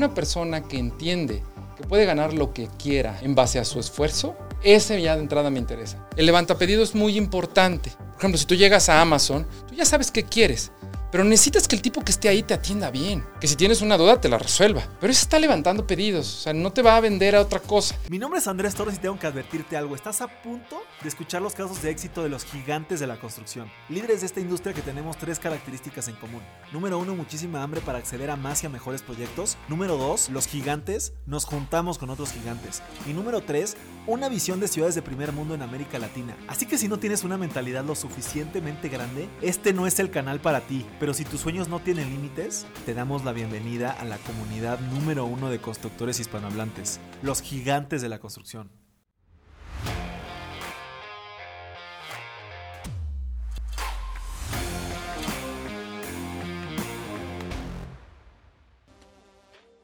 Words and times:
Una 0.00 0.14
persona 0.14 0.62
que 0.62 0.78
entiende 0.78 1.42
que 1.76 1.86
puede 1.86 2.06
ganar 2.06 2.32
lo 2.32 2.54
que 2.54 2.70
quiera 2.82 3.18
en 3.20 3.34
base 3.34 3.58
a 3.58 3.66
su 3.66 3.78
esfuerzo, 3.78 4.34
ese 4.62 5.02
ya 5.02 5.14
de 5.14 5.20
entrada 5.20 5.50
me 5.50 5.58
interesa. 5.58 6.08
El 6.16 6.24
levantapedido 6.24 6.82
es 6.82 6.94
muy 6.94 7.18
importante. 7.18 7.90
Por 7.90 8.16
ejemplo, 8.16 8.38
si 8.38 8.46
tú 8.46 8.54
llegas 8.54 8.88
a 8.88 9.02
Amazon, 9.02 9.46
tú 9.68 9.74
ya 9.74 9.84
sabes 9.84 10.10
qué 10.10 10.22
quieres. 10.22 10.72
Pero 11.10 11.24
necesitas 11.24 11.66
que 11.66 11.74
el 11.74 11.82
tipo 11.82 12.02
que 12.02 12.12
esté 12.12 12.28
ahí 12.28 12.42
te 12.42 12.54
atienda 12.54 12.90
bien. 12.90 13.24
Que 13.40 13.48
si 13.48 13.56
tienes 13.56 13.82
una 13.82 13.96
duda 13.96 14.20
te 14.20 14.28
la 14.28 14.38
resuelva. 14.38 14.82
Pero 15.00 15.10
ese 15.10 15.22
está 15.22 15.38
levantando 15.38 15.86
pedidos. 15.86 16.38
O 16.38 16.40
sea, 16.42 16.52
no 16.52 16.72
te 16.72 16.82
va 16.82 16.96
a 16.96 17.00
vender 17.00 17.34
a 17.34 17.40
otra 17.40 17.58
cosa. 17.58 17.96
Mi 18.08 18.18
nombre 18.18 18.38
es 18.38 18.46
Andrés 18.46 18.74
Torres 18.74 18.96
y 18.96 18.98
tengo 18.98 19.18
que 19.18 19.26
advertirte 19.26 19.76
algo. 19.76 19.94
Estás 19.94 20.20
a 20.20 20.28
punto 20.28 20.82
de 21.02 21.08
escuchar 21.08 21.42
los 21.42 21.54
casos 21.54 21.82
de 21.82 21.90
éxito 21.90 22.22
de 22.22 22.28
los 22.28 22.44
gigantes 22.44 23.00
de 23.00 23.06
la 23.06 23.18
construcción. 23.18 23.70
Líderes 23.88 24.20
de 24.20 24.26
esta 24.26 24.40
industria 24.40 24.74
que 24.74 24.82
tenemos 24.82 25.16
tres 25.16 25.38
características 25.38 26.08
en 26.08 26.14
común. 26.14 26.42
Número 26.72 26.98
uno, 26.98 27.16
muchísima 27.16 27.62
hambre 27.62 27.80
para 27.80 27.98
acceder 27.98 28.30
a 28.30 28.36
más 28.36 28.62
y 28.62 28.66
a 28.66 28.70
mejores 28.70 29.02
proyectos. 29.02 29.56
Número 29.68 29.96
dos, 29.96 30.28
los 30.28 30.46
gigantes 30.46 31.12
nos 31.26 31.44
juntamos 31.44 31.98
con 31.98 32.10
otros 32.10 32.32
gigantes. 32.32 32.82
Y 33.08 33.12
número 33.12 33.40
tres, 33.40 33.76
una 34.06 34.28
visión 34.28 34.60
de 34.60 34.68
ciudades 34.68 34.94
de 34.94 35.02
primer 35.02 35.32
mundo 35.32 35.54
en 35.54 35.62
América 35.62 35.98
Latina. 35.98 36.36
Así 36.48 36.66
que 36.66 36.78
si 36.78 36.88
no 36.88 36.98
tienes 36.98 37.24
una 37.24 37.36
mentalidad 37.36 37.84
lo 37.84 37.94
suficientemente 37.94 38.88
grande, 38.88 39.28
este 39.42 39.72
no 39.72 39.86
es 39.86 39.98
el 39.98 40.10
canal 40.10 40.40
para 40.40 40.60
ti. 40.60 40.86
Pero 41.00 41.14
si 41.14 41.24
tus 41.24 41.40
sueños 41.40 41.68
no 41.68 41.80
tienen 41.80 42.10
límites, 42.10 42.66
te 42.84 42.92
damos 42.92 43.24
la 43.24 43.32
bienvenida 43.32 43.90
a 43.90 44.04
la 44.04 44.18
comunidad 44.18 44.78
número 44.92 45.24
uno 45.24 45.48
de 45.48 45.58
constructores 45.58 46.20
hispanohablantes, 46.20 47.00
los 47.22 47.40
gigantes 47.40 48.02
de 48.02 48.10
la 48.10 48.18
construcción. 48.18 48.70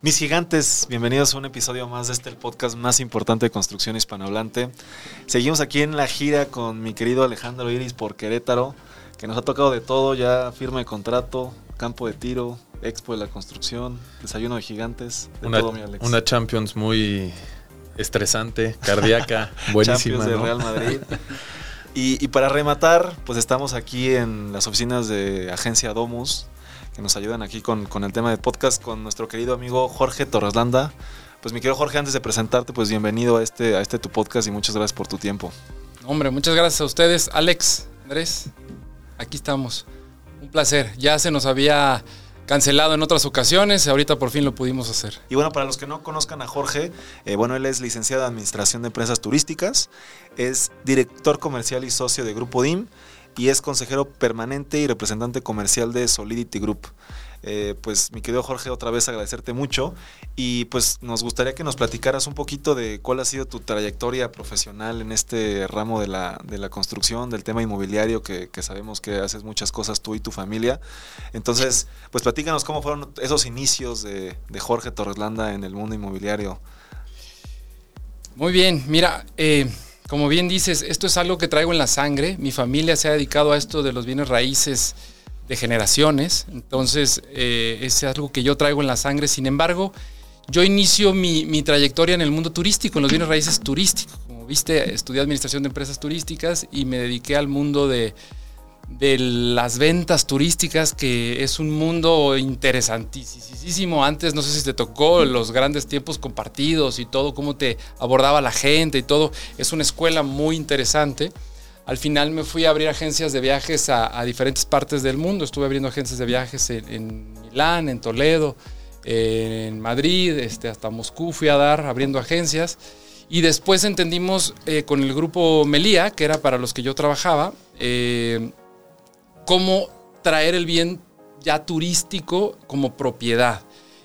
Mis 0.02 0.18
gigantes, 0.18 0.86
bienvenidos 0.90 1.34
a 1.34 1.38
un 1.38 1.46
episodio 1.46 1.88
más 1.88 2.08
de 2.08 2.12
este 2.12 2.28
el 2.28 2.36
podcast 2.36 2.76
más 2.76 3.00
importante 3.00 3.46
de 3.46 3.50
construcción 3.50 3.96
hispanohablante. 3.96 4.68
Seguimos 5.24 5.60
aquí 5.60 5.80
en 5.80 5.96
la 5.96 6.06
gira 6.06 6.46
con 6.46 6.82
mi 6.82 6.92
querido 6.92 7.24
Alejandro 7.24 7.70
Iris 7.70 7.94
por 7.94 8.16
Querétaro 8.16 8.74
que 9.18 9.26
nos 9.26 9.36
ha 9.36 9.42
tocado 9.42 9.70
de 9.70 9.80
todo, 9.80 10.14
ya 10.14 10.52
firma 10.52 10.78
de 10.78 10.84
contrato, 10.84 11.52
campo 11.76 12.06
de 12.06 12.12
tiro, 12.12 12.58
expo 12.82 13.12
de 13.12 13.18
la 13.18 13.26
construcción, 13.28 13.98
desayuno 14.20 14.56
de 14.56 14.62
gigantes, 14.62 15.30
de 15.40 15.48
una, 15.48 15.60
todo, 15.60 15.72
mi 15.72 15.80
Alex. 15.80 16.06
Una 16.06 16.22
Champions 16.22 16.76
muy 16.76 17.32
estresante, 17.96 18.76
cardíaca, 18.80 19.50
buenísima. 19.72 19.96
Champions 19.96 20.26
de 20.26 20.36
¿no? 20.36 20.44
Real 20.44 20.58
Madrid. 20.58 21.00
y, 21.94 22.22
y 22.22 22.28
para 22.28 22.48
rematar, 22.48 23.14
pues 23.24 23.38
estamos 23.38 23.72
aquí 23.72 24.14
en 24.14 24.52
las 24.52 24.66
oficinas 24.66 25.08
de 25.08 25.50
Agencia 25.50 25.94
Domus, 25.94 26.46
que 26.94 27.02
nos 27.02 27.16
ayudan 27.16 27.42
aquí 27.42 27.60
con, 27.60 27.86
con 27.86 28.04
el 28.04 28.12
tema 28.12 28.30
de 28.30 28.38
podcast 28.38 28.82
con 28.82 29.02
nuestro 29.02 29.28
querido 29.28 29.54
amigo 29.54 29.88
Jorge 29.88 30.26
Torreslanda. 30.26 30.92
Pues 31.40 31.52
mi 31.52 31.60
querido 31.60 31.76
Jorge, 31.76 31.98
antes 31.98 32.12
de 32.12 32.20
presentarte, 32.20 32.72
pues 32.72 32.88
bienvenido 32.88 33.36
a 33.36 33.42
este, 33.42 33.76
a 33.76 33.80
este 33.80 33.98
tu 33.98 34.08
podcast 34.08 34.48
y 34.48 34.50
muchas 34.50 34.74
gracias 34.74 34.94
por 34.94 35.06
tu 35.06 35.16
tiempo. 35.18 35.52
Hombre, 36.04 36.30
muchas 36.30 36.54
gracias 36.54 36.80
a 36.80 36.84
ustedes. 36.84 37.30
Alex, 37.32 37.86
Andrés, 38.04 38.50
aquí 39.18 39.36
estamos. 39.36 39.86
Un 40.40 40.48
placer. 40.48 40.92
Ya 40.98 41.18
se 41.18 41.30
nos 41.30 41.46
había 41.46 42.04
cancelado 42.46 42.94
en 42.94 43.02
otras 43.02 43.24
ocasiones, 43.26 43.86
ahorita 43.88 44.18
por 44.18 44.30
fin 44.30 44.44
lo 44.44 44.54
pudimos 44.54 44.88
hacer. 44.88 45.18
Y 45.28 45.34
bueno, 45.34 45.50
para 45.50 45.66
los 45.66 45.76
que 45.76 45.86
no 45.86 46.02
conozcan 46.02 46.40
a 46.42 46.46
Jorge, 46.46 46.92
eh, 47.24 47.36
bueno, 47.36 47.56
él 47.56 47.66
es 47.66 47.80
licenciado 47.80 48.22
en 48.22 48.28
Administración 48.28 48.82
de 48.82 48.88
Empresas 48.88 49.20
Turísticas, 49.20 49.90
es 50.36 50.70
director 50.84 51.38
comercial 51.38 51.84
y 51.84 51.90
socio 51.90 52.24
de 52.24 52.32
Grupo 52.34 52.62
DIM 52.62 52.86
y 53.36 53.48
es 53.48 53.60
consejero 53.60 54.08
permanente 54.08 54.78
y 54.78 54.86
representante 54.86 55.42
comercial 55.42 55.92
de 55.92 56.08
Solidity 56.08 56.60
Group. 56.60 56.86
Eh, 57.42 57.74
pues 57.80 58.12
mi 58.12 58.20
querido 58.20 58.42
Jorge, 58.42 58.70
otra 58.70 58.90
vez 58.90 59.08
agradecerte 59.08 59.52
mucho 59.52 59.94
y 60.34 60.64
pues 60.66 60.98
nos 61.00 61.22
gustaría 61.22 61.54
que 61.54 61.64
nos 61.64 61.76
platicaras 61.76 62.26
un 62.26 62.34
poquito 62.34 62.74
de 62.74 63.00
cuál 63.00 63.20
ha 63.20 63.24
sido 63.24 63.46
tu 63.46 63.60
trayectoria 63.60 64.32
profesional 64.32 65.00
en 65.00 65.12
este 65.12 65.66
ramo 65.66 66.00
de 66.00 66.08
la, 66.08 66.40
de 66.44 66.58
la 66.58 66.68
construcción, 66.68 67.30
del 67.30 67.44
tema 67.44 67.62
inmobiliario, 67.62 68.22
que, 68.22 68.48
que 68.48 68.62
sabemos 68.62 69.00
que 69.00 69.16
haces 69.18 69.44
muchas 69.44 69.72
cosas 69.72 70.00
tú 70.00 70.14
y 70.14 70.20
tu 70.20 70.32
familia. 70.32 70.80
Entonces, 71.32 71.86
pues 72.10 72.22
platícanos 72.22 72.64
cómo 72.64 72.82
fueron 72.82 73.12
esos 73.22 73.46
inicios 73.46 74.02
de, 74.02 74.36
de 74.48 74.60
Jorge 74.60 74.90
Torreslanda 74.90 75.54
en 75.54 75.64
el 75.64 75.74
mundo 75.74 75.94
inmobiliario. 75.94 76.60
Muy 78.34 78.52
bien, 78.52 78.84
mira, 78.86 79.24
eh, 79.38 79.70
como 80.08 80.28
bien 80.28 80.46
dices, 80.46 80.82
esto 80.82 81.06
es 81.06 81.16
algo 81.16 81.38
que 81.38 81.48
traigo 81.48 81.72
en 81.72 81.78
la 81.78 81.86
sangre. 81.86 82.36
Mi 82.38 82.52
familia 82.52 82.96
se 82.96 83.08
ha 83.08 83.12
dedicado 83.12 83.52
a 83.52 83.56
esto 83.56 83.82
de 83.82 83.92
los 83.92 84.04
bienes 84.04 84.28
raíces 84.28 84.94
de 85.48 85.56
generaciones, 85.56 86.46
entonces 86.52 87.22
eh, 87.32 87.78
es 87.82 88.02
algo 88.04 88.32
que 88.32 88.42
yo 88.42 88.56
traigo 88.56 88.80
en 88.80 88.86
la 88.86 88.96
sangre. 88.96 89.28
Sin 89.28 89.46
embargo, 89.46 89.92
yo 90.48 90.62
inicio 90.62 91.12
mi, 91.12 91.46
mi, 91.46 91.62
trayectoria 91.62 92.14
en 92.14 92.20
el 92.20 92.30
mundo 92.30 92.52
turístico, 92.52 92.98
en 92.98 93.02
los 93.02 93.10
bienes 93.10 93.28
raíces 93.28 93.60
turísticos. 93.60 94.18
Como 94.26 94.46
viste, 94.46 94.94
estudié 94.94 95.20
administración 95.20 95.62
de 95.62 95.68
empresas 95.68 96.00
turísticas 96.00 96.66
y 96.70 96.84
me 96.84 96.98
dediqué 96.98 97.36
al 97.36 97.48
mundo 97.48 97.88
de, 97.88 98.14
de 98.88 99.18
las 99.18 99.78
ventas 99.78 100.26
turísticas, 100.26 100.94
que 100.94 101.42
es 101.42 101.58
un 101.58 101.70
mundo 101.70 102.36
interesantísimo. 102.36 104.04
Antes, 104.04 104.34
no 104.34 104.42
sé 104.42 104.56
si 104.56 104.64
te 104.64 104.74
tocó 104.74 105.24
los 105.24 105.50
grandes 105.50 105.86
tiempos 105.86 106.18
compartidos 106.18 106.98
y 106.98 107.06
todo, 107.06 107.34
cómo 107.34 107.56
te 107.56 107.76
abordaba 107.98 108.40
la 108.40 108.52
gente 108.52 108.98
y 108.98 109.02
todo. 109.02 109.32
Es 109.58 109.72
una 109.72 109.82
escuela 109.82 110.22
muy 110.22 110.56
interesante. 110.56 111.32
Al 111.86 111.98
final 111.98 112.32
me 112.32 112.42
fui 112.42 112.64
a 112.64 112.70
abrir 112.70 112.88
agencias 112.88 113.32
de 113.32 113.40
viajes 113.40 113.88
a, 113.88 114.22
diferentes 114.24 114.64
partes 114.64 115.04
del 115.04 115.16
mundo. 115.16 115.44
Estuve 115.44 115.66
abriendo 115.66 115.88
agencias 115.88 116.18
de 116.18 116.26
viajes 116.26 116.68
en, 116.70 116.88
en 116.88 117.32
Milán, 117.42 117.88
en 117.88 118.00
Toledo, 118.00 118.56
en 119.04 119.80
Madrid, 119.80 120.36
este, 120.36 120.68
hasta 120.68 120.90
Moscú 120.90 121.32
fui 121.32 121.46
a 121.46 121.56
dar 121.56 121.86
abriendo 121.86 122.18
agencias. 122.18 122.76
Y 123.28 123.40
después 123.40 123.84
entendimos 123.84 124.52
eh, 124.66 124.82
con 124.84 125.00
el 125.02 125.14
grupo 125.14 125.64
Melía, 125.64 126.10
que 126.10 126.24
era 126.24 126.40
para 126.40 126.58
los 126.58 126.74
que 126.74 126.82
yo 126.82 126.94
trabajaba, 126.96 127.52
eh, 127.78 128.50
cómo 129.46 129.88
traer 130.22 130.56
el 130.56 130.66
bien 130.66 131.00
ya 131.40 131.64
turístico 131.64 132.58
como 132.66 132.96
propiedad. 132.96 133.62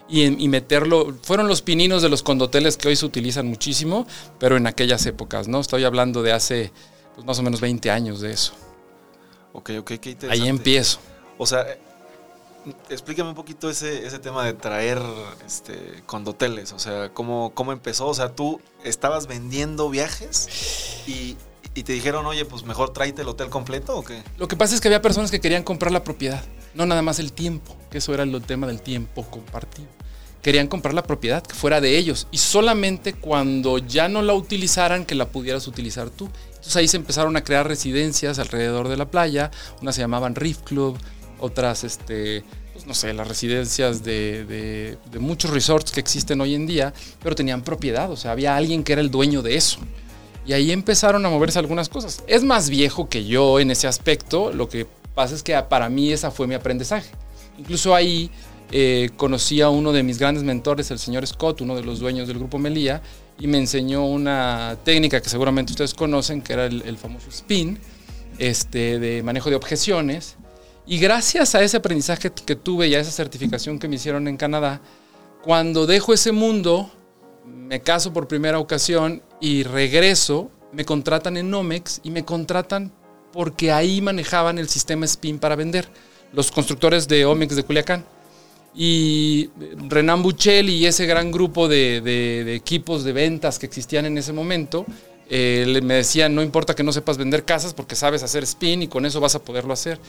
Y, 0.07 0.43
y, 0.43 0.47
meterlo, 0.49 1.15
fueron 1.23 1.47
los 1.47 1.61
pininos 1.63 2.01
de 2.03 2.09
los 2.09 2.21
condoteles 2.21 2.77
que 2.77 2.89
hoy 2.89 2.95
se 2.95 3.05
utilizan 3.05 3.47
muchísimo, 3.47 4.05
pero 4.39 4.57
en 4.57 4.67
aquellas 4.67 5.05
épocas, 5.05 5.47
¿no? 5.47 5.61
Estoy 5.61 5.83
hablando 5.83 6.21
de 6.21 6.33
hace 6.33 6.71
pues, 7.15 7.25
más 7.25 7.39
o 7.39 7.43
menos 7.43 7.61
20 7.61 7.89
años 7.91 8.21
de 8.21 8.31
eso. 8.31 8.53
Ok, 9.53 9.71
ok, 9.79 9.91
qué 9.99 10.11
interesante. 10.11 10.31
Ahí 10.31 10.47
empiezo. 10.47 10.99
O 11.37 11.45
sea, 11.45 11.65
explícame 12.89 13.29
un 13.29 13.35
poquito 13.35 13.69
ese, 13.69 14.05
ese 14.05 14.19
tema 14.19 14.45
de 14.45 14.53
traer 14.53 15.01
este, 15.45 16.03
condoteles, 16.05 16.73
o 16.73 16.79
sea, 16.79 17.09
¿cómo, 17.09 17.51
¿cómo 17.53 17.71
empezó? 17.71 18.07
O 18.07 18.13
sea, 18.13 18.29
tú 18.35 18.61
estabas 18.83 19.27
vendiendo 19.27 19.89
viajes 19.89 21.01
y, 21.07 21.37
y 21.73 21.83
te 21.83 21.93
dijeron, 21.93 22.25
oye, 22.25 22.45
pues 22.45 22.63
mejor 22.63 22.93
tráete 22.93 23.23
el 23.23 23.27
hotel 23.29 23.49
completo 23.49 23.97
o 23.97 24.03
qué? 24.03 24.21
Lo 24.37 24.47
que 24.47 24.55
pasa 24.55 24.75
es 24.75 24.81
que 24.81 24.87
había 24.87 25.01
personas 25.01 25.31
que 25.31 25.41
querían 25.41 25.63
comprar 25.63 25.91
la 25.91 26.03
propiedad, 26.03 26.43
no 26.73 26.85
nada 26.85 27.01
más 27.01 27.19
el 27.19 27.33
tiempo, 27.33 27.75
que 27.89 27.97
eso 27.97 28.13
era 28.13 28.23
el 28.23 28.41
tema 28.43 28.67
del 28.67 28.81
tiempo 28.81 29.23
compartido. 29.23 29.87
Querían 30.41 30.67
comprar 30.67 30.93
la 30.93 31.03
propiedad 31.03 31.43
que 31.43 31.53
fuera 31.53 31.81
de 31.81 31.97
ellos 31.97 32.27
y 32.31 32.39
solamente 32.39 33.13
cuando 33.13 33.77
ya 33.77 34.09
no 34.09 34.21
la 34.21 34.33
utilizaran 34.33 35.05
que 35.05 35.15
la 35.15 35.27
pudieras 35.27 35.67
utilizar 35.67 36.09
tú. 36.09 36.29
Entonces 36.47 36.75
ahí 36.75 36.87
se 36.87 36.97
empezaron 36.97 37.35
a 37.37 37.43
crear 37.43 37.67
residencias 37.67 38.39
alrededor 38.39 38.87
de 38.87 38.97
la 38.97 39.09
playa, 39.09 39.51
unas 39.81 39.95
se 39.95 40.01
llamaban 40.01 40.35
Reef 40.35 40.59
Club, 40.59 40.97
otras, 41.39 41.83
este, 41.83 42.43
pues 42.73 42.85
no 42.85 42.93
sé, 42.93 43.13
las 43.13 43.27
residencias 43.27 44.03
de, 44.03 44.45
de, 44.45 44.97
de 45.11 45.19
muchos 45.19 45.51
resorts 45.51 45.91
que 45.91 45.99
existen 45.99 46.39
hoy 46.41 46.55
en 46.55 46.67
día, 46.67 46.93
pero 47.21 47.35
tenían 47.35 47.63
propiedad, 47.63 48.11
o 48.11 48.15
sea, 48.15 48.31
había 48.31 48.55
alguien 48.55 48.83
que 48.83 48.93
era 48.93 49.01
el 49.01 49.11
dueño 49.11 49.41
de 49.41 49.55
eso. 49.55 49.79
Y 50.45 50.53
ahí 50.53 50.71
empezaron 50.71 51.25
a 51.25 51.29
moverse 51.29 51.59
algunas 51.59 51.87
cosas. 51.87 52.23
Es 52.27 52.43
más 52.43 52.69
viejo 52.69 53.07
que 53.09 53.25
yo 53.25 53.59
en 53.59 53.69
ese 53.71 53.87
aspecto, 53.87 54.51
lo 54.51 54.69
que 54.69 54.87
pasa 55.13 55.35
es 55.35 55.43
que 55.43 55.59
para 55.63 55.89
mí 55.89 56.11
esa 56.11 56.31
fue 56.31 56.47
mi 56.47 56.55
aprendizaje. 56.55 57.09
Incluso 57.57 57.93
ahí 57.93 58.31
eh, 58.71 59.09
conocí 59.17 59.61
a 59.61 59.69
uno 59.69 59.91
de 59.91 60.03
mis 60.03 60.17
grandes 60.17 60.43
mentores, 60.43 60.91
el 60.91 60.99
señor 60.99 61.25
Scott, 61.27 61.61
uno 61.61 61.75
de 61.75 61.83
los 61.83 61.99
dueños 61.99 62.27
del 62.27 62.37
grupo 62.37 62.57
Melía, 62.57 63.01
y 63.39 63.47
me 63.47 63.57
enseñó 63.57 64.05
una 64.05 64.77
técnica 64.83 65.21
que 65.21 65.29
seguramente 65.29 65.73
ustedes 65.73 65.93
conocen, 65.93 66.41
que 66.41 66.53
era 66.53 66.65
el, 66.65 66.81
el 66.83 66.97
famoso 66.97 67.29
spin, 67.29 67.79
este, 68.37 68.99
de 68.99 69.23
manejo 69.23 69.49
de 69.49 69.55
objeciones. 69.55 70.37
Y 70.87 70.99
gracias 70.99 71.55
a 71.55 71.61
ese 71.61 71.77
aprendizaje 71.77 72.31
que 72.31 72.55
tuve 72.55 72.87
y 72.87 72.95
a 72.95 72.99
esa 72.99 73.11
certificación 73.11 73.79
que 73.79 73.87
me 73.87 73.95
hicieron 73.95 74.27
en 74.27 74.37
Canadá, 74.37 74.81
cuando 75.41 75.87
dejo 75.87 76.13
ese 76.13 76.31
mundo, 76.31 76.91
me 77.45 77.81
caso 77.81 78.13
por 78.13 78.27
primera 78.27 78.59
ocasión 78.59 79.23
y 79.39 79.63
regreso, 79.63 80.51
me 80.71 80.85
contratan 80.85 81.37
en 81.37 81.49
Nomex 81.49 81.99
y 82.03 82.11
me 82.11 82.23
contratan 82.23 82.91
porque 83.31 83.71
ahí 83.71 84.01
manejaban 84.01 84.59
el 84.59 84.69
sistema 84.69 85.07
SPIN 85.07 85.39
para 85.39 85.55
vender, 85.55 85.87
los 86.33 86.51
constructores 86.51 87.07
de 87.07 87.25
Omex 87.25 87.55
de 87.55 87.63
Culiacán. 87.63 88.05
Y 88.73 89.49
Renan 89.89 90.23
Buchel 90.23 90.69
y 90.69 90.85
ese 90.85 91.05
gran 91.05 91.31
grupo 91.31 91.67
de, 91.67 92.55
equipos 92.55 93.03
de 93.03 93.11
ventas 93.11 93.59
que 93.59 93.65
existían 93.65 94.05
en 94.05 94.17
ese 94.17 94.31
momento, 94.33 94.85
eh, 95.29 95.79
me 95.83 95.95
decían, 95.95 96.33
no 96.33 96.41
importa 96.41 96.73
que 96.73 96.83
no 96.83 96.93
sepas 96.93 97.17
vender 97.17 97.43
casas 97.43 97.73
porque 97.73 97.95
sabes 97.95 98.23
hacer 98.23 98.45
SPIN 98.45 98.83
y 98.83 98.87
con 98.87 99.05
eso 99.05 99.19
vas 99.19 99.35
a 99.35 99.39
poderlo 99.43 99.73
hacer. 99.73 99.99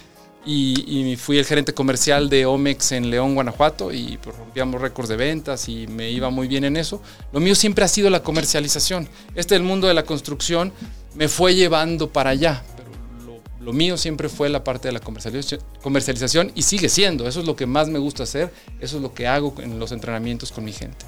y, 0.45 1.15
fui 1.17 1.39
el 1.39 1.45
gerente 1.45 1.73
comercial 1.73 2.29
de 2.29 2.47
Omex 2.47 2.93
en 2.93 3.11
León, 3.11 3.35
Guanajuato, 3.35 3.93
y 3.93 4.19
pues, 4.21 4.37
rompíamos 4.37 4.81
récords 4.81 5.09
de 5.09 5.17
ventas 5.17 5.69
y 5.69 5.87
me 5.87 6.11
iba 6.11 6.31
muy 6.31 6.49
bien 6.49 6.65
en 6.65 6.77
eso. 6.77 7.01
Lo 7.33 7.39
mío 7.39 7.55
siempre 7.55 7.85
ha 7.85 7.89
sido 7.89 8.11
la 8.11 8.25
comercialización. 8.25 9.09
Este 9.37 9.55
el 9.55 9.63
mundo 9.63 9.87
de 9.87 9.95
la 9.95 10.05
construcción 10.05 10.73
me 11.15 11.29
fue 11.29 11.55
llevando 11.55 12.11
para 12.11 12.31
allá, 12.31 12.65
lo, 13.63 13.73
mío 13.73 13.97
siempre 13.97 14.29
fue 14.29 14.49
la 14.49 14.65
parte 14.65 14.89
de 14.89 14.93
la 14.93 15.01
comercialización 15.01 16.53
y 16.55 16.63
sigue 16.63 16.89
siendo. 16.89 17.27
Eso 17.27 17.41
es 17.41 17.47
lo 17.47 17.57
que 17.57 17.67
más 17.67 17.89
me 17.89 17.99
gusta 17.99 18.23
hacer, 18.25 18.53
eso 18.81 18.97
es 18.97 19.03
lo 19.03 19.15
que 19.15 19.27
hago 19.27 19.55
en 19.59 19.79
los 19.79 19.93
entrenamientos 19.93 20.53
con 20.53 20.65
mi 20.65 20.73
gente. 20.73 21.05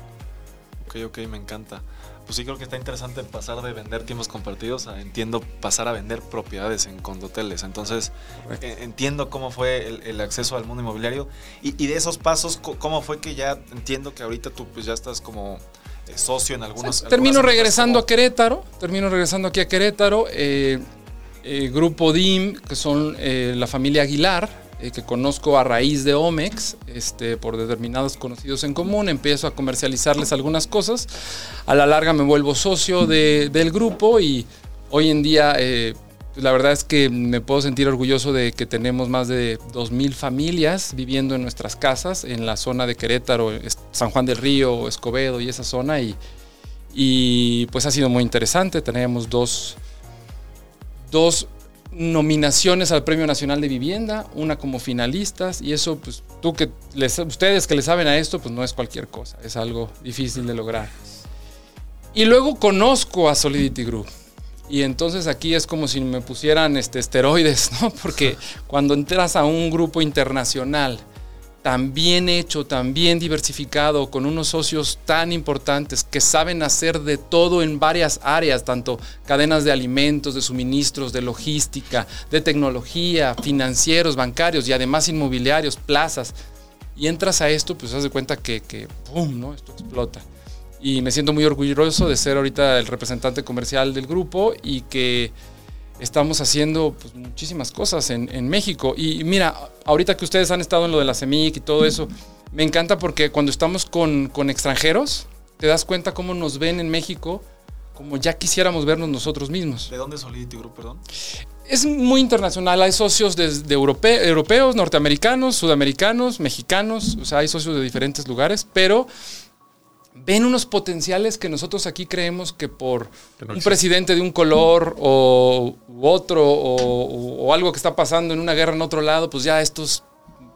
Ok, 0.86 0.96
ok, 1.06 1.18
me 1.28 1.36
encanta 1.36 1.82
pues 2.24 2.36
sí 2.36 2.44
creo 2.44 2.56
que 2.56 2.64
está 2.64 2.76
interesante 2.76 3.22
pasar 3.22 3.60
de 3.60 3.72
vender 3.72 4.04
tiempos 4.04 4.28
compartidos 4.28 4.86
a, 4.86 5.00
entiendo, 5.00 5.42
pasar 5.60 5.88
a 5.88 5.92
vender 5.92 6.20
propiedades 6.20 6.86
en 6.86 6.98
condoteles. 6.98 7.62
Entonces, 7.62 8.12
entiendo 8.60 9.28
cómo 9.28 9.50
fue 9.50 10.00
el, 10.04 10.20
acceso 10.20 10.56
al 10.56 10.64
mundo 10.64 10.82
inmobiliario 10.82 11.28
y, 11.62 11.86
de 11.86 11.96
esos 11.96 12.16
pasos, 12.16 12.58
cómo 12.78 13.02
fue 13.02 13.20
que 13.20 13.34
ya 13.34 13.58
entiendo 13.72 14.14
que 14.14 14.22
ahorita 14.22 14.50
tú 14.50 14.66
pues 14.66 14.86
ya 14.86 14.94
estás 14.94 15.20
como 15.20 15.58
eh, 16.08 16.16
socio 16.16 16.54
en 16.56 16.62
algunos... 16.62 17.04
termino 17.04 17.42
regresando 17.42 17.98
a 17.98 18.06
Querétaro, 18.06 18.64
termino 18.80 19.10
regresando 19.10 19.48
aquí 19.48 19.60
a 19.60 19.68
Querétaro. 19.68 20.26
Eh, 20.30 20.78
grupo 21.72 22.12
DIM, 22.12 22.54
que 22.54 22.74
son 22.74 23.16
la 23.18 23.66
familia 23.66 24.02
Aguilar, 24.02 24.64
eh, 24.84 24.90
que 24.90 25.02
conozco 25.02 25.56
a 25.56 25.64
raíz 25.64 26.04
de 26.04 26.12
Omex, 26.12 26.76
este, 26.88 27.38
por 27.38 27.56
determinados 27.56 28.18
conocidos 28.18 28.64
en 28.64 28.74
común, 28.74 29.08
empiezo 29.08 29.46
a 29.46 29.54
comercializarles 29.54 30.30
algunas 30.32 30.66
cosas. 30.66 31.06
A 31.64 31.74
la 31.74 31.86
larga 31.86 32.12
me 32.12 32.22
vuelvo 32.22 32.54
socio 32.54 33.06
del 33.06 33.70
grupo 33.70 34.20
y 34.20 34.44
hoy 34.90 35.08
en 35.08 35.22
día 35.22 35.54
eh, 35.58 35.94
la 36.36 36.52
verdad 36.52 36.72
es 36.72 36.84
que 36.84 37.08
me 37.08 37.40
puedo 37.40 37.62
sentir 37.62 37.88
orgulloso 37.88 38.34
de 38.34 38.52
que 38.52 38.66
tenemos 38.66 39.08
más 39.08 39.26
de 39.28 39.58
2.000 39.72 40.12
familias 40.12 40.92
viviendo 40.94 41.34
en 41.34 41.40
nuestras 41.40 41.76
casas 41.76 42.24
en 42.24 42.44
la 42.44 42.58
zona 42.58 42.86
de 42.86 42.94
Querétaro, 42.94 43.52
San 43.92 44.10
Juan 44.10 44.26
del 44.26 44.36
Río, 44.36 44.86
Escobedo 44.86 45.40
y 45.40 45.48
esa 45.48 45.64
zona 45.64 46.00
y, 46.00 46.14
y 46.92 47.66
pues 47.66 47.86
ha 47.86 47.90
sido 47.90 48.10
muy 48.10 48.22
interesante. 48.22 48.82
Tenemos 48.82 49.30
dos, 49.30 49.76
dos 51.14 51.46
nominaciones 51.92 52.90
al 52.90 53.04
Premio 53.04 53.24
Nacional 53.24 53.60
de 53.60 53.68
Vivienda, 53.68 54.26
una 54.34 54.58
como 54.58 54.80
finalistas, 54.80 55.62
y 55.62 55.72
eso, 55.72 55.96
pues 55.96 56.24
tú 56.42 56.52
que 56.52 56.70
les, 56.94 57.16
ustedes 57.20 57.68
que 57.68 57.76
le 57.76 57.82
saben 57.82 58.08
a 58.08 58.18
esto, 58.18 58.40
pues 58.40 58.52
no 58.52 58.64
es 58.64 58.72
cualquier 58.72 59.06
cosa, 59.06 59.38
es 59.44 59.56
algo 59.56 59.88
difícil 60.02 60.44
de 60.44 60.54
lograr. 60.54 60.88
Y 62.14 62.24
luego 62.24 62.56
conozco 62.56 63.28
a 63.28 63.36
Solidity 63.36 63.84
Group. 63.84 64.06
Y 64.68 64.82
entonces 64.82 65.28
aquí 65.28 65.54
es 65.54 65.68
como 65.68 65.86
si 65.86 66.00
me 66.00 66.20
pusieran 66.20 66.76
este, 66.76 66.98
esteroides, 66.98 67.70
¿no? 67.80 67.90
Porque 68.02 68.36
cuando 68.66 68.94
entras 68.94 69.36
a 69.36 69.44
un 69.44 69.70
grupo 69.70 70.02
internacional, 70.02 70.98
tan 71.64 71.94
bien 71.94 72.28
hecho, 72.28 72.66
tan 72.66 72.92
bien 72.92 73.18
diversificado, 73.18 74.10
con 74.10 74.26
unos 74.26 74.48
socios 74.48 74.98
tan 75.06 75.32
importantes 75.32 76.04
que 76.04 76.20
saben 76.20 76.62
hacer 76.62 77.00
de 77.00 77.16
todo 77.16 77.62
en 77.62 77.80
varias 77.80 78.20
áreas, 78.22 78.66
tanto 78.66 79.00
cadenas 79.24 79.64
de 79.64 79.72
alimentos, 79.72 80.34
de 80.34 80.42
suministros, 80.42 81.14
de 81.14 81.22
logística, 81.22 82.06
de 82.30 82.42
tecnología, 82.42 83.34
financieros, 83.34 84.14
bancarios 84.14 84.68
y 84.68 84.74
además 84.74 85.08
inmobiliarios, 85.08 85.76
plazas. 85.76 86.34
Y 86.98 87.06
entras 87.06 87.40
a 87.40 87.48
esto, 87.48 87.78
pues 87.78 87.92
te 87.92 87.96
das 87.96 88.08
cuenta 88.10 88.36
que, 88.36 88.60
que 88.60 88.86
¡pum! 89.10 89.40
¿no? 89.40 89.54
Esto 89.54 89.72
explota. 89.72 90.20
Y 90.82 91.00
me 91.00 91.12
siento 91.12 91.32
muy 91.32 91.46
orgulloso 91.46 92.10
de 92.10 92.18
ser 92.18 92.36
ahorita 92.36 92.78
el 92.78 92.86
representante 92.86 93.42
comercial 93.42 93.94
del 93.94 94.06
grupo 94.06 94.52
y 94.62 94.82
que 94.82 95.32
estamos 95.98 96.40
haciendo 96.40 96.94
pues, 97.00 97.14
muchísimas 97.14 97.70
cosas 97.70 98.10
en, 98.10 98.48
México. 98.48 98.94
Y 98.96 99.24
mira, 99.24 99.54
ahorita 99.84 100.16
que 100.16 100.24
ustedes 100.24 100.50
han 100.50 100.60
estado 100.60 100.86
en 100.86 100.92
lo 100.92 100.98
de 100.98 101.04
la 101.04 101.14
CEMIC 101.14 101.58
y 101.58 101.60
todo 101.60 101.84
eso, 101.84 102.08
me 102.52 102.62
encanta 102.62 102.98
porque 102.98 103.30
cuando 103.30 103.50
estamos 103.50 103.86
con, 103.86 104.30
extranjeros, 104.50 105.26
te 105.56 105.66
das 105.66 105.84
cuenta 105.84 106.12
cómo 106.14 106.34
nos 106.34 106.58
ven 106.58 106.80
en 106.80 106.88
México 106.88 107.42
como 107.94 108.16
ya 108.16 108.32
quisiéramos 108.32 108.84
vernos 108.84 109.08
nosotros 109.08 109.50
mismos. 109.50 109.88
¿De 109.88 109.96
dónde 109.96 110.16
es 110.16 110.22
Solidity 110.22 110.56
Group, 110.56 110.74
perdón? 110.74 110.98
Es 111.68 111.86
muy 111.86 112.20
internacional, 112.20 112.82
hay 112.82 112.90
socios 112.90 113.36
de, 113.36 113.72
europeos, 113.72 114.74
norteamericanos, 114.74 115.54
sudamericanos, 115.54 116.40
mexicanos, 116.40 117.16
o 117.22 117.24
sea, 117.24 117.38
hay 117.38 117.48
socios 117.48 117.76
de 117.76 117.82
diferentes 117.82 118.26
lugares, 118.26 118.66
pero 118.72 119.06
ven 120.24 120.44
unos 120.44 120.66
potenciales 120.66 121.38
que 121.38 121.48
nosotros 121.48 121.86
aquí 121.86 122.06
creemos 122.06 122.52
que 122.52 122.68
por 122.68 123.10
un 123.48 123.60
presidente 123.60 124.14
de 124.14 124.20
un 124.20 124.32
color 124.32 124.96
o 124.98 125.76
otro 126.00 126.42
o, 126.46 127.52
algo 127.52 127.72
que 127.72 127.76
está 127.76 127.94
pasando 127.94 128.34
en 128.34 128.40
una 128.40 128.54
guerra 128.54 128.74
en 128.74 128.82
otro 128.82 129.00
lado, 129.00 129.30
pues 129.30 129.44
ya 129.44 129.60
estos, 129.60 130.02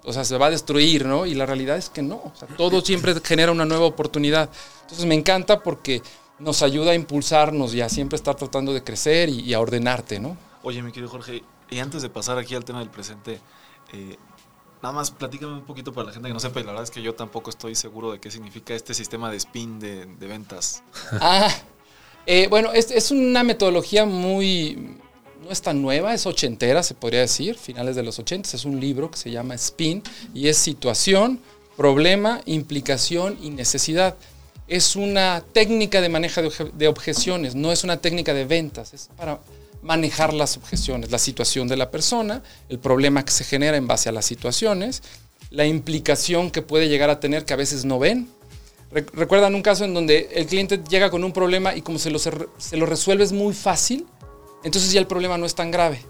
o 0.04 0.12
sea, 0.12 0.24
se 0.24 0.36
va 0.36 0.46
a 0.46 0.50
destruir, 0.50 1.06
¿no? 1.06 1.26
Y 1.26 1.34
la 1.34 1.46
realidad 1.46 1.76
es 1.76 1.90
que 1.90 2.02
no, 2.02 2.16
o 2.16 2.32
sea, 2.34 2.48
todo 2.56 2.80
siempre 2.80 3.14
genera 3.22 3.52
una 3.52 3.64
nueva 3.64 3.84
oportunidad. 3.84 4.50
Entonces 4.82 5.06
me 5.06 5.14
encanta 5.14 5.62
porque 5.62 6.02
nos 6.38 6.62
ayuda 6.62 6.92
a 6.92 6.94
impulsarnos 6.94 7.74
y 7.74 7.80
a 7.80 7.88
siempre 7.88 8.16
estar 8.16 8.34
tratando 8.36 8.72
de 8.72 8.82
crecer 8.82 9.28
y, 9.28 9.52
a 9.54 9.60
ordenarte, 9.60 10.18
¿no? 10.18 10.36
Oye, 10.62 10.82
mi 10.82 10.92
querido 10.92 11.10
Jorge, 11.10 11.42
y 11.70 11.78
antes 11.78 12.02
de 12.02 12.10
pasar 12.10 12.38
aquí 12.38 12.54
al 12.54 12.64
tema 12.64 12.78
del 12.78 12.90
presente, 12.90 13.40
eh, 13.92 14.16
Nada 14.82 14.94
más 14.94 15.10
platícame 15.10 15.54
un 15.54 15.64
poquito 15.64 15.92
para 15.92 16.06
la 16.06 16.12
gente 16.12 16.28
que 16.28 16.34
no 16.34 16.40
sepa, 16.40 16.60
y 16.60 16.62
la 16.62 16.70
verdad 16.70 16.84
es 16.84 16.90
que 16.90 17.02
yo 17.02 17.14
tampoco 17.14 17.50
estoy 17.50 17.74
seguro 17.74 18.12
de 18.12 18.20
qué 18.20 18.30
significa 18.30 18.74
este 18.74 18.94
sistema 18.94 19.30
de 19.30 19.36
spin 19.36 19.80
de, 19.80 20.06
ventas. 20.20 20.82
Ah, 21.20 21.52
eh, 22.26 22.46
bueno, 22.48 22.70
es, 22.72 23.10
una 23.10 23.42
metodología 23.42 24.04
muy, 24.04 24.96
no 25.42 25.50
es 25.50 25.62
tan 25.62 25.82
nueva, 25.82 26.14
es 26.14 26.26
ochentera, 26.26 26.82
se 26.82 26.94
podría 26.94 27.20
decir, 27.20 27.56
finales 27.56 27.96
de 27.96 28.04
los 28.04 28.18
ochentas, 28.18 28.54
es 28.54 28.64
un 28.64 28.78
libro 28.78 29.10
que 29.10 29.16
se 29.16 29.30
llama 29.30 29.54
Spin 29.54 30.02
y 30.32 30.48
es 30.48 30.58
situación, 30.58 31.40
problema, 31.76 32.40
implicación 32.44 33.36
y 33.42 33.50
necesidad. 33.50 34.16
Es 34.68 34.94
una 34.94 35.42
técnica 35.52 36.00
de 36.00 36.08
manejo 36.08 36.42
de 36.42 36.88
objeciones, 36.88 37.54
no 37.54 37.72
es 37.72 37.82
una 37.82 37.96
técnica 37.96 38.34
de 38.34 38.44
ventas, 38.44 38.92
es 38.92 39.08
para 39.16 39.40
manejar 39.82 40.34
las 40.34 40.56
objeciones, 40.56 41.10
la 41.10 41.18
situación 41.18 41.68
de 41.68 41.76
la 41.76 41.90
persona, 41.90 42.42
el 42.68 42.78
problema 42.78 43.24
que 43.24 43.32
se 43.32 43.44
genera 43.44 43.76
en 43.76 43.86
base 43.86 44.08
a 44.08 44.12
las 44.12 44.26
situaciones, 44.26 45.02
la 45.50 45.66
implicación 45.66 46.50
que 46.50 46.62
puede 46.62 46.88
llegar 46.88 47.10
a 47.10 47.20
tener 47.20 47.44
que 47.44 47.54
a 47.54 47.56
veces 47.56 47.84
no 47.84 47.98
ven. 47.98 48.28
Recuerdan 48.90 49.54
un 49.54 49.62
caso 49.62 49.84
en 49.84 49.94
donde 49.94 50.30
el 50.32 50.46
cliente 50.46 50.80
llega 50.88 51.10
con 51.10 51.22
un 51.22 51.32
problema 51.32 51.74
y 51.74 51.82
como 51.82 51.98
se 51.98 52.10
lo, 52.10 52.18
se 52.18 52.76
lo 52.76 52.86
resuelves 52.86 53.32
muy 53.32 53.54
fácil, 53.54 54.06
entonces 54.64 54.92
ya 54.92 55.00
el 55.00 55.06
problema 55.06 55.36
no 55.38 55.46
es 55.46 55.54
tan 55.54 55.70
grave. 55.70 56.00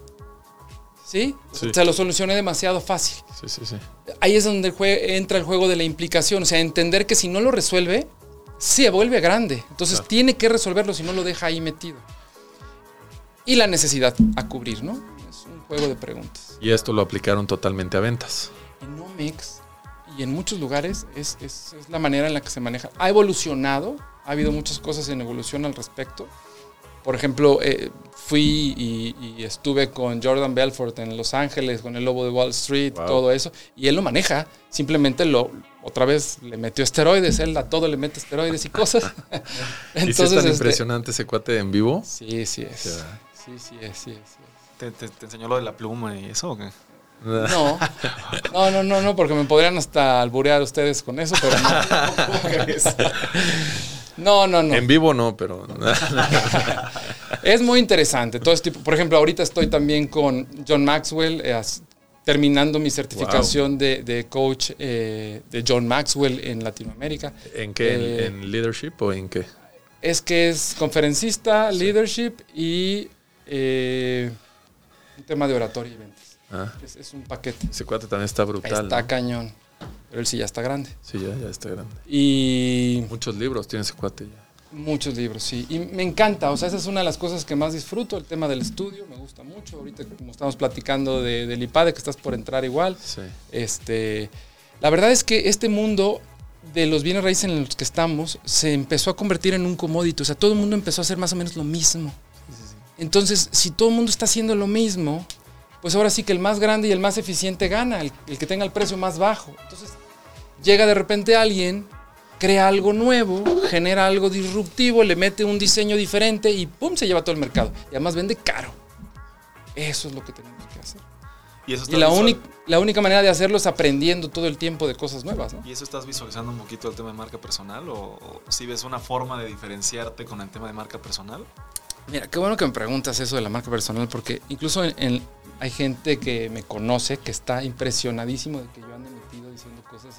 ¿Sí? 1.05 1.35
Se 1.51 1.83
lo 1.83 1.91
solucioné 1.91 2.35
demasiado 2.35 2.79
fácil. 2.79 3.17
Sí, 3.39 3.49
sí, 3.49 3.65
sí. 3.65 3.75
Ahí 4.19 4.35
es 4.35 4.43
donde 4.43 4.71
entra 5.17 5.39
el 5.39 5.43
juego 5.43 5.67
de 5.67 5.75
la 5.75 5.83
implicación, 5.83 6.43
o 6.43 6.45
sea, 6.45 6.59
entender 6.59 7.07
que 7.07 7.15
si 7.15 7.27
no 7.27 7.41
lo 7.41 7.49
resuelve, 7.49 8.07
se 8.59 8.89
vuelve 8.91 9.19
grande. 9.19 9.63
Entonces 9.71 10.03
tiene 10.07 10.35
que 10.35 10.49
resolverlo 10.49 10.93
si 10.93 11.01
no 11.01 11.11
lo 11.11 11.23
deja 11.23 11.47
ahí 11.47 11.61
metido 11.61 11.97
y 13.49 13.55
la 13.55 13.65
necesidad 13.65 14.15
a 14.35 14.47
cubrir, 14.47 14.83
¿no? 14.83 14.91
Es 15.27 15.47
un 15.47 15.59
juego 15.61 15.87
de 15.87 15.95
preguntas. 15.95 16.59
Y 16.61 16.69
esto 16.69 16.93
lo 16.93 17.01
aplicaron 17.01 17.47
totalmente 17.47 17.97
a 17.97 17.99
ventas. 17.99 18.51
En 18.79 18.99
Omex 18.99 19.61
y 20.15 20.21
en 20.21 20.31
muchos 20.31 20.59
lugares 20.59 21.07
es, 21.15 21.35
la 21.89 21.97
manera 21.97 22.27
en 22.27 22.35
la 22.35 22.41
que 22.41 22.51
se 22.51 22.59
maneja. 22.59 22.91
Ha 22.99 23.09
evolucionado, 23.09 23.95
ha 24.23 24.31
habido 24.33 24.51
muchas 24.51 24.77
cosas 24.77 25.09
en 25.09 25.21
evolución 25.21 25.65
al 25.65 25.73
respecto. 25.73 26.27
Por 27.03 27.15
ejemplo, 27.15 27.59
eh, 27.63 27.89
fui 28.13 28.75
y, 28.77 29.43
estuve 29.43 29.89
con 29.89 30.21
Jordan 30.21 30.53
Belfort 30.53 30.99
en 30.99 31.17
Los 31.17 31.33
Ángeles, 31.33 31.81
con 31.81 31.95
el 31.95 32.05
Lobo 32.05 32.25
de 32.25 32.29
Wall 32.29 32.51
Street, 32.51 32.93
todo 32.93 33.31
eso, 33.31 33.51
y 33.75 33.87
él 33.87 33.95
lo 33.95 34.03
maneja. 34.03 34.45
Simplemente 34.69 35.25
lo, 35.25 35.49
otra 35.81 36.05
vez 36.05 36.37
le 36.43 36.57
metió 36.57 36.83
esteroides, 36.83 37.39
él 37.39 37.57
a 37.57 37.67
todo 37.67 37.87
le 37.87 37.97
mete 37.97 38.19
esteroides 38.19 38.63
y 38.65 38.69
cosas. 38.69 39.11
Entonces, 39.95 40.19
¿Y 40.19 40.23
es 40.23 40.29
tan 40.29 40.37
este, 40.37 40.49
impresionante 40.51 41.09
ese 41.09 41.25
cuate 41.25 41.57
en 41.57 41.71
vivo? 41.71 42.03
Sí, 42.05 42.45
sí 42.45 42.61
es. 42.61 43.03
Sí, 43.45 43.57
sí, 43.57 43.75
sí, 43.93 44.17
¿Te, 44.77 44.91
enseñó 45.21 45.47
lo 45.47 45.55
de 45.55 45.61
la 45.61 45.75
pluma 45.75 46.15
y 46.15 46.25
eso 46.25 46.51
o 46.51 46.57
qué? 46.57 46.69
No, 47.25 47.77
no, 48.53 48.71
no, 48.71 48.83
no, 48.83 49.01
no, 49.01 49.15
porque 49.15 49.33
me 49.33 49.43
podrían 49.43 49.77
hasta 49.77 50.21
alburear 50.21 50.61
ustedes 50.61 51.03
con 51.03 51.19
eso, 51.19 51.35
pero 51.41 51.57
no. 51.59 51.69
No, 54.19 54.47
no, 54.47 54.61
no. 54.61 54.75
En 54.75 54.87
vivo 54.87 55.13
no, 55.13 55.35
pero. 55.35 55.67
es 57.43 57.61
muy 57.61 57.79
interesante. 57.79 58.39
Todo 58.39 58.53
este 58.53 58.71
tipo. 58.71 58.83
Por 58.83 58.93
ejemplo, 58.93 59.17
ahorita 59.17 59.43
estoy 59.43 59.67
también 59.67 60.07
con 60.07 60.47
John 60.67 60.83
Maxwell, 60.83 61.41
eh, 61.43 61.59
terminando 62.25 62.79
mi 62.79 62.89
certificación 62.89 63.77
de, 63.77 64.25
coach 64.29 64.71
eh, 64.77 65.41
de 65.49 65.63
John 65.65 65.87
Maxwell 65.87 66.39
en 66.43 66.63
Latinoamérica. 66.63 67.33
¿En 67.55 67.73
qué? 67.73 68.25
¿En, 68.25 68.43
eh, 68.43 68.45
leadership 68.45 68.93
o 68.99 69.13
en 69.13 69.29
qué? 69.29 69.45
Es 70.01 70.21
que 70.21 70.49
es 70.49 70.75
conferencista, 70.77 71.71
leadership 71.71 72.33
y 72.53 73.09
eh, 73.49 74.31
un 75.17 75.23
tema 75.23 75.47
de 75.47 75.53
oratoria 75.55 75.93
y 75.93 75.97
ventas. 75.97 76.37
Ah. 76.51 76.71
Es, 76.83 77.13
un 77.13 77.23
paquete. 77.23 77.67
Ese 77.69 77.85
cuate 77.85 78.07
también 78.07 78.25
está 78.25 78.43
brutal. 78.43 78.85
Está 78.85 79.05
cañón. 79.05 79.51
Pero 80.09 80.21
él 80.21 80.27
sí 80.27 80.37
ya 80.37 80.45
está 80.45 80.61
grande. 80.61 80.89
Sí, 81.01 81.19
ya, 81.19 81.35
ya 81.37 81.49
está 81.49 81.69
grande. 81.69 81.93
Y. 82.07 83.05
Muchos 83.09 83.35
libros 83.35 83.67
tiene 83.67 83.81
ese 83.81 83.93
cuate 83.93 84.25
ya. 84.25 84.49
Muchos 84.71 85.15
libros, 85.17 85.41
sí. 85.41 85.65
Y 85.67 85.79
me 85.79 86.03
encanta, 86.03 86.51
o 86.51 86.57
sea, 86.57 86.67
esa 86.67 86.77
es 86.77 86.85
una 86.85 86.99
de 86.99 87.03
las 87.03 87.17
cosas 87.17 87.43
que 87.43 87.55
más 87.55 87.73
disfruto, 87.73 88.17
el 88.17 88.25
tema 88.25 88.47
del 88.47 88.61
estudio, 88.61 89.07
me 89.09 89.15
gusta 89.15 89.41
mucho. 89.41 89.77
Ahorita, 89.77 90.05
como 90.05 90.29
estamos 90.29 90.55
platicando 90.55 91.23
de, 91.23 91.47
del 91.47 91.63
IPADE, 91.63 91.93
que 91.93 91.97
estás 91.97 92.17
por 92.17 92.35
entrar 92.35 92.63
igual. 92.65 92.95
Sí. 93.03 93.21
Este, 93.51 94.29
la 94.79 94.91
verdad 94.91 95.11
es 95.11 95.23
que 95.23 95.49
este 95.49 95.69
mundo 95.69 96.21
de 96.73 96.85
los 96.85 97.01
bienes 97.01 97.23
raíces 97.23 97.45
en 97.45 97.61
los 97.61 97.75
que 97.75 97.83
estamos 97.83 98.37
se 98.45 98.73
empezó 98.73 99.09
a 99.09 99.15
convertir 99.15 99.55
en 99.55 99.65
un 99.65 99.75
commodity. 99.75 100.21
O 100.21 100.25
sea, 100.25 100.35
todo 100.35 100.51
el 100.53 100.59
mundo 100.59 100.75
empezó 100.75 101.01
a 101.01 101.03
hacer 101.03 101.17
más 101.17 101.33
o 101.33 101.35
menos 101.35 101.55
lo 101.55 101.63
mismo. 101.63 102.13
Entonces, 102.99 103.49
si 103.51 103.71
todo 103.71 103.89
el 103.89 103.95
mundo 103.95 104.09
está 104.09 104.25
haciendo 104.25 104.55
lo 104.55 104.67
mismo, 104.67 105.25
pues 105.81 105.95
ahora 105.95 106.09
sí 106.09 106.23
que 106.23 106.33
el 106.33 106.39
más 106.39 106.59
grande 106.59 106.87
y 106.87 106.91
el 106.91 106.99
más 106.99 107.17
eficiente 107.17 107.67
gana, 107.67 108.01
el, 108.01 108.11
el 108.27 108.37
que 108.37 108.45
tenga 108.45 108.65
el 108.65 108.71
precio 108.71 108.97
más 108.97 109.17
bajo. 109.17 109.55
Entonces, 109.63 109.93
llega 110.63 110.85
de 110.85 110.93
repente 110.93 111.35
alguien 111.35 111.87
crea 112.39 112.67
algo 112.67 112.93
nuevo, 112.93 113.43
genera 113.69 114.07
algo 114.07 114.29
disruptivo, 114.29 115.03
le 115.03 115.15
mete 115.15 115.43
un 115.43 115.59
diseño 115.59 115.95
diferente 115.97 116.49
y 116.49 116.65
¡pum! 116.65 116.95
se 116.95 117.05
lleva 117.05 117.23
todo 117.23 117.33
el 117.33 117.39
mercado. 117.39 117.71
Y 117.85 117.95
además 117.95 118.15
vende 118.15 118.35
caro. 118.35 118.71
Eso 119.75 120.07
es 120.07 120.15
lo 120.15 120.23
que 120.23 120.31
tenemos 120.31 120.65
que 120.73 120.79
hacer. 120.79 121.01
Y, 121.67 121.73
eso 121.73 121.85
Y 121.91 121.97
la, 121.97 122.09
única 122.09 122.39
la 122.65 122.79
única 122.79 123.01
manera 123.01 123.21
de 123.21 123.29
hacerlo 123.29 123.57
es 123.57 123.67
aprendiendo 123.67 124.29
todo 124.29 124.47
el 124.47 124.57
tiempo 124.57 124.87
de 124.87 124.95
cosas 124.95 125.23
nuevas, 125.23 125.53
¿no? 125.53 125.61
¿Y 125.65 125.71
eso 125.71 125.83
estás 125.83 126.05
visualizando 126.05 126.51
un 126.51 126.57
poquito 126.57 126.89
el 126.89 126.95
tema 126.95 127.09
de 127.09 127.15
marca 127.15 127.37
personal? 127.37 127.87
¿O, 127.89 127.95
o 127.97 128.41
si 128.49 128.65
ves 128.65 128.83
una 128.83 128.99
forma 128.99 129.39
de 129.39 129.47
diferenciarte 129.47 130.25
con 130.25 130.41
el 130.41 130.49
tema 130.49 130.67
de 130.67 130.73
marca 130.73 130.99
personal? 130.99 131.45
Mira, 132.11 132.27
qué 132.27 132.39
bueno 132.39 132.57
que 132.57 132.65
me 132.65 132.71
preguntas 132.71 133.19
eso 133.19 133.35
de 133.35 133.41
la 133.41 133.49
marca 133.49 133.69
personal, 133.69 134.07
porque 134.07 134.41
incluso 134.49 134.81
hay 134.81 135.69
gente 135.69 136.17
que 136.17 136.49
me 136.49 136.63
conoce 136.63 137.17
que 137.17 137.31
está 137.31 137.63
impresionadísimo 137.63 138.61
de 138.61 138.67
que 138.69 138.81
yo 138.81 138.93
ande 138.93 139.09
metido 139.11 139.51
diciendo 139.51 139.83
cosas 139.89 140.15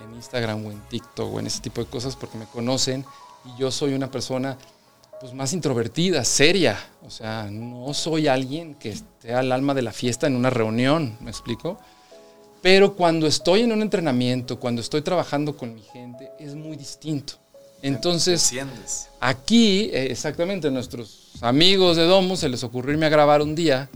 en, 0.00 0.08
en 0.08 0.14
Instagram 0.14 0.66
o 0.66 0.70
en 0.70 0.80
TikTok 0.88 1.34
o 1.34 1.40
en 1.40 1.46
ese 1.46 1.60
tipo 1.60 1.82
de 1.82 1.88
cosas, 1.88 2.16
porque 2.16 2.36
me 2.36 2.46
conocen 2.46 3.04
y 3.44 3.58
yo 3.58 3.70
soy 3.70 3.94
una 3.94 4.10
persona 4.10 4.58
pues 5.20 5.32
más 5.32 5.52
introvertida, 5.52 6.24
seria. 6.24 6.78
O 7.02 7.10
sea, 7.10 7.48
no 7.50 7.94
soy 7.94 8.28
alguien 8.28 8.74
que 8.74 8.90
esté 8.90 9.32
al 9.32 9.52
alma 9.52 9.72
de 9.72 9.82
la 9.82 9.92
fiesta 9.92 10.26
en 10.26 10.36
una 10.36 10.50
reunión, 10.50 11.16
¿me 11.20 11.30
explico? 11.30 11.78
Pero 12.60 12.94
cuando 12.94 13.26
estoy 13.26 13.62
en 13.62 13.72
un 13.72 13.80
entrenamiento, 13.80 14.58
cuando 14.58 14.80
estoy 14.82 15.02
trabajando 15.02 15.56
con 15.56 15.74
mi 15.74 15.82
gente, 15.82 16.30
es 16.38 16.54
muy 16.54 16.76
distinto. 16.76 17.34
Entonces. 17.82 18.42
Aquí, 19.20 19.90
eh, 19.92 20.08
exactamente, 20.10 20.70
nuestros 20.70 21.32
amigos 21.40 21.96
de 21.96 22.04
Domus 22.04 22.40
se 22.40 22.48
les 22.48 22.64
ocurrió 22.64 22.92
irme 22.92 23.06
a 23.06 23.10
grabar 23.10 23.42
un 23.42 23.54
día 23.54 23.88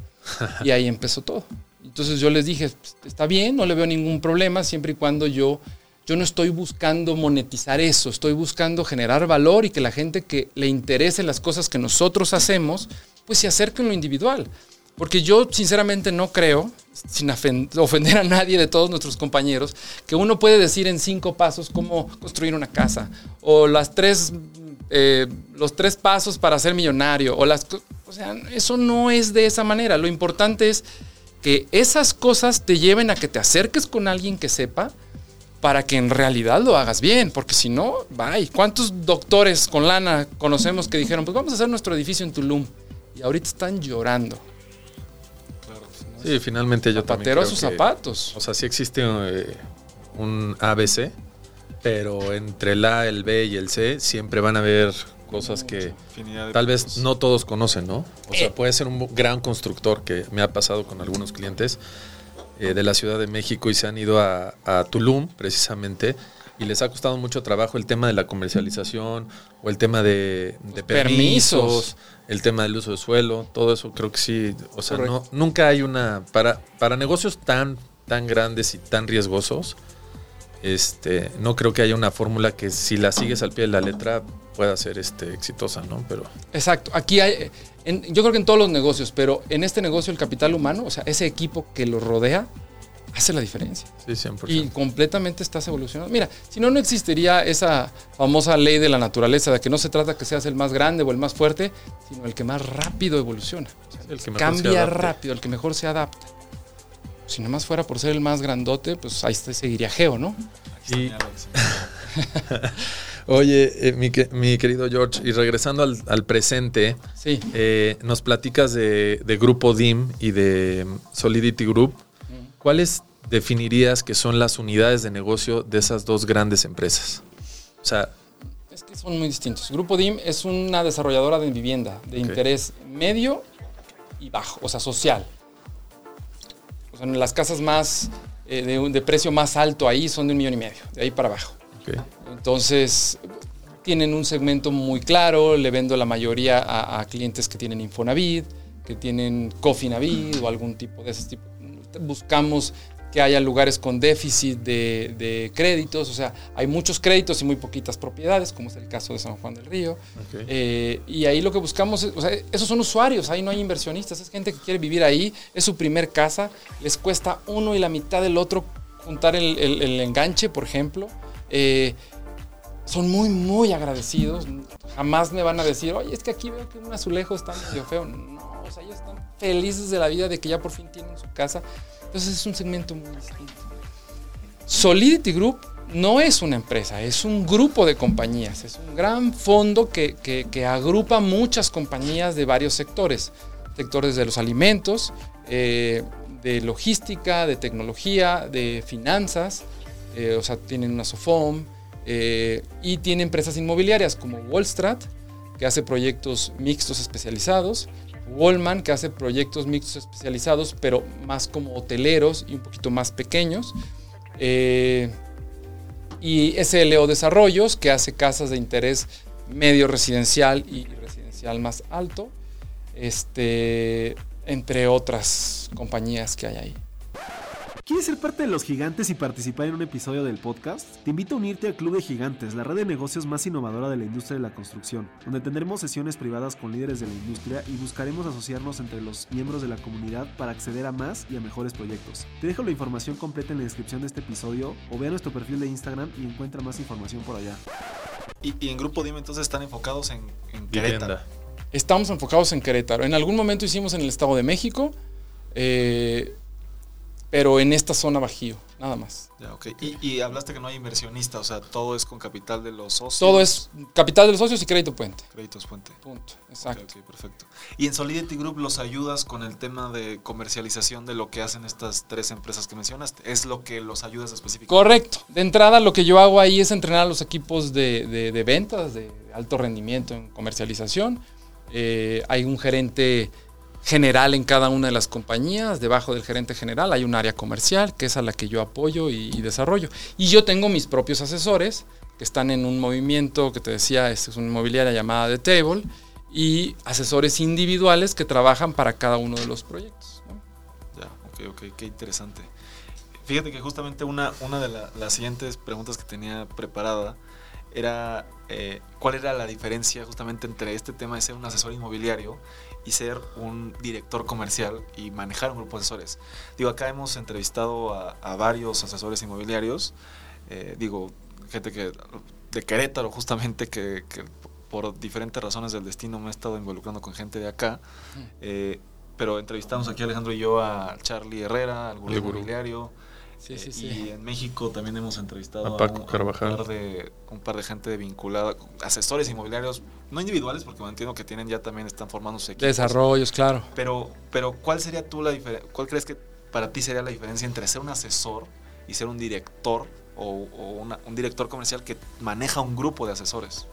y 0.65 0.71
ahí 0.71 0.87
empezó 0.87 1.23
todo. 1.23 1.45
Entonces 1.85 2.21
yo 2.21 2.31
les 2.31 2.47
dije, 2.47 2.69
"Pues, 2.69 2.97
está 3.05 3.27
bien, 3.27 3.57
no 3.57 3.67
le 3.67 3.75
veo 3.75 3.87
ningún 3.87 4.21
problema, 4.21 4.63
siempre 4.65 4.93
y 4.93 4.95
cuando 4.95 5.27
yo, 5.27 5.61
yo 6.07 6.17
no 6.17 6.25
estoy 6.25 6.51
buscando 6.51 7.17
monetizar 7.17 7.81
eso, 7.81 8.11
estoy 8.11 8.33
buscando 8.33 8.85
generar 8.85 9.27
valor 9.27 9.65
y 9.65 9.71
que 9.71 9.81
la 9.81 9.91
gente 9.91 10.23
que 10.23 10.49
le 10.55 10.67
interese 10.69 11.23
las 11.23 11.41
cosas 11.41 11.69
que 11.69 11.79
nosotros 11.79 12.35
hacemos, 12.35 12.89
pues 13.27 13.39
se 13.39 13.49
acerque 13.49 13.83
en 13.83 13.89
lo 13.89 13.95
individual. 13.95 14.47
Porque 15.01 15.23
yo 15.23 15.49
sinceramente 15.51 16.13
no 16.13 16.31
creo, 16.31 16.71
sin 16.93 17.31
ofen- 17.31 17.75
ofender 17.79 18.19
a 18.19 18.23
nadie 18.23 18.59
de 18.59 18.67
todos 18.67 18.91
nuestros 18.91 19.17
compañeros, 19.17 19.75
que 20.07 20.15
uno 20.15 20.39
puede 20.39 20.59
decir 20.59 20.87
en 20.87 20.99
cinco 20.99 21.39
pasos 21.39 21.71
cómo 21.73 22.07
construir 22.19 22.55
una 22.55 22.67
casa, 22.67 23.09
o 23.41 23.67
las 23.67 23.95
tres, 23.95 24.35
eh, 24.91 25.27
los 25.55 25.75
tres 25.75 25.97
pasos 25.97 26.37
para 26.37 26.59
ser 26.59 26.75
millonario, 26.75 27.35
o 27.35 27.47
las, 27.47 27.67
o 28.07 28.13
sea, 28.13 28.35
eso 28.53 28.77
no 28.77 29.11
es 29.11 29.33
de 29.33 29.47
esa 29.47 29.65
manera. 29.65 29.97
Lo 29.97 30.07
importante 30.07 30.69
es 30.69 30.85
que 31.41 31.67
esas 31.73 32.13
cosas 32.13 32.67
te 32.67 32.79
lleven 32.79 33.09
a 33.09 33.15
que 33.15 33.27
te 33.27 33.39
acerques 33.39 33.87
con 33.87 34.07
alguien 34.07 34.37
que 34.37 34.51
sepa 34.51 34.93
para 35.63 35.83
que 35.83 35.97
en 35.97 36.11
realidad 36.11 36.61
lo 36.61 36.77
hagas 36.77 37.01
bien, 37.01 37.31
porque 37.31 37.55
si 37.55 37.71
no, 37.71 37.95
bye. 38.11 38.51
¿Cuántos 38.51 39.07
doctores 39.07 39.67
con 39.67 39.89
lana 39.89 40.29
conocemos 40.37 40.89
que 40.89 40.99
dijeron, 40.99 41.25
pues 41.25 41.35
vamos 41.35 41.53
a 41.53 41.55
hacer 41.55 41.71
nuestro 41.71 41.95
edificio 41.95 42.27
en 42.27 42.33
Tulum? 42.33 42.67
Y 43.17 43.23
ahorita 43.23 43.49
están 43.49 43.81
llorando. 43.81 44.39
Sí, 46.23 46.39
finalmente 46.41 46.93
yo 46.93 47.03
también 47.05 47.25
Zapatero 47.35 47.41
a 47.41 47.45
creo 47.45 47.51
sus 47.51 47.61
que- 47.61 47.71
zapatos. 47.71 48.37
O 48.37 48.41
sea, 48.41 48.55
sí 48.55 48.67
existe 48.67 49.03
eh, 49.05 49.57
un 50.19 50.57
ABC, 50.61 51.11
pero 51.83 52.33
entre 52.33 52.73
el 52.73 52.85
A, 52.85 53.07
el 53.07 53.25
B 53.25 53.45
y 53.47 53.57
el 53.57 53.69
C 53.69 54.01
siempre 54.01 54.41
van 54.41 54.57
a 54.57 54.61
haber 54.61 54.93
cosas 55.31 55.63
que 55.65 55.95
tal 56.53 56.67
vez 56.67 56.99
no 56.99 57.17
todos 57.17 57.45
conocen, 57.45 57.87
¿no? 57.87 57.99
O 58.29 58.35
Eh. 58.35 58.39
sea, 58.39 58.55
puede 58.55 58.73
ser 58.73 58.89
un 58.89 59.09
gran 59.15 59.41
constructor 59.41 60.03
que 60.05 60.27
me 60.33 60.43
ha 60.43 60.53
pasado 60.53 60.85
con 60.85 61.01
algunos 61.01 61.33
clientes 61.33 61.79
eh, 62.59 62.75
de 62.75 62.83
la 62.83 62.93
Ciudad 62.95 63.19
de 63.19 63.27
México 63.29 63.71
y 63.71 63.75
se 63.75 63.87
han 63.87 63.97
ido 63.97 64.21
a, 64.21 64.55
a 64.67 64.85
Tulum 64.85 65.29
precisamente 65.29 66.17
y 66.61 66.67
les 66.67 66.81
ha 66.83 66.89
costado 66.89 67.17
mucho 67.17 67.43
trabajo 67.43 67.77
el 67.79 67.87
tema 67.87 68.07
de 68.07 68.13
la 68.13 68.27
comercialización 68.29 69.27
o 69.63 69.71
el 69.71 69.79
tema 69.79 70.03
de, 70.05 70.57
de 70.75 70.83
Permisos. 70.85 71.61
permisos, 71.61 71.97
el 72.29 72.43
tema 72.43 72.63
del 72.63 72.77
uso 72.77 72.93
de 72.93 72.97
suelo, 72.99 73.47
todo 73.53 73.73
eso 73.73 73.91
creo 73.93 74.13
que 74.13 74.19
sí, 74.19 74.55
o 74.77 74.83
sea, 74.83 74.99
no, 74.99 75.25
nunca 75.33 75.67
hay 75.69 75.83
una 75.83 76.23
para 76.33 76.61
para 76.79 76.97
negocios 76.97 77.39
tan 77.39 77.77
tan 78.07 78.27
grandes 78.27 78.75
y 78.75 78.79
tan 78.79 79.09
riesgosos. 79.09 79.77
Este, 80.63 81.31
no 81.41 81.57
creo 81.57 81.73
que 81.73 81.81
haya 81.81 81.95
una 81.95 82.11
fórmula 82.11 82.53
que 82.53 82.69
si 82.69 82.99
la 82.99 83.13
sigues 83.13 83.43
al 83.43 83.51
pie 83.53 83.63
de 83.63 83.69
la 83.69 83.81
letra 83.81 84.23
pueda 84.55 84.77
ser 84.77 84.99
este, 84.99 85.33
exitosa, 85.33 85.81
¿no? 85.89 86.05
Pero 86.07 86.25
Exacto. 86.53 86.91
Aquí 86.93 87.21
hay, 87.21 87.51
en- 87.87 88.03
yo 88.13 88.23
creo 88.23 88.33
que 88.33 88.39
en 88.39 88.45
todos 88.45 88.59
los 88.59 88.69
negocios, 88.69 89.11
pero 89.11 89.43
en 89.49 89.65
este 89.65 89.81
negocio 89.81 90.11
el 90.13 90.19
capital 90.19 90.53
humano, 90.55 90.83
o 90.85 90.91
sea, 90.91 91.03
ese 91.07 91.25
equipo 91.25 91.65
que 91.73 91.87
lo 91.87 91.99
rodea, 91.99 92.47
hace 93.15 93.33
la 93.33 93.41
diferencia. 93.41 93.87
sí, 94.07 94.13
100%. 94.13 94.45
Y 94.49 94.69
completamente 94.69 95.43
estás 95.43 95.67
evolucionando. 95.69 96.13
Mira, 96.13 96.29
si 96.49 96.61
no, 96.61 96.71
no 96.71 96.79
existiría 96.79 97.45
esa 97.45 97.91
famosa 98.17 98.57
ley 98.57 98.79
de 98.79 98.89
la 98.89 98.99
naturaleza 98.99 99.51
de 99.53 99.61
que 99.61 99.69
no 99.71 99.79
se 99.79 99.89
trata 99.89 100.17
que 100.17 100.25
seas 100.25 100.47
el 100.47 100.55
más 100.55 100.73
grande 100.73 101.03
o 101.03 101.11
el 101.11 101.17
más 101.17 101.35
fuerte, 101.35 101.73
sino 102.09 102.25
el 102.27 102.35
que 102.35 102.45
más 102.45 102.65
rápido 102.65 103.19
evoluciona. 103.19 103.69
O 103.89 103.93
sea, 103.93 104.01
el 104.09 104.19
que 104.21 104.31
mejor 104.31 104.57
se 104.57 104.63
cambia 104.63 104.87
rápido, 104.87 105.35
el 105.35 105.41
que 105.41 105.49
mejor 105.49 105.75
se 105.75 105.87
adapta. 105.87 106.27
Si 107.27 107.43
nomás 107.43 107.65
fuera 107.67 107.85
por 107.85 107.99
ser 107.99 108.11
el 108.11 108.21
más 108.21 108.43
grandote, 108.43 108.97
pues 108.97 109.23
ahí 109.25 109.35
te 109.35 109.55
seguiría 109.55 109.89
Geo, 109.89 110.19
¿no? 110.19 110.35
Aquí 110.83 110.95
Y- 111.03 111.07
está. 111.07 111.27
Oye, 113.27 113.89
eh, 113.89 113.93
mi, 113.93 114.11
mi 114.33 114.59
querido 114.59 114.89
George, 114.91 115.21
y 115.25 115.31
regresando 115.33 115.83
al, 115.85 115.97
al 116.09 116.25
presente, 116.25 116.97
Sí. 117.15 117.39
eh, 117.55 117.97
nos 118.03 118.23
platicas 118.23 118.73
de, 118.73 119.21
de 119.25 119.37
Grupo 119.37 119.73
DIM 119.75 120.09
y 120.19 120.33
de 120.33 120.87
Solidity 121.13 121.65
Group. 121.67 121.95
¿Cuáles 122.61 123.03
definirías 123.31 124.03
que 124.03 124.15
son 124.15 124.39
las 124.39 124.59
unidades 124.59 125.03
de 125.03 125.11
negocio 125.11 125.63
de 125.63 125.79
esas 125.79 126.05
dos 126.05 126.27
grandes 126.27 126.67
empresas? 126.67 127.23
O 127.81 127.85
sea, 127.85 128.11
Es 128.71 128.85
que 128.85 128.95
son 128.95 129.19
muy 129.19 129.29
distintos. 129.29 129.71
Grupo 129.71 129.97
DIM 129.97 130.19
es 130.23 130.45
una 130.45 130.85
desarrolladora 130.85 131.39
de 131.39 131.51
vivienda 131.51 131.99
de 132.07 132.19
interés 132.19 132.75
medio 132.87 133.43
y 134.21 134.29
bajo, 134.29 134.61
o 134.63 134.69
sea, 134.69 134.79
social. 134.79 135.25
O 136.93 136.99
sea, 136.99 137.07
las 137.07 137.33
casas 137.33 137.63
más 137.63 138.11
eh, 138.47 138.63
de, 138.63 139.01
precio 139.01 139.33
más 139.33 139.57
alto 139.57 139.89
ahí 139.89 140.11
son 140.11 140.27
de 140.27 140.33
un 140.33 140.39
millón 140.39 140.53
y 140.53 140.59
medio, 140.59 140.83
de 140.93 141.03
ahí 141.03 141.11
para 141.11 141.29
abajo. 141.29 141.55
Entonces, 142.31 143.19
tienen 143.83 144.13
un 144.13 144.27
segmento 144.27 144.71
muy 144.71 145.01
claro, 145.01 145.57
le 145.57 145.71
vendo 145.71 145.97
la 145.97 146.05
mayoría 146.05 146.59
a, 146.59 147.01
a 147.01 147.05
clientes 147.07 147.49
que 147.49 147.57
tienen 147.57 147.81
Infonavit, 147.81 148.45
que 148.85 148.97
tienen 148.97 149.51
Cofinavit 149.61 150.43
o 150.43 150.49
algún 150.49 150.75
tipo 150.75 151.03
de 151.03 151.11
ese 151.11 151.25
tipo. 151.27 151.43
Buscamos 152.01 152.75
que 153.13 153.21
haya 153.21 153.41
lugares 153.41 153.81
con 153.81 153.99
déficit 153.99 154.61
de, 154.61 155.13
de 155.19 155.51
créditos, 155.53 156.09
o 156.09 156.15
sea, 156.15 156.33
hay 156.55 156.69
muchos 156.69 157.01
créditos 157.01 157.43
y 157.43 157.45
muy 157.45 157.57
poquitas 157.57 157.99
propiedades, 157.99 158.53
como 158.53 158.69
es 158.69 158.77
el 158.77 158.87
caso 158.87 159.13
de 159.15 159.19
San 159.19 159.37
Juan 159.37 159.55
del 159.55 159.67
Río. 159.67 159.97
Eh, 160.47 161.01
y 161.09 161.27
ahí 161.27 161.41
lo 161.41 161.51
que 161.51 161.59
buscamos, 161.59 162.05
es, 162.05 162.13
o 162.17 162.21
sea, 162.21 162.31
esos 162.53 162.69
son 162.69 162.79
usuarios, 162.79 163.29
ahí 163.29 163.43
no 163.43 163.51
hay 163.51 163.59
inversionistas, 163.59 164.21
es 164.21 164.31
gente 164.31 164.53
que 164.53 164.61
quiere 164.61 164.79
vivir 164.79 165.03
ahí, 165.03 165.35
es 165.55 165.65
su 165.65 165.75
primer 165.75 166.11
casa, 166.11 166.51
les 166.81 166.97
cuesta 166.97 167.41
uno 167.49 167.75
y 167.75 167.81
la 167.81 167.89
mitad 167.89 168.23
del 168.23 168.37
otro 168.39 168.65
juntar 169.05 169.35
el, 169.35 169.59
el- 169.59 169.83
el 169.83 170.01
enganche, 170.01 170.49
por 170.49 170.63
ejemplo. 170.63 171.09
Eh, 171.51 171.95
son 172.85 173.09
muy, 173.11 173.29
muy 173.29 173.73
agradecidos. 173.73 174.47
Jamás 174.97 175.33
me 175.33 175.43
van 175.43 175.59
a 175.61 175.65
decir, 175.65 175.95
oye, 175.95 176.13
es 176.15 176.23
que 176.23 176.31
aquí 176.33 176.51
veo 176.51 176.69
que 176.69 176.79
un 176.79 176.93
azulejo 176.93 177.35
está 177.35 177.55
medio 177.71 177.85
feo. 177.85 178.05
No, 178.05 178.50
o 178.71 178.73
sea, 178.73 178.83
ellos 178.83 178.97
están 178.97 179.17
felices 179.39 179.91
de 179.91 179.99
la 179.99 180.09
vida 180.09 180.29
de 180.29 180.39
que 180.39 180.49
ya 180.49 180.61
por 180.61 180.71
fin 180.71 180.87
tienen 180.93 181.17
su 181.19 181.27
casa. 181.35 181.63
Entonces 182.05 182.35
es 182.35 182.47
un 182.47 182.55
segmento 182.55 182.95
muy 182.95 183.15
distinto. 183.15 183.53
Solidity 184.67 185.33
Group 185.33 185.59
no 185.93 186.21
es 186.21 186.43
una 186.43 186.57
empresa, 186.57 187.03
es 187.03 187.25
un 187.25 187.45
grupo 187.47 187.85
de 187.85 187.97
compañías, 187.97 188.65
es 188.65 188.79
un 188.89 188.95
gran 188.95 189.35
fondo 189.35 189.89
que, 189.89 190.15
que- 190.15 190.67
agrupa 190.67 191.19
muchas 191.19 191.71
compañías 191.71 192.37
de 192.37 192.45
varios 192.45 192.75
sectores, 192.75 193.33
sectores 193.77 194.15
de 194.15 194.25
los 194.25 194.39
alimentos, 194.39 195.13
eh, 195.49 196.05
de 196.43 196.61
logística, 196.61 197.47
de 197.49 197.57
tecnología, 197.57 198.49
de 198.51 198.85
finanzas, 198.87 199.65
eh, 200.15 200.37
o 200.39 200.43
sea, 200.43 200.57
tienen 200.57 200.93
una 200.93 201.05
Sofom, 201.05 201.65
eh, 202.07 202.63
y 202.83 202.99
tiene 202.99 203.25
empresas 203.25 203.57
inmobiliarias 203.57 204.15
como 204.15 204.39
Wallstrat, 204.39 205.03
que 205.59 205.67
hace 205.67 205.83
proyectos 205.83 206.53
mixtos 206.59 207.01
especializados, 207.01 207.89
Wallman, 208.31 208.83
que 208.83 208.93
hace 208.93 209.11
proyectos 209.11 209.67
mixtos 209.67 209.97
especializados, 209.97 210.77
pero 210.81 211.03
más 211.27 211.49
como 211.49 211.75
hoteleros 211.75 212.47
y 212.49 212.55
un 212.55 212.61
poquito 212.61 212.91
más 212.91 213.13
pequeños. 213.13 213.75
Eh, 214.39 215.11
y 216.21 216.55
SLO 216.63 217.07
Desarrollos, 217.07 217.77
que 217.77 217.91
hace 217.91 218.13
casas 218.13 218.51
de 218.51 218.57
interés 218.57 219.07
medio 219.49 219.87
residencial 219.87 220.65
y 220.69 220.85
residencial 220.85 221.59
más 221.61 221.83
alto, 221.91 222.29
este, 222.95 224.15
entre 224.47 224.87
otras 224.87 225.71
compañías 225.75 226.37
que 226.37 226.47
hay 226.47 226.57
ahí. 226.57 226.75
¿Quieres 227.85 228.07
ser 228.07 228.19
parte 228.19 228.43
de 228.43 228.49
los 228.49 228.63
gigantes 228.63 229.11
y 229.11 229.15
participar 229.15 229.67
en 229.67 229.75
un 229.75 229.83
episodio 229.83 230.23
del 230.23 230.39
podcast? 230.39 231.03
Te 231.03 231.11
invito 231.11 231.35
a 231.35 231.39
unirte 231.39 231.67
al 231.67 231.75
Club 231.75 231.97
de 231.97 232.03
Gigantes, 232.03 232.55
la 232.55 232.63
red 232.63 232.77
de 232.77 232.85
negocios 232.85 233.27
más 233.27 233.47
innovadora 233.47 233.89
de 233.89 233.97
la 233.97 234.05
industria 234.05 234.37
de 234.37 234.43
la 234.43 234.55
construcción, 234.55 235.09
donde 235.25 235.41
tendremos 235.41 235.81
sesiones 235.81 236.17
privadas 236.17 236.57
con 236.57 236.73
líderes 236.73 237.01
de 237.01 237.07
la 237.07 237.13
industria 237.13 237.65
y 237.67 237.77
buscaremos 237.77 238.27
asociarnos 238.27 238.81
entre 238.81 239.01
los 239.01 239.27
miembros 239.31 239.63
de 239.63 239.69
la 239.69 239.77
comunidad 239.77 240.27
para 240.37 240.53
acceder 240.53 240.87
a 240.87 240.93
más 240.93 241.27
y 241.31 241.37
a 241.37 241.41
mejores 241.41 241.73
proyectos. 241.73 242.27
Te 242.41 242.47
dejo 242.47 242.63
la 242.63 242.71
información 242.71 243.17
completa 243.17 243.53
en 243.53 243.59
la 243.59 243.65
descripción 243.65 244.03
de 244.03 244.09
este 244.09 244.21
episodio 244.21 244.75
o 244.91 244.99
ve 244.99 245.09
a 245.09 245.11
nuestro 245.11 245.33
perfil 245.33 245.61
de 245.61 245.67
Instagram 245.67 246.11
y 246.19 246.25
encuentra 246.25 246.61
más 246.61 246.79
información 246.79 247.23
por 247.23 247.37
allá. 247.37 247.57
Y, 248.43 248.55
y 248.61 248.69
en 248.69 248.77
Grupo 248.77 249.03
DIM 249.03 249.17
entonces 249.17 249.43
están 249.43 249.63
enfocados 249.63 250.11
en, 250.11 250.21
en. 250.53 250.69
Querétaro. 250.69 251.19
Estamos 251.73 252.11
enfocados 252.11 252.53
en 252.53 252.61
Querétaro. 252.61 253.05
En 253.05 253.15
algún 253.15 253.37
momento 253.37 253.65
hicimos 253.65 253.95
en 253.95 254.03
el 254.03 254.09
Estado 254.09 254.37
de 254.37 254.43
México, 254.43 254.93
eh, 255.55 256.37
pero 257.31 257.61
en 257.61 257.73
esta 257.73 257.95
zona 257.95 258.19
bajío, 258.19 258.57
nada 258.79 258.97
más. 258.97 259.31
Ya, 259.39 259.55
ok. 259.55 259.69
Y, 259.81 259.97
y 260.07 260.21
hablaste 260.21 260.53
que 260.53 260.61
no 260.61 260.67
hay 260.69 260.77
inversionista, 260.77 261.39
o 261.39 261.45
sea, 261.45 261.61
todo 261.61 261.95
es 261.97 262.05
con 262.05 262.19
capital 262.19 262.63
de 262.65 262.73
los 262.73 262.95
socios. 262.95 263.19
Todo 263.21 263.41
es 263.41 263.71
capital 263.95 264.27
de 264.27 264.33
los 264.33 264.39
socios 264.41 264.61
y 264.61 264.67
crédito 264.67 264.95
puente. 264.95 265.25
Créditos 265.33 265.67
Puente. 265.67 265.93
Punto. 266.03 266.35
Exacto. 266.51 266.83
ok, 266.99 267.05
perfecto. 267.07 267.47
Y 267.79 267.87
en 267.87 267.95
Solidity 267.95 268.37
Group 268.37 268.59
los 268.59 268.79
ayudas 268.79 269.25
con 269.25 269.43
el 269.43 269.57
tema 269.57 269.91
de 269.93 270.19
comercialización 270.23 271.07
de 271.07 271.15
lo 271.15 271.31
que 271.31 271.41
hacen 271.41 271.65
estas 271.65 272.05
tres 272.09 272.31
empresas 272.33 272.67
que 272.69 272.75
mencionaste. 272.75 273.31
Es 273.31 273.47
lo 273.47 273.63
que 273.65 273.81
los 273.81 274.03
ayudas 274.05 274.33
específicamente. 274.33 274.69
Correcto. 274.75 275.19
De 275.29 275.41
entrada, 275.41 275.79
lo 275.81 275.93
que 275.93 276.05
yo 276.05 276.19
hago 276.19 276.41
ahí 276.41 276.61
es 276.61 276.71
entrenar 276.73 277.03
a 277.03 277.09
los 277.09 277.21
equipos 277.23 277.73
de, 277.73 278.07
de- 278.09 278.33
de 278.33 278.45
ventas 278.45 278.93
de 278.95 279.11
alto 279.33 279.57
rendimiento 279.57 280.15
en 280.15 280.29
comercialización. 280.31 281.21
Eh, 281.73 282.23
hay 282.29 282.45
un 282.45 282.59
gerente 282.59 283.31
general 283.83 284.35
en 284.35 284.45
cada 284.45 284.69
una 284.69 284.89
de 284.89 284.93
las 284.93 285.09
compañías. 285.09 285.81
Debajo 285.81 286.15
del 286.15 286.23
gerente 286.23 286.55
general 286.55 286.93
hay 286.93 287.05
un 287.05 287.15
área 287.15 287.35
comercial, 287.35 287.95
que 287.95 288.07
es 288.07 288.17
a 288.17 288.23
la 288.23 288.33
que 288.33 288.49
yo 288.49 288.61
apoyo 288.61 289.11
y, 289.11 289.31
desarrollo. 289.43 289.89
Y 290.17 290.27
yo 290.29 290.45
tengo 290.45 290.69
mis 290.69 290.87
propios 290.87 291.21
asesores, 291.21 291.87
que 292.19 292.25
están 292.25 292.51
en 292.51 292.67
un 292.67 292.81
movimiento 292.81 293.53
que 293.53 293.61
te 293.61 293.71
decía, 293.71 294.11
es 294.11 294.29
una 294.37 294.47
inmobiliaria 294.47 294.93
llamada 294.93 295.29
The 295.29 295.39
Table, 295.39 295.83
y 296.33 296.77
asesores 296.85 297.41
individuales 297.41 298.15
que 298.15 298.25
trabajan 298.25 298.73
para 298.73 298.93
cada 298.93 299.17
uno 299.17 299.37
de 299.37 299.47
los 299.47 299.65
proyectos. 299.65 300.23
Ya, 300.97 301.09
ok, 301.33 301.51
ok, 301.51 301.77
qué 301.77 301.87
interesante. 301.87 302.43
Fíjate 303.25 303.51
que 303.51 303.61
justamente 303.61 304.05
una, 304.05 304.33
una 304.41 304.61
de 304.61 304.69
la- 304.69 304.91
las 304.99 305.13
siguientes 305.13 305.57
preguntas 305.57 305.97
que 305.97 306.05
tenía 306.05 306.47
preparada 306.47 307.17
era 307.73 308.27
eh, 308.49 308.81
cuál 308.99 309.15
era 309.15 309.33
la 309.33 309.47
diferencia 309.47 310.05
justamente 310.05 310.47
entre 310.47 310.75
este 310.75 310.93
tema 310.93 311.15
de 311.15 311.23
ser 311.23 311.37
un 311.37 311.45
asesor 311.45 311.73
inmobiliario 311.73 312.39
y 312.85 312.93
ser 312.93 313.21
un 313.37 313.75
director 313.83 314.25
comercial 314.27 314.83
y 314.97 315.11
manejar 315.11 315.51
un 315.51 315.59
grupo 315.59 315.77
de 315.77 315.83
asesores. 315.83 316.19
Digo, 316.57 316.71
acá 316.71 316.89
hemos 316.89 317.17
entrevistado 317.17 317.95
a, 317.95 318.17
a 318.23 318.37
varios 318.37 318.83
asesores 318.85 319.23
inmobiliarios, 319.23 319.95
eh, 320.49 320.77
digo, 320.79 321.11
gente 321.51 321.73
que 321.73 321.93
de 322.51 322.63
Querétaro 322.63 323.11
justamente 323.11 323.69
que, 323.69 324.05
que 324.09 324.25
por 324.71 324.99
diferentes 324.99 325.43
razones 325.43 325.73
del 325.73 325.85
destino 325.85 326.19
me 326.19 326.29
he 326.29 326.31
estado 326.31 326.57
involucrando 326.57 327.01
con 327.01 327.13
gente 327.13 327.39
de 327.39 327.49
acá. 327.49 327.81
Eh, 328.41 328.81
pero 329.17 329.39
entrevistamos 329.39 329.89
aquí 329.89 330.03
Alejandro 330.03 330.33
y 330.33 330.39
yo 330.39 330.61
a 330.61 330.97
Charlie 331.03 331.43
Herrera, 331.43 331.91
al 331.91 331.99
gurú 331.99 332.23
gurú. 332.23 332.91
Inmobiliario. 333.41 333.49
Sí, 333.49 333.55
eh, 333.55 333.59
sí, 333.59 333.73
sí. 333.73 333.87
Y 334.07 334.11
en 334.11 334.23
México 334.23 334.71
también 334.71 334.97
hemos 334.97 335.19
entrevistado 335.19 335.67
A 335.67 335.77
Paco 335.77 336.01
un, 336.01 336.07
Carvajal. 336.07 336.51
un 336.53 336.57
par 336.57 336.67
de 336.67 337.13
un 337.31 337.41
par 337.41 337.57
de 337.57 337.63
gente 337.63 337.97
vinculada, 337.97 338.57
asesores 338.83 339.29
inmobiliarios, 339.29 339.83
no 340.11 340.21
individuales, 340.21 340.65
porque 340.65 340.83
me 340.83 340.89
entiendo 340.89 341.15
que 341.15 341.25
tienen 341.25 341.49
ya 341.49 341.61
también 341.61 341.87
están 341.87 342.09
formando 342.11 342.39
sus 342.39 342.51
equipos. 342.51 342.67
Desarrollos, 342.69 343.33
claro. 343.33 343.63
Pero, 343.75 344.11
pero 344.31 344.53
¿cuál 344.53 344.81
sería 344.81 345.09
tú 345.09 345.23
la 345.23 345.31
diferencia? 345.31 345.69
¿Cuál 345.73 345.87
crees 345.89 346.05
que 346.05 346.17
para 346.53 346.73
ti 346.73 346.83
sería 346.83 347.03
la 347.03 347.11
diferencia 347.11 347.47
entre 347.47 347.67
ser 347.69 347.81
un 347.81 347.89
asesor 347.89 348.45
y 348.89 348.95
ser 348.95 349.07
un 349.07 349.17
director 349.19 349.87
o, 350.17 350.49
o 350.53 350.71
una- 350.73 350.99
un 351.07 351.15
director 351.15 351.49
comercial 351.49 351.85
que 351.85 351.97
maneja 352.21 352.61
un 352.61 352.75
grupo 352.77 353.07
de 353.07 353.13
asesores? 353.13 353.67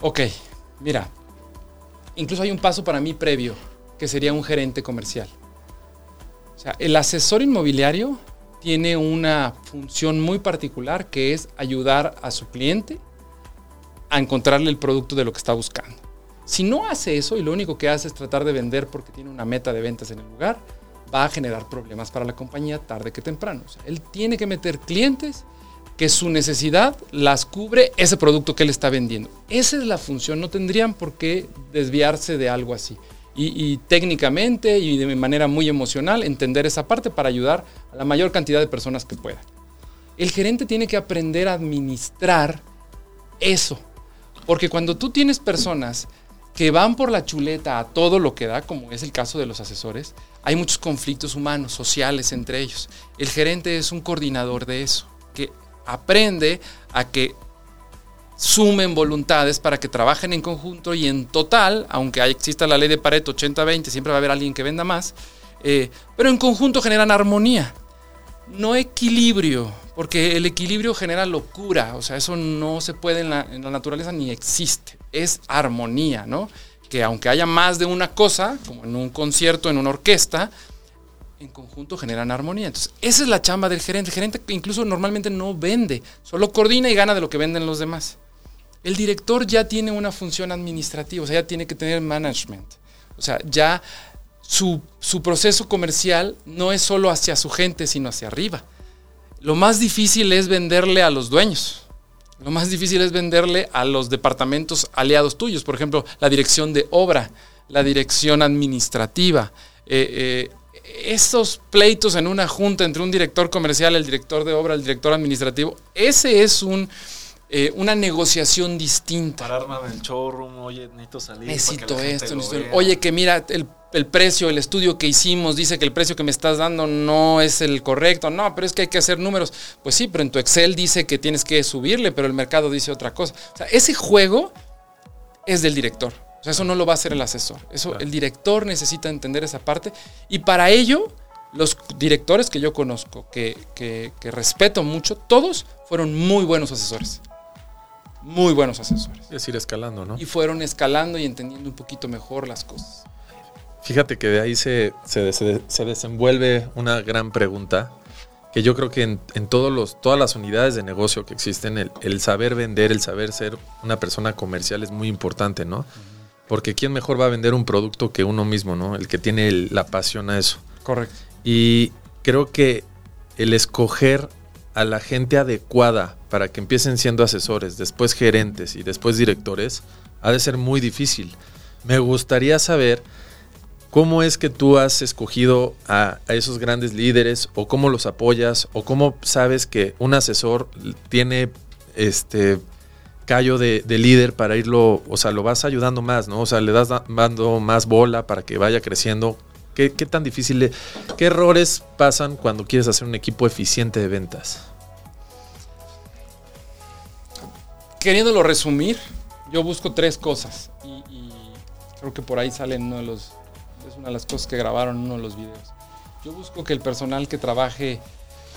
Ok, 0.00 0.20
mira, 0.80 1.08
incluso 2.14 2.42
hay 2.42 2.50
un 2.50 2.58
paso 2.58 2.84
para 2.84 3.00
mí 3.00 3.14
previo, 3.14 3.54
que 3.98 4.06
sería 4.08 4.32
un 4.32 4.44
gerente 4.44 4.82
comercial. 4.82 5.28
El 6.78 6.96
asesor 6.96 7.42
inmobiliario 7.42 8.18
tiene 8.60 8.96
una 8.96 9.54
función 9.64 10.20
muy 10.20 10.38
particular 10.40 11.10
que 11.10 11.32
es 11.32 11.48
ayudar 11.56 12.16
a 12.22 12.30
su 12.30 12.48
cliente 12.48 12.98
a 14.10 14.18
encontrarle 14.18 14.70
el 14.70 14.78
producto 14.78 15.14
de 15.14 15.24
lo 15.24 15.32
que 15.32 15.38
está 15.38 15.52
buscando. 15.52 15.96
Si 16.44 16.62
no 16.62 16.86
hace 16.88 17.16
eso 17.16 17.36
y 17.36 17.42
lo 17.42 17.52
único 17.52 17.76
que 17.76 17.88
hace 17.88 18.08
es 18.08 18.14
tratar 18.14 18.44
de 18.44 18.52
vender 18.52 18.86
porque 18.86 19.12
tiene 19.12 19.30
una 19.30 19.44
meta 19.44 19.72
de 19.72 19.80
ventas 19.80 20.10
en 20.10 20.20
el 20.20 20.28
lugar, 20.28 20.58
va 21.14 21.24
a 21.24 21.28
generar 21.28 21.68
problemas 21.68 22.10
para 22.10 22.24
la 22.24 22.34
compañía 22.34 22.78
tarde 22.78 23.12
que 23.12 23.22
temprano. 23.22 23.62
Él 23.84 24.00
tiene 24.00 24.36
que 24.36 24.46
meter 24.46 24.78
clientes 24.78 25.44
que 25.96 26.08
su 26.08 26.28
necesidad 26.28 26.96
las 27.10 27.46
cubre 27.46 27.92
ese 27.96 28.16
producto 28.16 28.54
que 28.54 28.64
él 28.64 28.70
está 28.70 28.90
vendiendo. 28.90 29.30
Esa 29.48 29.76
es 29.76 29.84
la 29.84 29.98
función, 29.98 30.40
no 30.40 30.50
tendrían 30.50 30.94
por 30.94 31.14
qué 31.14 31.48
desviarse 31.72 32.36
de 32.38 32.48
algo 32.48 32.74
así. 32.74 32.96
Y, 33.38 33.76
técnicamente 33.88 34.78
y 34.78 34.96
de 34.96 35.14
manera 35.14 35.46
muy 35.46 35.68
emocional 35.68 36.22
entender 36.22 36.64
esa 36.64 36.88
parte 36.88 37.10
para 37.10 37.28
ayudar 37.28 37.66
a 37.92 37.96
la 37.96 38.04
mayor 38.06 38.32
cantidad 38.32 38.60
de 38.60 38.66
personas 38.66 39.04
que 39.04 39.16
pueda. 39.16 39.42
El 40.16 40.30
gerente 40.30 40.64
tiene 40.64 40.86
que 40.86 40.96
aprender 40.96 41.46
a 41.46 41.52
administrar 41.52 42.62
eso. 43.38 43.78
Porque 44.46 44.70
cuando 44.70 44.96
tú 44.96 45.10
tienes 45.10 45.38
personas 45.38 46.08
que 46.54 46.70
van 46.70 46.96
por 46.96 47.10
la 47.10 47.24
chuleta 47.24 47.78
a 47.78 47.84
todo 47.84 48.18
lo 48.18 48.34
que 48.34 48.46
da, 48.46 48.62
como 48.62 48.90
es 48.90 49.02
el 49.02 49.12
caso 49.12 49.38
de 49.38 49.44
los 49.44 49.60
asesores, 49.60 50.14
hay 50.42 50.56
muchos 50.56 50.78
conflictos 50.78 51.34
humanos, 51.34 51.72
sociales 51.72 52.32
entre 52.32 52.60
ellos. 52.60 52.88
El 53.18 53.28
gerente 53.28 53.76
es 53.76 53.92
un 53.92 54.00
coordinador 54.00 54.64
de 54.64 54.82
eso, 54.82 55.06
que 55.34 55.52
aprende 55.84 56.60
a 56.92 57.10
que 57.10 57.34
sumen 58.36 58.94
voluntades 58.94 59.58
para 59.58 59.80
que 59.80 59.88
trabajen 59.88 60.32
en 60.32 60.42
conjunto 60.42 60.94
y 60.94 61.06
en 61.06 61.26
total, 61.26 61.86
aunque 61.88 62.22
exista 62.22 62.66
la 62.66 62.78
ley 62.78 62.88
de 62.88 62.98
Pareto 62.98 63.34
80-20, 63.34 63.86
siempre 63.86 64.10
va 64.10 64.16
a 64.16 64.18
haber 64.18 64.30
alguien 64.30 64.54
que 64.54 64.62
venda 64.62 64.84
más, 64.84 65.14
eh, 65.64 65.90
pero 66.16 66.28
en 66.28 66.36
conjunto 66.36 66.82
generan 66.82 67.10
armonía, 67.10 67.74
no 68.48 68.76
equilibrio, 68.76 69.72
porque 69.94 70.36
el 70.36 70.46
equilibrio 70.46 70.94
genera 70.94 71.24
locura, 71.26 71.96
o 71.96 72.02
sea, 72.02 72.16
eso 72.16 72.36
no 72.36 72.80
se 72.80 72.94
puede 72.94 73.20
en 73.20 73.30
la 73.30 73.70
naturaleza 73.70 74.12
ni 74.12 74.30
existe, 74.30 74.98
es 75.12 75.40
armonía, 75.48 76.26
¿no? 76.26 76.48
Que 76.90 77.02
aunque 77.02 77.28
haya 77.28 77.46
más 77.46 77.78
de 77.78 77.86
una 77.86 78.12
cosa, 78.12 78.58
como 78.66 78.84
en 78.84 78.94
un 78.94 79.08
concierto, 79.08 79.70
en 79.70 79.78
una 79.78 79.90
orquesta, 79.90 80.50
en 81.40 81.48
conjunto 81.48 81.96
generan 81.96 82.30
armonía. 82.30 82.68
Entonces, 82.68 82.92
esa 83.00 83.22
es 83.22 83.28
la 83.28 83.42
chamba 83.42 83.68
del 83.68 83.80
gerente. 83.80 84.10
El 84.10 84.14
gerente 84.14 84.40
incluso 84.48 84.84
normalmente 84.84 85.30
no 85.30 85.54
vende, 85.54 86.02
solo 86.22 86.52
coordina 86.52 86.90
y 86.90 86.94
gana 86.94 87.14
de 87.14 87.20
lo 87.20 87.28
que 87.28 87.38
venden 87.38 87.66
los 87.66 87.78
demás. 87.78 88.18
El 88.82 88.96
director 88.96 89.46
ya 89.46 89.66
tiene 89.66 89.90
una 89.90 90.12
función 90.12 90.52
administrativa, 90.52 91.24
o 91.24 91.26
sea, 91.26 91.40
ya 91.40 91.46
tiene 91.46 91.66
que 91.66 91.74
tener 91.74 92.00
management. 92.00 92.66
O 93.18 93.22
sea, 93.22 93.38
ya 93.44 93.82
su, 94.40 94.80
su 95.00 95.22
proceso 95.22 95.68
comercial 95.68 96.36
no 96.44 96.72
es 96.72 96.82
solo 96.82 97.10
hacia 97.10 97.36
su 97.36 97.50
gente, 97.50 97.86
sino 97.86 98.08
hacia 98.08 98.28
arriba. 98.28 98.64
Lo 99.40 99.54
más 99.54 99.80
difícil 99.80 100.32
es 100.32 100.48
venderle 100.48 101.02
a 101.02 101.10
los 101.10 101.30
dueños. 101.30 101.82
Lo 102.38 102.50
más 102.50 102.70
difícil 102.70 103.00
es 103.00 103.12
venderle 103.12 103.68
a 103.72 103.84
los 103.84 104.10
departamentos 104.10 104.90
aliados 104.92 105.38
tuyos, 105.38 105.64
por 105.64 105.74
ejemplo, 105.74 106.04
la 106.20 106.28
dirección 106.28 106.72
de 106.72 106.86
obra, 106.90 107.30
la 107.68 107.82
dirección 107.82 108.42
administrativa. 108.42 109.52
Eh, 109.86 110.48
eh, 110.50 110.56
esos 111.04 111.60
pleitos 111.70 112.14
en 112.16 112.26
una 112.26 112.48
junta 112.48 112.84
entre 112.84 113.02
un 113.02 113.10
director 113.10 113.50
comercial, 113.50 113.96
el 113.96 114.04
director 114.04 114.44
de 114.44 114.52
obra, 114.52 114.74
el 114.74 114.82
director 114.82 115.12
administrativo, 115.12 115.76
ese 115.94 116.42
es 116.42 116.62
un, 116.62 116.88
eh, 117.48 117.72
una 117.76 117.94
negociación 117.94 118.76
distinta. 118.78 119.46
Pararme 119.48 119.76
en 119.86 119.92
el 119.92 120.00
showroom, 120.02 120.58
oye, 120.58 120.88
necesito 120.88 121.20
salir. 121.20 121.48
Necesito 121.48 121.98
esto, 122.00 122.34
necesito- 122.34 122.50
vea. 122.60 122.70
Oye, 122.74 122.98
que 122.98 123.12
mira, 123.12 123.44
el, 123.48 123.66
el 123.92 124.06
precio, 124.06 124.48
el 124.50 124.58
estudio 124.58 124.98
que 124.98 125.06
hicimos 125.06 125.54
dice 125.56 125.78
que 125.78 125.84
el 125.84 125.92
precio 125.92 126.16
que 126.16 126.24
me 126.24 126.30
estás 126.32 126.58
dando 126.58 126.86
no 126.86 127.40
es 127.40 127.60
el 127.60 127.82
correcto. 127.82 128.30
No, 128.30 128.54
pero 128.54 128.66
es 128.66 128.72
que 128.72 128.82
hay 128.82 128.88
que 128.88 128.98
hacer 128.98 129.18
números. 129.18 129.52
Pues 129.82 129.94
sí, 129.94 130.08
pero 130.08 130.22
en 130.22 130.30
tu 130.30 130.38
Excel 130.38 130.74
dice 130.74 131.06
que 131.06 131.18
tienes 131.18 131.44
que 131.44 131.62
subirle, 131.62 132.10
pero 132.12 132.26
el 132.26 132.32
mercado 132.34 132.68
dice 132.70 132.90
otra 132.90 133.14
cosa. 133.14 133.34
O 133.54 133.56
sea, 133.56 133.66
ese 133.66 133.94
juego 133.94 134.52
es 135.46 135.62
del 135.62 135.74
director. 135.74 136.12
O 136.40 136.42
sea, 136.42 136.52
eso 136.52 136.64
no 136.64 136.74
lo 136.74 136.86
va 136.86 136.92
a 136.92 136.94
hacer 136.94 137.12
el 137.12 137.20
asesor. 137.22 137.58
Eso, 137.70 137.90
Claro. 137.90 138.04
el 138.04 138.10
director 138.10 138.66
necesita 138.66 139.08
entender 139.08 139.42
esa 139.44 139.58
parte. 139.58 139.92
Y 140.28 140.40
para 140.40 140.70
ello, 140.70 141.08
los 141.52 141.76
directores 141.98 142.50
que 142.50 142.60
yo 142.60 142.72
conozco, 142.72 143.26
que, 143.32 143.56
que- 143.74 144.12
que 144.20 144.30
respeto 144.30 144.82
mucho, 144.82 145.16
todos 145.16 145.66
fueron 145.88 146.14
muy 146.14 146.44
buenos 146.44 146.70
asesores. 146.72 147.20
Muy 148.22 148.52
buenos 148.54 148.80
asesores. 148.80 149.30
Es 149.30 149.46
ir 149.48 149.56
escalando, 149.56 150.04
¿no? 150.04 150.16
Y 150.18 150.24
fueron 150.24 150.60
escalando 150.62 151.16
y 151.18 151.24
entendiendo 151.24 151.68
un 151.70 151.76
poquito 151.76 152.08
mejor 152.08 152.48
las 152.48 152.64
cosas. 152.64 153.04
Fíjate 153.82 154.18
que 154.18 154.26
de 154.26 154.40
ahí 154.40 154.56
se, 154.56 154.92
se, 155.04 155.32
se- 155.32 155.62
se 155.68 155.84
desenvuelve 155.84 156.68
una 156.74 157.00
gran 157.02 157.30
pregunta 157.30 157.92
que 158.52 158.62
yo 158.62 158.74
creo 158.74 158.90
que 158.90 159.02
en, 159.02 159.20
en 159.34 159.46
todos 159.46 159.70
los, 159.70 160.00
todas 160.00 160.18
las 160.18 160.34
unidades 160.34 160.74
de 160.74 160.82
negocio 160.82 161.24
que 161.26 161.34
existen, 161.34 161.78
el, 161.78 161.92
el 162.00 162.20
saber 162.20 162.54
vender, 162.56 162.90
el 162.90 163.00
saber 163.00 163.32
ser 163.32 163.56
una 163.84 164.00
persona 164.00 164.34
comercial 164.34 164.82
es 164.82 164.90
muy 164.90 165.08
importante, 165.08 165.64
¿no? 165.64 165.84
Porque 166.48 166.74
¿quién 166.74 166.92
mejor 166.92 167.20
va 167.20 167.26
a 167.26 167.28
vender 167.28 167.54
un 167.54 167.64
producto 167.64 168.12
que 168.12 168.24
uno 168.24 168.44
mismo, 168.44 168.76
¿no? 168.76 168.94
El 168.96 169.08
que 169.08 169.18
tiene 169.18 169.48
el- 169.48 169.68
la 169.72 169.86
pasión 169.86 170.30
a 170.30 170.38
eso. 170.38 170.58
Correcto. 170.82 171.14
Y 171.44 171.92
creo 172.22 172.50
que 172.52 172.84
el 173.36 173.52
escoger 173.52 174.28
a 174.74 174.84
la 174.84 175.00
gente 175.00 175.38
adecuada 175.38 176.16
para 176.30 176.48
que 176.48 176.60
empiecen 176.60 176.98
siendo 176.98 177.22
asesores, 177.24 177.76
después 177.78 178.12
gerentes 178.12 178.76
y 178.76 178.82
después 178.82 179.16
directores, 179.16 179.82
ha 180.22 180.30
de 180.32 180.38
ser 180.40 180.56
muy 180.56 180.80
difícil. 180.80 181.34
Me 181.84 181.98
gustaría 181.98 182.58
saber 182.58 183.02
cómo 183.90 184.22
es 184.22 184.36
que 184.38 184.50
tú 184.50 184.76
has 184.78 185.02
escogido 185.02 185.74
a, 185.88 186.18
a 186.28 186.34
esos 186.34 186.58
grandes 186.58 186.92
líderes 186.92 187.48
o 187.54 187.66
cómo 187.68 187.88
los 187.88 188.06
apoyas 188.06 188.68
o 188.72 188.84
cómo 188.84 189.16
sabes 189.22 189.66
que 189.66 189.94
un 189.98 190.12
asesor 190.14 190.68
tiene 191.08 191.48
este 191.94 192.58
callo 193.26 193.58
de, 193.58 193.82
de 193.84 193.98
líder 193.98 194.32
para 194.34 194.56
irlo, 194.56 195.02
o 195.08 195.16
sea, 195.18 195.32
lo 195.32 195.42
vas 195.42 195.64
ayudando 195.64 196.00
más, 196.00 196.28
¿no? 196.28 196.40
O 196.40 196.46
sea, 196.46 196.60
le 196.62 196.72
das 196.72 196.88
da- 196.88 197.04
dando 197.08 197.60
más 197.60 197.86
bola 197.86 198.26
para 198.26 198.42
que 198.42 198.56
vaya 198.56 198.80
creciendo. 198.80 199.36
¿Qué, 199.74 199.90
tan 199.90 200.24
difícil, 200.24 200.62
es? 200.62 200.72
qué 201.18 201.26
errores 201.26 201.82
pasan 201.98 202.36
cuando 202.36 202.64
quieres 202.64 202.88
hacer 202.88 203.06
un 203.06 203.14
equipo 203.14 203.46
eficiente 203.46 204.00
de 204.00 204.08
ventas? 204.08 204.62
Queriéndolo 208.00 208.42
resumir, 208.42 208.98
yo 209.52 209.62
busco 209.62 209.92
tres 209.92 210.16
cosas. 210.16 210.70
Y, 210.82 211.02
y 211.10 211.32
creo 212.00 212.14
que 212.14 212.22
por 212.22 212.38
ahí 212.38 212.50
salen 212.50 212.84
uno 212.84 212.96
de 212.96 213.02
los. 213.02 213.32
Es 213.86 213.96
una 213.98 214.06
de 214.06 214.12
las 214.14 214.24
cosas 214.24 214.46
que 214.46 214.56
grabaron 214.56 214.96
uno 214.96 215.16
de 215.16 215.20
los 215.22 215.36
videos. 215.36 215.72
Yo 216.24 216.32
busco 216.32 216.64
que 216.64 216.72
el 216.72 216.80
personal 216.80 217.28
que 217.28 217.36
trabaje 217.38 218.00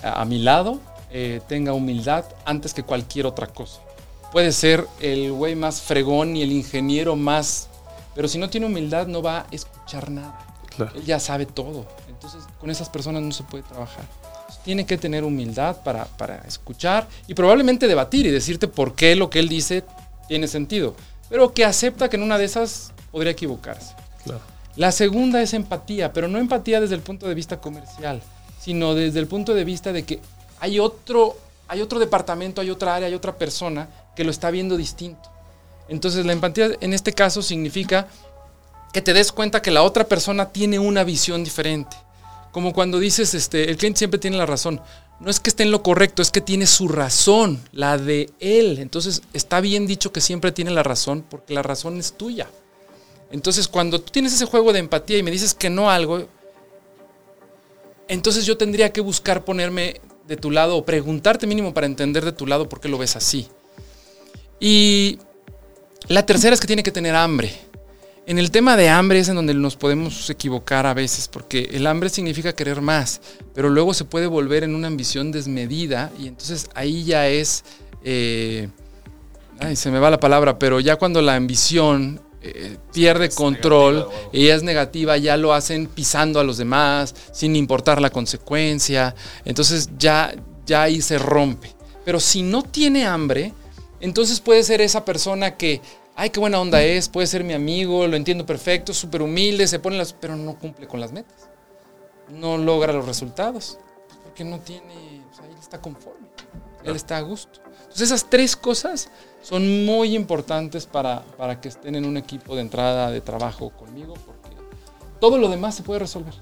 a, 0.04 0.22
a 0.22 0.26
mi 0.26 0.40
lado 0.40 0.80
eh, 1.12 1.42
tenga 1.48 1.74
humildad 1.74 2.24
antes 2.46 2.74
que 2.74 2.84
cualquier 2.84 3.26
otra 3.26 3.48
cosa. 3.48 3.82
Puede 4.32 4.52
ser 4.52 4.88
el 5.00 5.32
güey 5.32 5.56
más 5.56 5.82
fregón 5.82 6.36
y 6.36 6.44
el 6.44 6.52
ingeniero 6.52 7.16
más. 7.16 7.68
Pero 8.16 8.28
si 8.28 8.38
no 8.38 8.50
tiene 8.50 8.68
humildad, 8.68 9.08
no 9.08 9.22
va 9.22 9.40
a 9.40 9.48
escuchar 9.52 10.10
nada. 10.12 10.40
Claro. 10.76 10.92
Él 10.96 11.04
ya 11.04 11.20
sabe 11.20 11.46
todo. 11.46 11.86
Entonces, 12.08 12.44
con 12.60 12.70
esas 12.70 12.90
personas 12.90 13.22
no 13.22 13.32
se 13.32 13.44
puede 13.44 13.64
trabajar. 13.64 14.06
Entonces, 14.24 14.64
tiene 14.64 14.86
que 14.86 14.98
tener 14.98 15.24
humildad 15.24 15.78
para, 15.84 16.06
para 16.06 16.38
escuchar 16.48 17.08
y 17.28 17.34
probablemente 17.34 17.88
debatir 17.88 18.26
y 18.26 18.30
decirte 18.32 18.68
por 18.68 18.96
qué 18.96 19.16
lo 19.16 19.30
que 19.30 19.40
él 19.40 19.50
dice 19.50 19.84
tiene 20.28 20.48
sentido. 20.48 20.96
Pero 21.30 21.54
que 21.54 21.66
acepta 21.66 22.10
que 22.10 22.18
en 22.18 22.24
una 22.24 22.38
de 22.38 22.46
esas 22.46 22.92
podría 23.12 23.32
equivocarse. 23.32 23.96
Claro. 24.24 24.42
La 24.76 24.92
segunda 24.92 25.42
es 25.42 25.54
empatía, 25.54 26.14
pero 26.14 26.28
no 26.28 26.38
empatía 26.38 26.80
desde 26.80 26.96
el 26.96 27.02
punto 27.02 27.28
de 27.28 27.36
vista 27.36 27.60
comercial, 27.60 28.22
sino 28.60 28.96
desde 28.96 29.20
el 29.20 29.28
punto 29.28 29.54
de 29.54 29.66
vista 29.66 29.92
de 29.92 30.04
que 30.04 30.22
hay 30.60 30.80
otro, 30.80 31.38
hay 31.70 31.82
otro 31.82 32.00
departamento, 32.00 32.62
hay 32.62 32.72
otra 32.72 32.96
área, 32.96 33.08
hay 33.08 33.14
otra 33.14 33.38
persona 33.38 33.88
que 34.16 34.24
lo 34.24 34.32
está 34.32 34.50
viendo 34.50 34.76
distinto. 34.76 35.30
Entonces 35.88 36.26
la 36.26 36.34
empatía 36.34 36.72
en 36.82 36.94
este 36.94 37.14
caso 37.14 37.44
significa 37.44 38.08
que 38.92 39.04
te 39.04 39.14
des 39.14 39.32
cuenta 39.32 39.62
que 39.62 39.70
la 39.70 39.84
otra 39.84 40.08
persona 40.08 40.50
tiene 40.50 40.80
una 40.80 41.04
visión 41.04 41.44
diferente. 41.44 41.96
Como 42.52 42.74
cuando 42.74 42.98
dices, 42.98 43.36
este, 43.36 43.70
el 43.70 43.78
cliente 43.78 44.00
siempre 44.00 44.20
tiene 44.20 44.38
la 44.38 44.48
razón. 44.48 44.82
No 45.20 45.30
es 45.30 45.40
que 45.40 45.52
esté 45.52 45.62
en 45.62 45.70
lo 45.70 45.84
correcto, 45.84 46.24
es 46.24 46.32
que 46.32 46.42
tiene 46.42 46.66
su 46.66 46.88
razón, 46.88 47.62
la 47.72 48.00
de 48.00 48.32
él. 48.40 48.80
Entonces 48.80 49.22
está 49.34 49.62
bien 49.62 49.86
dicho 49.86 50.12
que 50.12 50.22
siempre 50.22 50.52
tiene 50.52 50.72
la 50.72 50.82
razón 50.82 51.24
porque 51.30 51.54
la 51.54 51.62
razón 51.62 52.00
es 52.00 52.14
tuya. 52.14 52.50
Entonces 53.32 53.68
cuando 53.68 54.02
tú 54.02 54.12
tienes 54.12 54.34
ese 54.34 54.46
juego 54.46 54.74
de 54.74 54.80
empatía 54.80 55.20
y 55.20 55.24
me 55.24 55.30
dices 55.30 55.54
que 55.54 55.70
no 55.70 55.92
algo, 55.92 56.28
entonces 58.08 58.48
yo 58.48 58.58
tendría 58.58 58.92
que 58.92 59.02
buscar 59.02 59.46
ponerme 59.46 60.02
de 60.30 60.38
tu 60.38 60.52
lado 60.52 60.78
o 60.78 60.86
preguntarte 60.86 61.48
mínimo 61.48 61.74
para 61.74 61.88
entender 61.88 62.24
de 62.24 62.32
tu 62.32 62.46
lado 62.46 62.70
por 62.70 62.80
qué 62.80 62.88
lo 62.88 63.00
ves 63.00 63.16
así. 63.16 63.48
Y 64.60 65.18
la 66.08 66.24
tercera 66.26 66.54
es 66.54 66.62
que 66.62 66.68
tiene 66.68 66.84
que 66.84 66.92
tener 66.92 67.16
hambre. 67.16 67.52
En 68.28 68.38
el 68.38 68.52
tema 68.52 68.78
de 68.78 68.90
hambre 68.90 69.20
es 69.20 69.28
en 69.28 69.36
donde 69.36 69.56
nos 69.56 69.76
podemos 69.76 70.30
equivocar 70.30 70.86
a 70.86 70.94
veces, 70.94 71.28
porque 71.28 71.72
el 71.74 71.88
hambre 71.88 72.10
significa 72.10 72.54
querer 72.54 72.80
más, 72.80 73.22
pero 73.56 73.70
luego 73.70 73.96
se 73.96 74.06
puede 74.06 74.28
volver 74.28 74.64
en 74.64 74.76
una 74.76 74.86
ambición 74.86 75.32
desmedida 75.32 76.12
y 76.20 76.28
entonces 76.28 76.70
ahí 76.76 77.04
ya 77.06 77.28
es, 77.28 77.64
eh, 78.04 78.70
ay, 79.60 79.76
se 79.76 79.90
me 79.90 79.98
va 79.98 80.12
la 80.12 80.20
palabra, 80.20 80.60
pero 80.60 80.80
ya 80.80 80.98
cuando 80.98 81.24
la 81.24 81.36
ambición 81.36 82.22
eh, 82.42 82.78
pierde 82.94 83.30
control 83.30 83.96
negativa 83.96 84.30
y 84.32 84.48
es 84.48 84.64
negativa, 84.64 85.18
ya 85.18 85.36
lo 85.36 85.54
hacen 85.54 85.88
pisando 85.88 86.40
a 86.40 86.44
los 86.44 86.58
demás, 86.58 87.14
sin 87.34 87.56
importar 87.56 88.02
la 88.02 88.10
consecuencia, 88.10 89.14
entonces 89.44 89.90
ya, 89.98 90.34
ya 90.66 90.84
ahí 90.84 91.02
se 91.02 91.18
rompe. 91.18 91.76
Pero 92.06 92.20
si 92.20 92.42
no 92.42 92.64
tiene 92.64 93.06
hambre, 93.06 93.54
entonces 94.00 94.40
puede 94.40 94.64
ser 94.64 94.82
esa 94.82 95.04
persona 95.04 95.58
que, 95.58 95.82
ay, 96.16 96.30
qué 96.30 96.40
buena 96.40 96.60
onda 96.60 96.82
es, 96.82 97.10
puede 97.10 97.28
ser 97.28 97.44
mi 97.44 97.54
amigo, 97.54 98.08
lo 98.08 98.16
entiendo 98.16 98.46
perfecto, 98.46 98.94
súper 98.94 99.22
humilde, 99.22 99.68
se 99.68 99.80
pone 99.80 99.98
las, 99.98 100.14
pero 100.14 100.36
no 100.36 100.58
cumple 100.58 100.88
con 100.88 101.00
las 101.02 101.12
metas. 101.12 101.50
No 102.30 102.58
logra 102.58 102.94
los 102.94 103.06
resultados. 103.06 103.78
Porque 104.24 104.44
no 104.44 104.60
tiene, 104.60 105.24
o 105.30 105.36
sea, 105.36 105.46
él 105.46 105.56
está 105.60 105.82
conforme, 105.82 106.28
él 106.84 106.96
está 106.96 107.18
a 107.18 107.22
gusto. 107.22 107.60
Entonces 107.66 108.02
esas 108.02 108.30
tres 108.30 108.56
cosas 108.56 109.10
son 109.42 109.86
muy 109.86 110.16
importantes 110.16 110.86
para, 110.86 111.22
para 111.38 111.60
que 111.62 111.70
estén 111.70 111.96
en 111.96 112.06
un 112.06 112.18
equipo 112.18 112.56
de 112.56 112.62
entrada 112.62 113.10
de 113.12 113.22
trabajo 113.22 113.70
conmigo, 113.72 114.14
porque 114.26 114.56
todo 115.20 115.38
lo 115.38 115.48
demás 115.50 115.76
se 115.76 115.84
puede 115.84 116.00
resolver. 116.00 116.34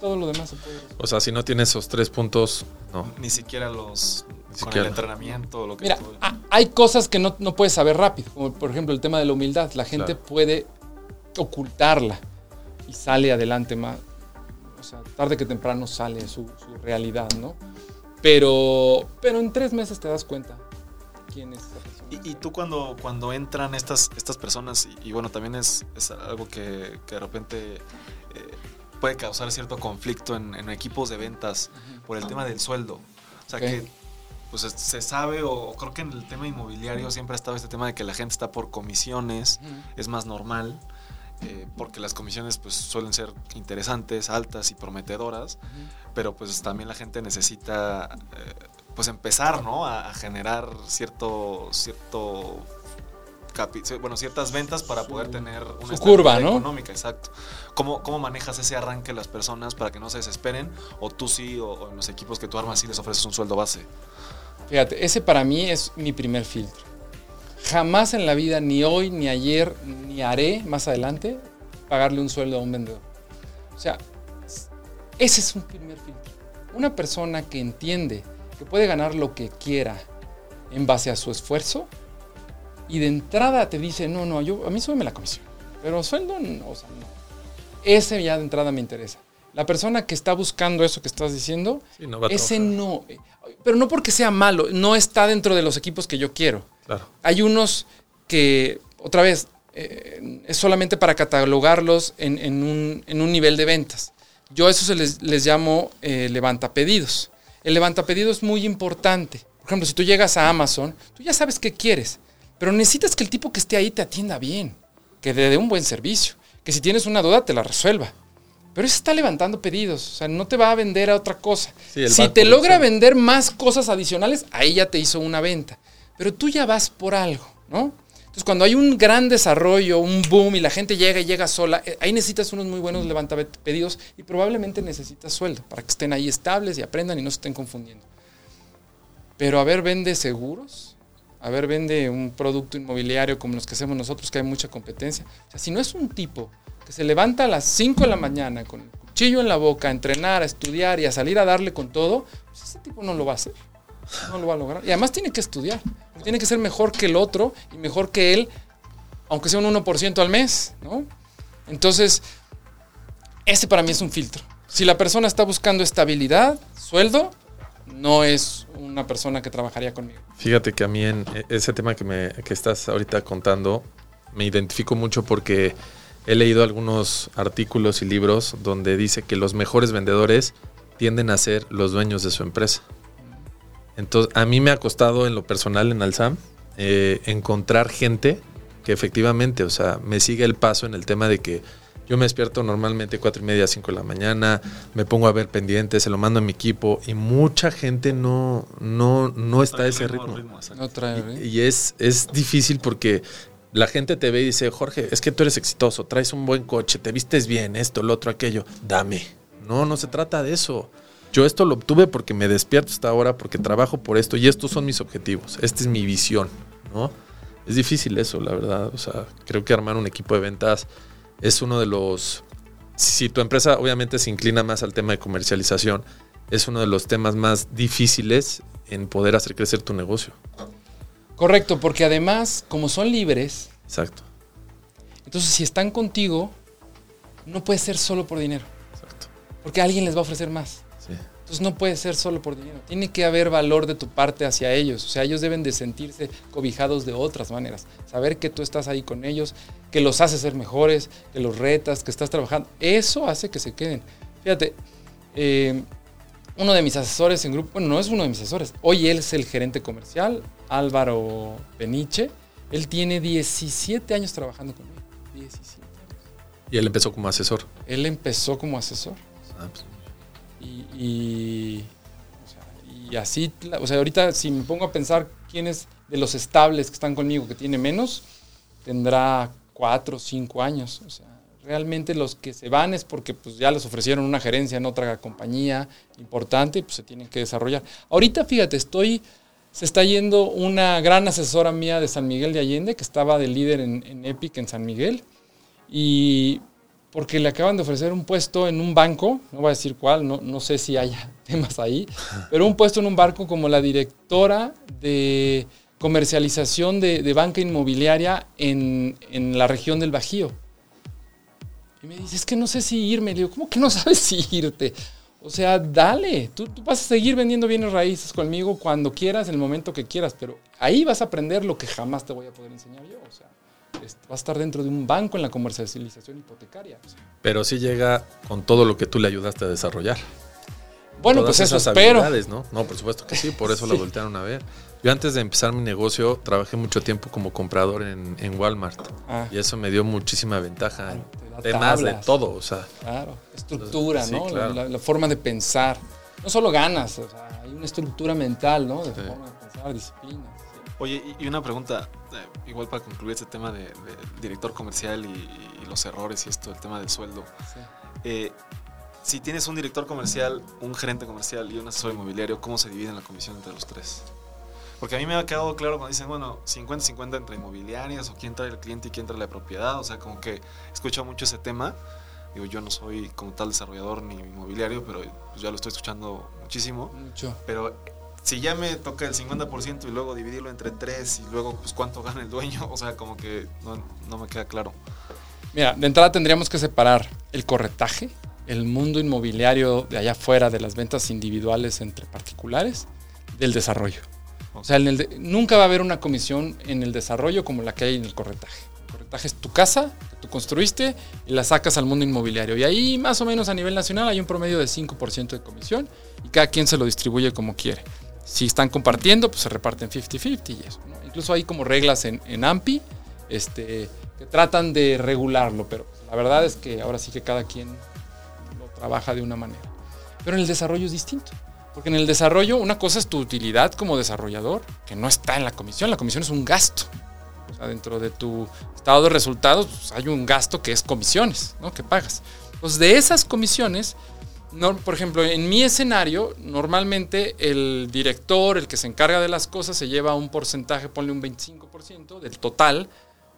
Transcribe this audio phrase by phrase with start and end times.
[0.00, 0.96] Todo lo demás se puede resolver.
[1.02, 3.06] O sea, si no tienes esos tres puntos, no.
[3.18, 4.24] Ni siquiera los.
[4.28, 4.82] Ni con siquiera.
[4.82, 5.98] el entrenamiento, lo que Mira,
[6.50, 9.32] hay cosas que no, no puedes saber rápido, como por ejemplo el tema de la
[9.32, 9.72] humildad.
[9.72, 10.22] La gente Claro.
[10.28, 10.66] puede
[11.36, 12.18] ocultarla
[12.86, 13.96] y sale adelante más.
[14.78, 17.54] O sea, tarde que temprano sale su, su realidad, ¿no?
[18.22, 20.56] Pero, pero en tres meses te das cuenta
[21.32, 21.60] quién es.
[22.10, 26.10] Y, y tú cuando, cuando entran estas, estas personas, y, y bueno, también es, es
[26.10, 27.80] algo que, que de repente eh,
[29.00, 31.70] puede causar cierto conflicto en, en equipos de ventas
[32.06, 32.94] por el tema del sueldo.
[33.46, 33.90] O sea que
[34.50, 37.68] pues es- se sabe, o creo que en el tema inmobiliario siempre ha estado este
[37.68, 39.60] tema de que la gente está por comisiones,
[39.96, 40.80] es más normal.
[41.42, 45.58] eh, porque las comisiones pues suelen ser interesantes, altas y prometedoras,
[46.12, 48.54] pero pues también la gente necesita eh,
[48.98, 49.86] pues empezar, ¿no?
[49.86, 52.56] A, a generar cierto, cierto,
[54.00, 56.48] bueno, ciertas ventas para poder tener una su curva, ¿no?
[56.48, 57.30] económica, exacto.
[57.74, 60.68] ¿Cómo, ¿Cómo manejas ese arranque de las personas para que no se desesperen?
[60.98, 63.32] O tú sí, o, o en los equipos que tú armas sí les ofreces un
[63.32, 63.86] sueldo base.
[64.68, 66.82] Fíjate, ese para mí es mi primer filtro.
[67.66, 71.38] Jamás en la vida, ni hoy, ni ayer, ni haré más adelante,
[71.88, 73.00] pagarle un sueldo a un vendedor.
[73.76, 73.96] O sea,
[75.20, 76.32] ese es un primer filtro.
[76.74, 78.24] Una persona que entiende
[78.58, 79.96] que puede ganar lo que quiera
[80.70, 81.86] en base a su esfuerzo
[82.88, 85.44] y de entrada te dice, no, no, yo, a mí súbeme la comisión,
[85.82, 87.06] pero sueldo, no, o sea, no.
[87.84, 89.18] Ese ya de entrada me interesa.
[89.54, 93.04] La persona que está buscando eso que estás diciendo, Sí, no ese no.
[93.08, 93.18] eh,
[93.64, 96.64] Pero no porque sea malo, no está dentro de los equipos que yo quiero.
[96.86, 97.06] Claro.
[97.22, 97.86] Hay unos
[98.26, 103.64] que, otra vez, eh, es solamente para catalogarlos en, en un, en un nivel de
[103.64, 104.12] ventas.
[104.50, 107.30] Yo a eso se les, les llamo eh, levantapedidos.
[107.68, 109.42] El levantapedidos es muy importante.
[109.58, 112.18] Por ejemplo, si tú llegas a Amazon, tú ya sabes qué quieres,
[112.58, 114.74] pero necesitas que el tipo que esté ahí te atienda bien,
[115.20, 118.10] que te dé un buen servicio, que si tienes una duda te la resuelva.
[118.72, 121.74] Pero eso está levantando pedidos, o sea, no te va a vender a otra cosa.
[121.92, 125.78] Sí, si te logra vender más cosas adicionales, ahí ya te hizo una venta.
[126.16, 127.92] Pero tú ya vas por algo, ¿no?
[128.38, 131.82] Entonces, cuando hay un gran desarrollo, un boom y la gente llega y llega sola,
[131.84, 136.28] eh, ahí necesitas unos muy buenos levantapedidos y probablemente necesitas sueldo para que estén ahí
[136.28, 138.04] estables y aprendan y no se estén confundiendo.
[139.36, 140.96] Pero a ver, vende seguros,
[141.40, 145.24] a ver, vende un producto inmobiliario como los que hacemos nosotros, que hay mucha competencia.
[145.48, 146.48] O sea, si no es un tipo
[146.86, 149.88] que se levanta a las 5 de la mañana con el cuchillo en la boca
[149.88, 153.14] a entrenar, a estudiar y a salir a darle con todo, pues ese tipo no
[153.14, 153.54] lo va a hacer.
[154.30, 154.84] No lo va a lograr.
[154.84, 155.80] Y además tiene que estudiar.
[156.22, 158.48] Tiene que ser mejor que el otro y mejor que él,
[159.28, 161.04] aunque sea un 1% al mes, ¿no?
[161.66, 162.22] Entonces,
[163.46, 164.42] ese para mí es un filtro.
[164.66, 167.30] Si la persona está buscando estabilidad, sueldo,
[167.86, 170.20] no es una persona que trabajaría conmigo.
[170.36, 173.82] Fíjate que a mí en e- ese tema que, me, que estás ahorita contando,
[174.34, 175.74] me identifico mucho porque
[176.26, 180.52] he leído algunos artículos y libros donde dice que los mejores vendedores
[180.98, 182.82] tienden a ser los dueños de su empresa.
[183.98, 186.36] Entonces, a mí me ha costado en lo personal en Alsam
[186.78, 188.40] eh, encontrar gente
[188.84, 191.62] que efectivamente, o sea, me sigue el paso en el tema de que
[192.08, 194.62] yo me despierto normalmente cuatro y media, cinco de la mañana,
[194.94, 198.66] me pongo a ver pendientes, se lo mando a mi equipo y mucha gente no,
[198.80, 200.38] no, no está a ese ritmo.
[200.76, 203.22] No trae, Y, y es, es difícil porque
[203.72, 206.62] la gente te ve y dice, Jorge, es que tú eres exitoso, traes un buen
[206.62, 209.26] coche, te vistes bien, esto, lo otro, aquello, dame.
[209.66, 210.90] No, no se trata de eso.
[211.32, 214.70] Yo esto lo obtuve porque me despierto hasta ahora, porque trabajo por esto y estos
[214.70, 216.48] son mis objetivos, esta es mi visión,
[216.94, 217.10] ¿no?
[217.66, 218.86] Es difícil eso, la verdad.
[218.94, 220.86] O sea, creo que armar un equipo de ventas
[221.40, 222.44] es uno de los...
[222.96, 226.02] Si tu empresa obviamente se inclina más al tema de comercialización,
[226.50, 230.32] es uno de los temas más difíciles en poder hacer crecer tu negocio.
[231.36, 234.22] Correcto, porque además, como son libres, Exacto,
[235.24, 236.50] entonces si están contigo,
[237.44, 239.26] no puede ser solo por dinero, exacto.
[239.62, 240.84] porque alguien les va a ofrecer más.
[241.48, 242.78] Entonces no puede ser solo por dinero.
[242.86, 245.02] Tiene que haber valor de tu parte hacia ellos.
[245.06, 247.86] O sea, ellos deben de sentirse cobijados de otras maneras.
[248.04, 249.54] Saber que tú estás ahí con ellos,
[249.90, 252.68] que los haces ser mejores, que los retas, que estás trabajando.
[252.80, 254.02] Eso hace que se queden.
[254.44, 254.74] Fíjate,
[255.36, 255.82] eh,
[256.58, 258.74] uno de mis asesores en grupo, bueno, no es uno de mis asesores.
[258.82, 262.30] Hoy él es el gerente comercial, Álvaro Peniche.
[262.70, 265.00] Él tiene 17 años trabajando conmigo.
[265.34, 265.92] 17 años.
[266.70, 267.60] Y él empezó como asesor.
[267.86, 269.14] Él empezó como asesor.
[269.58, 269.86] Ah, pues,
[270.60, 271.84] Y,
[273.16, 276.94] así, o sea, ahorita si me pongo a pensar quién es de los estables que
[276.94, 278.22] están conmigo que tiene menos,
[278.84, 281.02] tendrá cuatro o cinco años.
[281.06, 281.26] O sea,
[281.64, 285.18] realmente los que se van es porque pues, ya les ofrecieron una gerencia en otra
[285.20, 287.82] compañía importante y pues se tienen que desarrollar.
[288.08, 289.22] Ahorita, fíjate, estoy,
[289.70, 293.48] se está yendo una gran asesora mía de San Miguel de Allende, que estaba de
[293.48, 295.22] líder en, en Epic en San Miguel,
[295.90, 296.60] y
[297.10, 300.26] porque le acaban de ofrecer un puesto en un banco, no voy a decir cuál,
[300.26, 302.06] no, no sé si haya temas ahí,
[302.50, 305.66] pero un puesto en un banco como la directora de
[305.98, 310.52] comercialización de, de banca inmobiliaria en, en la región del Bajío.
[312.02, 313.32] Y me dice, es que no sé si irme.
[313.32, 314.92] Le digo, ¿cómo que no sabes si irte?
[315.40, 319.54] O sea, dale, tú, tú vas a seguir vendiendo bienes raíces conmigo cuando quieras, en
[319.54, 322.52] el momento que quieras, pero ahí vas a aprender lo que jamás te voy a
[322.52, 323.18] poder enseñar yo.
[323.28, 323.48] O sea,
[324.02, 326.98] vas a estar dentro de un banco en la comercialización hipotecaria.
[327.04, 330.16] O sea, Pero sí llega con todo lo que tú le ayudaste a desarrollar.
[331.22, 332.20] bueno, Todas pues eso esas espero.
[332.20, 332.64] habilidades, ¿no?
[332.72, 333.98] No, por supuesto que sí, por eso la Sí.
[334.00, 334.62] voltearon a ver.
[335.02, 339.46] Yo antes de empezar mi negocio trabajé mucho tiempo como comprador en, en Walmart Ah.
[339.50, 341.22] y eso me dio muchísima ventaja en
[341.62, 344.44] temas de todo, o sea, Claro, estructura, ¿no?
[344.46, 344.74] La- claro.
[344.74, 345.96] La, la forma de pensar.
[346.42, 349.04] No solo ganas, o sea, hay una estructura mental, ¿no?
[349.04, 349.20] De Sí.
[349.26, 350.42] forma de pensar, disciplina.
[351.00, 353.92] Oye, y- una pregunta, eh, igual para concluir este tema de, de
[354.40, 355.28] director comercial y,
[355.82, 357.44] y los errores y esto, el tema del sueldo.
[357.72, 357.80] Sí.
[358.24, 358.52] Eh,
[359.22, 363.12] si tienes un director comercial, un gerente comercial y un asesor inmobiliario, ¿cómo se divide
[363.12, 364.22] la comisión entre los tres?
[364.98, 368.54] Porque a mí me ha quedado claro cuando dicen, bueno, 50-50 entre inmobiliarias o quién
[368.56, 370.00] trae el cliente y quién trae la propiedad.
[370.00, 370.60] O sea, como que
[370.92, 371.94] escucho mucho ese tema.
[372.54, 375.22] Digo, yo no soy como tal desarrollador ni inmobiliario, pero
[375.56, 377.12] ya lo estoy escuchando muchísimo.
[377.14, 377.54] Mucho.
[377.66, 377.96] Pero
[378.48, 382.22] si ya me toca el 50% y luego dividirlo entre tres y luego pues cuánto
[382.22, 384.94] gana el dueño, o sea, como que no, no me queda claro.
[385.74, 388.30] Mira, de entrada tendríamos que separar el corretaje,
[388.66, 393.06] el mundo inmobiliario de allá afuera de las ventas individuales entre particulares,
[393.58, 394.22] del desarrollo.
[394.72, 398.16] O sea, nunca va a haber una comisión en el desarrollo como la que hay
[398.16, 398.82] en el corretaje.
[399.08, 401.14] El corretaje es tu casa que tú construiste
[401.46, 402.78] y la sacas al mundo inmobiliario.
[402.78, 406.08] Y ahí más o menos a nivel nacional hay un promedio de 5% de comisión
[406.44, 408.02] y cada quien se lo distribuye como quiere.
[408.48, 411.00] Si están compartiendo, pues se reparten 50-50 y eso.
[411.24, 413.02] Incluso hay como reglas en, en AMPI
[413.50, 414.08] este,
[414.38, 417.88] que tratan de regularlo, pero la verdad es que ahora sí que cada quien
[418.98, 419.80] trabaja de una manera.
[420.44, 421.52] Pero en el desarrollo es distinto.
[421.94, 425.64] Porque en el desarrollo una cosa es tu utilidad como desarrollador, que no está en
[425.64, 426.10] la comisión.
[426.10, 427.04] La comisión es un gasto.
[427.72, 431.74] O sea, dentro de tu estado de resultados pues, hay un gasto que es comisiones,
[431.80, 431.92] ¿no?
[431.92, 432.42] Que pagas.
[432.74, 434.16] Entonces, de esas comisiones,
[435.04, 439.96] por ejemplo, en mi escenario, normalmente el director, el que se encarga de las cosas,
[439.96, 443.08] se lleva un porcentaje, ponle un 25% del total,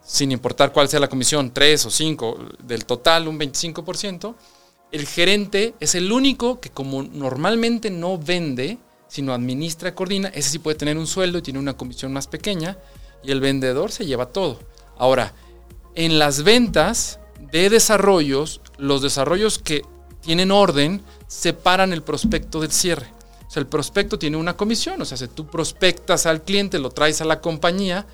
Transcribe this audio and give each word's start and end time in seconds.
sin 0.04 0.32
importar 0.32 0.72
cuál 0.72 0.88
sea 0.88 1.00
la 1.00 1.08
comisión, 1.08 1.52
3 1.52 1.86
o 1.86 1.90
5, 1.90 2.38
del 2.62 2.84
total 2.84 3.28
un 3.28 3.38
25%. 3.38 4.34
El 4.92 5.06
gerente 5.06 5.74
es 5.80 5.94
el 5.94 6.10
único 6.10 6.60
que 6.60 6.70
como 6.70 7.02
normalmente 7.02 7.90
no 7.90 8.18
vende, 8.18 8.78
sino 9.08 9.34
administra, 9.34 9.94
coordina, 9.94 10.28
ese 10.28 10.50
sí 10.50 10.58
puede 10.58 10.76
tener 10.76 10.96
un 10.96 11.06
sueldo 11.06 11.38
y 11.38 11.42
tiene 11.42 11.58
una 11.58 11.76
comisión 11.76 12.12
más 12.12 12.28
pequeña, 12.28 12.78
y 13.22 13.32
el 13.32 13.40
vendedor 13.40 13.92
se 13.92 14.06
lleva 14.06 14.26
todo. 14.26 14.58
Ahora, 14.96 15.34
en 15.94 16.18
las 16.18 16.44
ventas 16.44 17.18
de 17.52 17.68
desarrollos, 17.68 18.60
los 18.78 19.02
desarrollos 19.02 19.58
que 19.58 19.82
tienen 20.20 20.50
orden 20.50 21.02
separan 21.26 21.92
el 21.92 22.02
prospecto 22.02 22.60
del 22.60 22.72
cierre. 22.72 23.06
O 23.46 23.50
sea, 23.50 23.60
el 23.60 23.66
prospecto 23.66 24.18
tiene 24.18 24.36
una 24.36 24.56
comisión, 24.56 25.00
o 25.02 25.04
sea, 25.04 25.16
si 25.16 25.26
tú 25.28 25.46
prospectas 25.46 26.26
al 26.26 26.42
cliente, 26.42 26.78
lo 26.78 26.90
traes 26.90 27.20
a 27.20 27.24
la 27.24 27.40
compañía, 27.40 28.06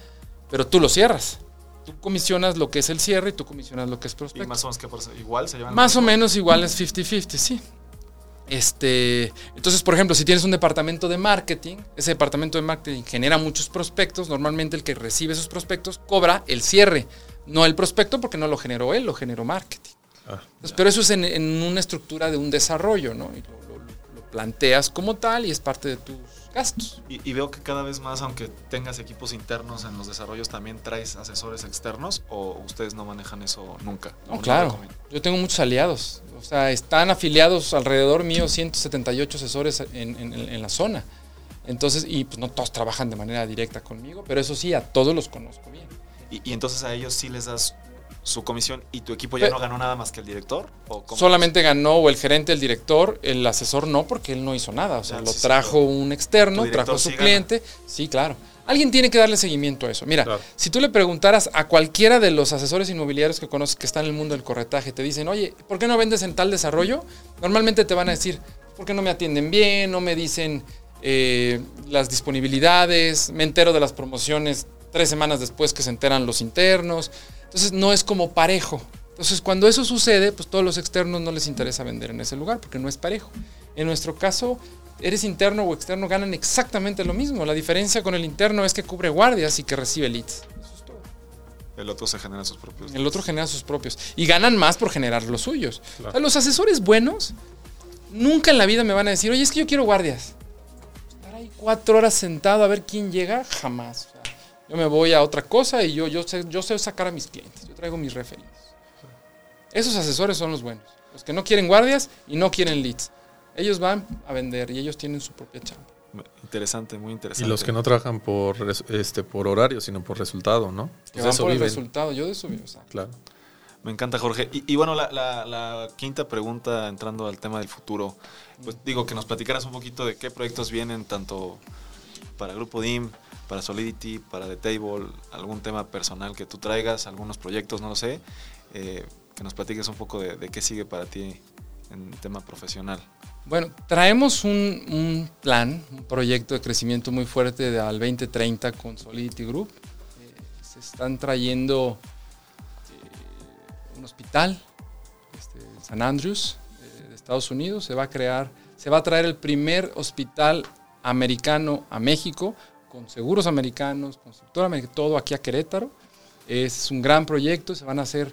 pero 0.50 0.66
tú 0.66 0.80
lo 0.80 0.88
cierras 0.88 1.40
tú 1.86 1.98
comisionas 2.00 2.56
lo 2.56 2.68
que 2.68 2.80
es 2.80 2.90
el 2.90 2.98
cierre 2.98 3.30
y 3.30 3.32
tú 3.32 3.46
comisionas 3.46 3.88
lo 3.88 4.00
que 4.00 4.08
es 4.08 4.14
prospecto. 4.14 4.44
¿Y 4.44 4.48
más 4.48 4.64
o 4.64 4.66
menos 4.66 4.78
que 4.78 5.20
igual 5.20 5.48
se 5.48 5.56
llevan? 5.56 5.74
Más 5.74 5.94
o 5.94 6.02
menos 6.02 6.34
igual 6.36 6.64
es 6.64 6.78
50-50, 6.78 7.36
sí. 7.36 7.60
Este, 8.48 9.32
entonces, 9.56 9.82
por 9.82 9.94
ejemplo, 9.94 10.14
si 10.14 10.24
tienes 10.24 10.44
un 10.44 10.50
departamento 10.50 11.08
de 11.08 11.16
marketing, 11.16 11.76
ese 11.96 12.12
departamento 12.12 12.58
de 12.58 12.62
marketing 12.62 13.02
genera 13.04 13.38
muchos 13.38 13.68
prospectos, 13.68 14.28
normalmente 14.28 14.76
el 14.76 14.84
que 14.84 14.94
recibe 14.94 15.32
esos 15.32 15.48
prospectos 15.48 15.98
cobra 16.06 16.44
el 16.46 16.62
cierre, 16.62 17.06
no 17.46 17.64
el 17.64 17.74
prospecto 17.74 18.20
porque 18.20 18.36
no 18.36 18.46
lo 18.46 18.56
generó 18.56 18.94
él, 18.94 19.04
lo 19.04 19.14
generó 19.14 19.44
marketing. 19.44 19.92
Ah, 20.28 20.40
pero 20.76 20.88
eso 20.88 21.00
es 21.00 21.10
en, 21.10 21.62
una 21.62 21.80
estructura 21.80 22.30
de 22.30 22.36
un 22.36 22.50
desarrollo, 22.50 23.14
¿no? 23.14 23.30
Y 23.34 23.42
lo, 23.42 23.78
lo 24.14 24.30
planteas 24.30 24.90
como 24.90 25.16
tal 25.16 25.46
y 25.46 25.50
es 25.50 25.60
parte 25.60 25.88
de 25.88 25.96
tus 25.96 26.16
gastos. 26.56 27.02
Y, 27.08 27.32
veo 27.34 27.50
que 27.50 27.60
cada 27.60 27.82
vez 27.82 28.00
más, 28.00 28.22
aunque 28.22 28.48
tengas 28.48 28.98
equipos 28.98 29.34
internos 29.34 29.84
en 29.84 29.96
los 29.98 30.06
desarrollos, 30.06 30.48
también 30.48 30.78
traes 30.82 31.14
asesores 31.16 31.64
externos 31.64 32.22
o 32.30 32.58
ustedes 32.64 32.94
no 32.94 33.04
manejan 33.04 33.42
eso 33.42 33.76
nunca. 33.84 34.14
No, 34.26 34.40
claro. 34.40 34.78
Yo 35.10 35.20
tengo 35.20 35.36
muchos 35.36 35.60
aliados. 35.60 36.22
O 36.38 36.42
sea, 36.42 36.70
están 36.70 37.10
afiliados 37.10 37.74
alrededor 37.74 38.24
mío 38.24 38.48
178 38.48 39.36
asesores 39.36 39.84
en, 39.92 40.62
la 40.62 40.68
zona. 40.70 41.04
Entonces, 41.66 42.06
y 42.08 42.24
pues 42.24 42.38
no 42.38 42.48
todos 42.50 42.72
trabajan 42.72 43.10
de 43.10 43.16
manera 43.16 43.46
directa 43.46 43.82
conmigo, 43.82 44.24
pero 44.26 44.40
eso 44.40 44.54
sí, 44.54 44.72
a 44.72 44.80
todos 44.80 45.14
los 45.14 45.28
conozco 45.28 45.70
bien. 45.70 45.86
Y, 46.30 46.40
y 46.50 46.52
entonces 46.54 46.84
a 46.84 46.94
ellos 46.94 47.12
sí 47.12 47.28
les 47.28 47.44
das 47.44 47.74
su 48.26 48.42
comisión 48.42 48.82
y 48.90 49.02
tu 49.02 49.12
equipo 49.12 49.38
ya 49.38 49.48
no 49.48 49.60
ganó 49.60 49.78
nada 49.78 49.94
más 49.94 50.10
que 50.10 50.18
el 50.18 50.26
director? 50.26 50.68
solamente 51.14 51.62
ganó 51.62 51.94
o 51.94 52.08
el 52.08 52.16
gerente, 52.16 52.52
el 52.52 52.58
director, 52.58 53.20
el 53.22 53.46
asesor 53.46 53.86
no, 53.86 54.08
porque 54.08 54.32
él 54.32 54.44
no 54.44 54.52
hizo 54.52 54.72
nada. 54.72 54.98
O 54.98 55.04
sea, 55.04 55.20
lo 55.20 55.32
trajo 55.32 55.78
un 55.78 56.10
externo, 56.10 56.68
trajo 56.68 56.92
a 56.92 56.98
su 56.98 57.12
cliente. 57.12 57.62
Sí, 57.86 58.08
claro. 58.08 58.34
Alguien 58.66 58.90
tiene 58.90 59.10
que 59.10 59.18
darle 59.18 59.36
seguimiento 59.36 59.86
a 59.86 59.92
eso. 59.92 60.06
Mira, 60.06 60.26
si 60.56 60.70
tú 60.70 60.80
le 60.80 60.88
preguntaras 60.88 61.48
a 61.52 61.68
cualquiera 61.68 62.18
de 62.18 62.32
los 62.32 62.52
asesores 62.52 62.90
inmobiliarios 62.90 63.38
que 63.38 63.46
conoces 63.46 63.76
que 63.76 63.86
están 63.86 64.06
en 64.06 64.10
el 64.10 64.16
mundo 64.16 64.34
del 64.34 64.42
corretaje, 64.42 64.90
te 64.90 65.04
dicen, 65.04 65.28
oye, 65.28 65.54
¿por 65.68 65.78
qué 65.78 65.86
no 65.86 65.96
vendes 65.96 66.22
en 66.22 66.34
tal 66.34 66.50
desarrollo? 66.50 67.04
Normalmente 67.40 67.84
te 67.84 67.94
van 67.94 68.08
a 68.08 68.10
decir, 68.10 68.40
¿por 68.76 68.84
qué 68.84 68.92
no 68.92 69.02
me 69.02 69.10
atienden 69.10 69.52
bien? 69.52 69.92
No 69.92 70.00
me 70.00 70.16
dicen 70.16 70.64
eh, 71.02 71.60
las 71.86 72.10
disponibilidades, 72.10 73.30
me 73.30 73.44
entero 73.44 73.72
de 73.72 73.78
las 73.78 73.92
promociones 73.92 74.66
tres 74.90 75.08
semanas 75.08 75.38
después 75.38 75.72
que 75.72 75.82
se 75.82 75.90
enteran 75.90 76.26
los 76.26 76.40
internos. 76.40 77.12
Entonces 77.56 77.72
no 77.72 77.90
es 77.94 78.04
como 78.04 78.32
parejo. 78.32 78.82
Entonces 79.12 79.40
cuando 79.40 79.66
eso 79.66 79.82
sucede, 79.82 80.30
pues 80.30 80.46
todos 80.46 80.62
los 80.62 80.76
externos 80.76 81.22
no 81.22 81.32
les 81.32 81.46
interesa 81.46 81.84
vender 81.84 82.10
en 82.10 82.20
ese 82.20 82.36
lugar 82.36 82.60
porque 82.60 82.78
no 82.78 82.86
es 82.86 82.98
parejo. 82.98 83.30
En 83.76 83.86
nuestro 83.86 84.14
caso, 84.14 84.58
eres 85.00 85.24
interno 85.24 85.62
o 85.62 85.72
externo, 85.72 86.06
ganan 86.06 86.34
exactamente 86.34 87.02
lo 87.02 87.14
mismo. 87.14 87.46
La 87.46 87.54
diferencia 87.54 88.02
con 88.02 88.14
el 88.14 88.26
interno 88.26 88.62
es 88.66 88.74
que 88.74 88.82
cubre 88.82 89.08
guardias 89.08 89.58
y 89.58 89.62
que 89.62 89.74
recibe 89.74 90.10
leads. 90.10 90.42
Eso 90.60 90.74
es 90.76 90.84
todo. 90.84 90.98
El 91.78 91.88
otro 91.88 92.06
se 92.06 92.18
genera 92.18 92.44
sus 92.44 92.58
propios. 92.58 92.94
El 92.94 93.06
otro 93.06 93.22
genera 93.22 93.46
sus 93.46 93.62
propios. 93.62 93.98
Y 94.16 94.26
ganan 94.26 94.54
más 94.58 94.76
por 94.76 94.90
generar 94.90 95.22
los 95.22 95.40
suyos. 95.40 95.80
los 96.20 96.36
asesores 96.36 96.80
buenos 96.80 97.32
nunca 98.12 98.50
en 98.50 98.58
la 98.58 98.66
vida 98.66 98.84
me 98.84 98.92
van 98.92 99.06
a 99.08 99.12
decir, 99.12 99.30
oye, 99.30 99.40
es 99.40 99.50
que 99.50 99.60
yo 99.60 99.66
quiero 99.66 99.84
guardias. 99.84 100.34
Estar 101.08 101.34
ahí 101.34 101.50
cuatro 101.56 101.96
horas 101.96 102.12
sentado 102.12 102.64
a 102.64 102.66
ver 102.66 102.82
quién 102.82 103.10
llega, 103.10 103.44
jamás. 103.44 104.08
Yo 104.68 104.76
me 104.76 104.86
voy 104.86 105.12
a 105.12 105.22
otra 105.22 105.42
cosa 105.42 105.82
y 105.82 105.94
yo, 105.94 106.08
yo, 106.08 106.22
sé, 106.22 106.44
yo 106.48 106.62
sé 106.62 106.78
sacar 106.78 107.06
a 107.06 107.10
mis 107.10 107.28
clientes. 107.28 107.68
Yo 107.68 107.74
traigo 107.74 107.96
mis 107.96 108.14
referidos. 108.14 108.50
Esos 109.72 109.94
asesores 109.96 110.36
son 110.36 110.50
los 110.50 110.62
buenos. 110.62 110.84
Los 111.12 111.22
que 111.22 111.32
no 111.32 111.44
quieren 111.44 111.68
guardias 111.68 112.10
y 112.26 112.36
no 112.36 112.50
quieren 112.50 112.82
leads. 112.82 113.10
Ellos 113.54 113.78
van 113.78 114.06
a 114.26 114.32
vender 114.32 114.70
y 114.70 114.78
ellos 114.78 114.96
tienen 114.96 115.20
su 115.20 115.32
propia 115.32 115.60
chamba. 115.60 115.84
Interesante, 116.42 116.98
muy 116.98 117.12
interesante. 117.12 117.46
Y 117.46 117.48
los 117.48 117.62
que 117.62 117.72
no 117.72 117.82
trabajan 117.82 118.20
por 118.20 118.56
este 118.88 119.22
por 119.22 119.48
horario, 119.48 119.80
sino 119.80 120.02
por 120.02 120.18
resultado, 120.18 120.72
¿no? 120.72 120.90
Que 121.12 121.20
van 121.20 121.36
por 121.36 121.50
el 121.50 121.60
resultado. 121.60 122.12
Yo 122.12 122.26
de 122.26 122.32
eso 122.32 122.48
vivo. 122.48 122.64
Claro. 122.88 123.10
Me 123.82 123.92
encanta, 123.92 124.18
Jorge. 124.18 124.48
Y, 124.52 124.74
bueno, 124.74 124.94
la, 124.96 125.12
la, 125.12 125.88
quinta 125.96 126.26
pregunta, 126.26 126.88
entrando 126.88 127.28
al 127.28 127.38
tema 127.38 127.60
del 127.60 127.68
futuro, 127.68 128.16
pues 128.64 128.76
digo 128.84 129.06
que 129.06 129.14
nos 129.14 129.26
platicaras 129.26 129.64
un 129.64 129.72
poquito 129.72 130.04
de 130.04 130.16
qué 130.16 130.30
proyectos 130.30 130.72
vienen, 130.72 131.04
tanto 131.04 131.58
para 132.36 132.52
Grupo 132.54 132.80
DIM, 132.80 133.10
para 133.48 133.62
Solidity, 133.62 134.18
para 134.18 134.46
The 134.46 134.56
Table, 134.56 135.06
algún 135.32 135.60
tema 135.60 135.86
personal 135.86 136.34
que 136.34 136.46
tú 136.46 136.58
traigas, 136.58 137.06
algunos 137.06 137.38
proyectos, 137.38 137.80
no 137.80 137.88
lo 137.88 137.96
sé, 137.96 138.20
eh, 138.74 139.06
que 139.34 139.44
nos 139.44 139.54
platiques 139.54 139.86
un 139.88 139.94
poco 139.94 140.20
de, 140.20 140.48
qué 140.48 140.60
sigue 140.60 140.84
para 140.84 141.06
ti 141.06 141.36
en 141.90 142.10
tema 142.12 142.40
profesional. 142.40 143.00
Bueno, 143.44 143.70
traemos 143.86 144.44
un, 144.44 145.30
plan, 145.40 145.84
un 145.92 146.02
proyecto 146.04 146.54
de 146.54 146.60
crecimiento 146.60 147.12
muy 147.12 147.26
fuerte 147.26 147.78
al 147.78 147.98
2030 148.00 148.72
con 148.72 148.98
Solidity 148.98 149.44
Group. 149.44 149.68
Eh, 149.68 150.34
se 150.62 150.80
están 150.80 151.16
trayendo 151.16 151.98
eh, 152.90 153.98
un 153.98 154.04
hospital, 154.04 154.60
este, 155.38 155.60
San 155.80 156.02
Andrews, 156.02 156.58
de 157.08 157.14
Estados 157.14 157.52
Unidos. 157.52 157.84
Se 157.84 157.94
va 157.94 158.04
a 158.04 158.10
crear, 158.10 158.50
se 158.76 158.90
va 158.90 158.98
a 158.98 159.02
traer 159.04 159.26
el 159.26 159.36
primer 159.36 159.92
hospital 159.94 160.66
americano 161.04 161.86
a 161.88 162.00
México 162.00 162.56
con 162.96 163.10
seguros 163.10 163.46
americanos, 163.46 164.16
constructora 164.16 164.66
americana, 164.66 164.94
todo 164.94 165.18
aquí 165.18 165.34
a 165.34 165.38
Querétaro. 165.38 165.90
Es 166.48 166.90
un 166.90 167.02
gran 167.02 167.26
proyecto, 167.26 167.74
se 167.74 167.84
van 167.84 167.98
a 167.98 168.02
hacer, 168.02 168.32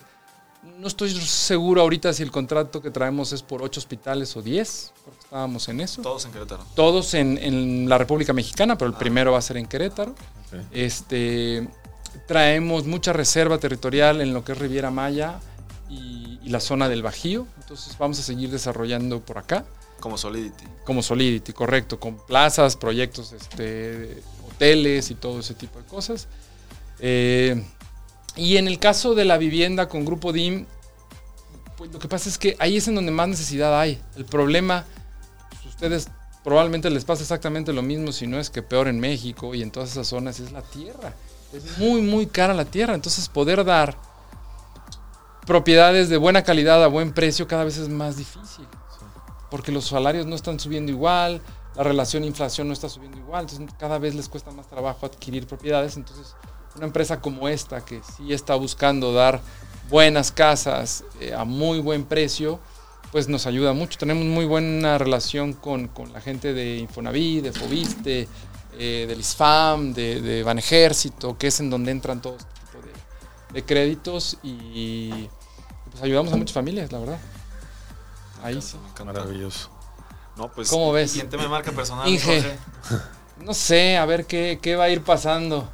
no 0.79 0.87
estoy 0.87 1.11
seguro 1.19 1.81
ahorita 1.81 2.13
si 2.13 2.23
el 2.23 2.31
contrato 2.31 2.81
que 2.81 2.89
traemos 2.89 3.33
es 3.33 3.43
por 3.43 3.61
ocho 3.61 3.81
hospitales 3.81 4.37
o 4.37 4.41
diez, 4.41 4.93
porque 5.03 5.19
estábamos 5.19 5.67
en 5.67 5.81
eso. 5.81 6.01
Todos 6.01 6.23
en 6.23 6.31
Querétaro. 6.31 6.65
Todos 6.75 7.13
en, 7.13 7.89
la 7.89 7.97
República 7.97 8.31
Mexicana, 8.31 8.77
pero 8.77 8.87
el 8.87 8.95
ah. 8.95 8.99
primero 8.99 9.33
va 9.33 9.39
a 9.39 9.41
ser 9.41 9.57
en 9.57 9.65
Querétaro. 9.65 10.15
Este, 10.71 11.67
traemos 12.25 12.85
mucha 12.85 13.11
reserva 13.11 13.57
territorial 13.57 14.21
en 14.21 14.33
lo 14.33 14.45
que 14.45 14.53
es 14.53 14.57
Riviera 14.57 14.91
Maya 14.91 15.41
y, 15.89 16.39
y 16.41 16.49
la 16.49 16.61
zona 16.61 16.87
del 16.87 17.03
Bajío, 17.03 17.47
entonces 17.59 17.97
vamos 17.97 18.17
a 18.19 18.23
seguir 18.23 18.49
desarrollando 18.49 19.19
por 19.19 19.39
acá. 19.39 19.65
Como 20.03 20.17
Solidity. 20.17 20.65
Como 20.83 21.01
Solidity, 21.01 21.53
correcto, 21.53 21.97
con 21.97 22.17
plazas, 22.17 22.75
proyectos 22.75 23.31
este, 23.31 24.21
hoteles 24.53 25.11
y 25.11 25.15
todo 25.15 25.39
ese 25.39 25.53
tipo 25.53 25.79
de 25.79 25.85
cosas. 25.85 26.27
Eh, 26.99 27.63
y 28.35 28.57
en 28.57 28.67
el 28.67 28.79
caso 28.79 29.15
de 29.15 29.25
la 29.25 29.37
vivienda 29.37 29.87
con 29.87 30.05
Grupo 30.05 30.31
DIM, 30.31 30.65
pues 31.77 31.91
lo 31.91 31.99
que 31.99 32.07
pasa 32.07 32.29
es 32.29 32.37
que 32.37 32.55
ahí 32.59 32.77
es 32.77 32.87
en 32.87 32.95
donde 32.95 33.11
más 33.11 33.27
necesidad 33.27 33.79
hay. 33.79 34.01
El 34.15 34.25
problema, 34.25 34.85
pues 35.49 35.65
ustedes 35.65 36.07
probablemente 36.43 36.89
les 36.89 37.05
pasa 37.05 37.21
exactamente 37.21 37.73
lo 37.73 37.81
mismo, 37.81 38.11
si 38.11 38.27
no 38.27 38.39
es 38.39 38.49
que 38.49 38.61
peor 38.61 38.87
en 38.87 38.99
México 38.99 39.55
y 39.55 39.61
en 39.61 39.71
todas 39.71 39.91
esas 39.91 40.07
zonas, 40.07 40.39
es 40.39 40.51
la 40.51 40.61
tierra. 40.61 41.13
Es 41.53 41.77
muy, 41.77 42.01
muy 42.01 42.25
cara 42.25 42.53
la 42.53 42.65
tierra. 42.65 42.95
Entonces 42.95 43.29
poder 43.29 43.63
dar 43.63 43.97
propiedades 45.45 46.09
de 46.09 46.17
buena 46.17 46.43
calidad 46.43 46.83
a 46.83 46.87
buen 46.87 47.13
precio 47.13 47.47
cada 47.47 47.63
vez 47.63 47.77
es 47.77 47.89
más 47.89 48.17
difícil. 48.17 48.65
Porque 49.51 49.71
los 49.71 49.85
salarios 49.85 50.25
no 50.25 50.35
están 50.35 50.59
subiendo 50.59 50.91
igual, 50.91 51.41
la 51.75 51.83
relación 51.83 52.23
inflación 52.23 52.67
no 52.67 52.73
está 52.73 52.89
subiendo 52.89 53.17
igual, 53.17 53.47
entonces 53.49 53.75
cada 53.79 53.97
vez 53.97 54.15
les 54.15 54.29
cuesta 54.29 54.51
más 54.51 54.67
trabajo 54.67 55.05
adquirir 55.05 55.47
propiedades, 55.47 55.97
entonces 55.97 56.35
una 56.75 56.85
empresa 56.85 57.21
como 57.21 57.47
esta 57.47 57.83
que 57.85 58.01
sí 58.15 58.33
está 58.33 58.55
buscando 58.55 59.13
dar 59.13 59.41
buenas 59.89 60.31
casas 60.31 61.03
eh, 61.19 61.33
a 61.33 61.43
muy 61.43 61.79
buen 61.79 62.05
precio, 62.05 62.59
pues 63.11 63.27
nos 63.27 63.45
ayuda 63.45 63.73
mucho. 63.73 63.99
Tenemos 63.99 64.25
muy 64.25 64.45
buena 64.45 64.97
relación 64.97 65.53
con, 65.53 65.91
la 66.11 66.21
gente 66.21 66.53
de 66.53 66.77
Infonavit, 66.77 67.43
de 67.43 67.51
Fobiste, 67.51 68.27
eh, 68.77 69.05
del 69.07 69.19
ISFAM, 69.19 69.93
de, 69.93 70.19
de 70.21 70.41
Ban 70.41 70.57
Ejército, 70.57 71.37
que 71.37 71.47
es 71.47 71.59
en 71.59 71.69
donde 71.69 71.91
entran 71.91 72.21
todo 72.21 72.37
este 72.37 72.49
tipo 72.53 72.79
de, 73.53 73.63
créditos 73.63 74.39
y 74.41 75.29
pues 75.91 76.01
ayudamos 76.01 76.33
a 76.33 76.37
muchas 76.37 76.53
familias, 76.53 76.91
la 76.91 76.99
verdad. 76.99 77.19
Ahí 78.41 78.59
sí. 78.61 78.77
Maravilloso. 79.05 79.69
No, 80.35 80.51
pues, 80.51 80.69
¿Cómo 80.69 80.91
ves? 80.91 81.15
Marca 81.49 81.71
personal, 81.71 82.07
Inge. 82.07 82.41
Jorge, 82.41 82.57
No 83.45 83.53
sé, 83.53 83.97
a 83.97 84.05
ver 84.05 84.25
qué, 84.25 84.59
qué 84.61 84.75
va 84.75 84.85
a 84.85 84.89
ir 84.89 85.03
pasando. 85.03 85.69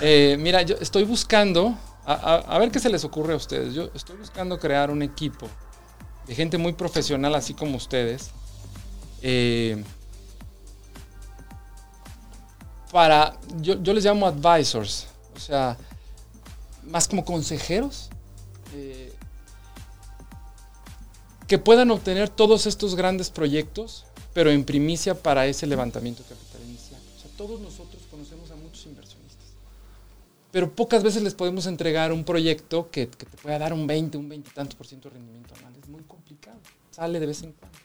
Eh, 0.00 0.36
mira, 0.38 0.62
yo 0.62 0.74
estoy 0.80 1.04
buscando, 1.04 1.76
a, 2.04 2.12
a- 2.14 2.56
a 2.56 2.58
ver 2.58 2.70
qué 2.70 2.78
se 2.80 2.90
les 2.90 3.04
ocurre 3.04 3.32
a 3.34 3.36
ustedes. 3.36 3.74
Yo 3.74 3.90
estoy 3.94 4.16
buscando 4.16 4.58
crear 4.58 4.90
un 4.90 5.02
equipo 5.02 5.48
de 6.26 6.34
gente 6.34 6.58
muy 6.58 6.72
profesional, 6.72 7.34
así 7.34 7.54
como 7.54 7.76
ustedes, 7.76 8.30
eh, 9.22 9.82
para, 12.90 13.38
yo, 13.60 13.82
yo 13.82 13.92
les 13.94 14.04
llamo 14.04 14.26
advisors, 14.26 15.06
o 15.34 15.40
sea, 15.40 15.76
más 16.84 17.08
como 17.08 17.24
consejeros, 17.24 18.10
eh, 18.74 19.11
que 21.52 21.58
puedan 21.58 21.90
obtener 21.90 22.30
todos 22.30 22.64
estos 22.64 22.94
grandes 22.94 23.28
proyectos, 23.28 24.06
pero 24.32 24.50
en 24.50 24.64
primicia 24.64 25.12
para 25.12 25.46
ese 25.46 25.66
levantamiento 25.66 26.22
capital 26.22 26.66
inicial. 26.66 26.98
O 27.14 27.20
sea, 27.20 27.30
todos 27.36 27.60
nosotros 27.60 28.00
conocemos 28.10 28.50
a 28.50 28.56
muchos 28.56 28.86
inversionistas, 28.86 29.52
pero 30.50 30.72
pocas 30.72 31.02
veces 31.02 31.22
les 31.22 31.34
podemos 31.34 31.66
entregar 31.66 32.10
un 32.10 32.24
proyecto 32.24 32.90
que, 32.90 33.06
que 33.06 33.26
te 33.26 33.36
pueda 33.36 33.58
dar 33.58 33.74
un 33.74 33.86
20, 33.86 34.16
un 34.16 34.30
20 34.30 34.48
y 34.48 34.54
tantos 34.54 34.76
por 34.76 34.86
ciento 34.86 35.10
de 35.10 35.16
rendimiento 35.16 35.54
anual. 35.58 35.74
Es 35.78 35.90
muy 35.90 36.00
complicado, 36.04 36.56
sale 36.90 37.20
de 37.20 37.26
vez 37.26 37.42
en 37.42 37.52
cuando. 37.52 37.76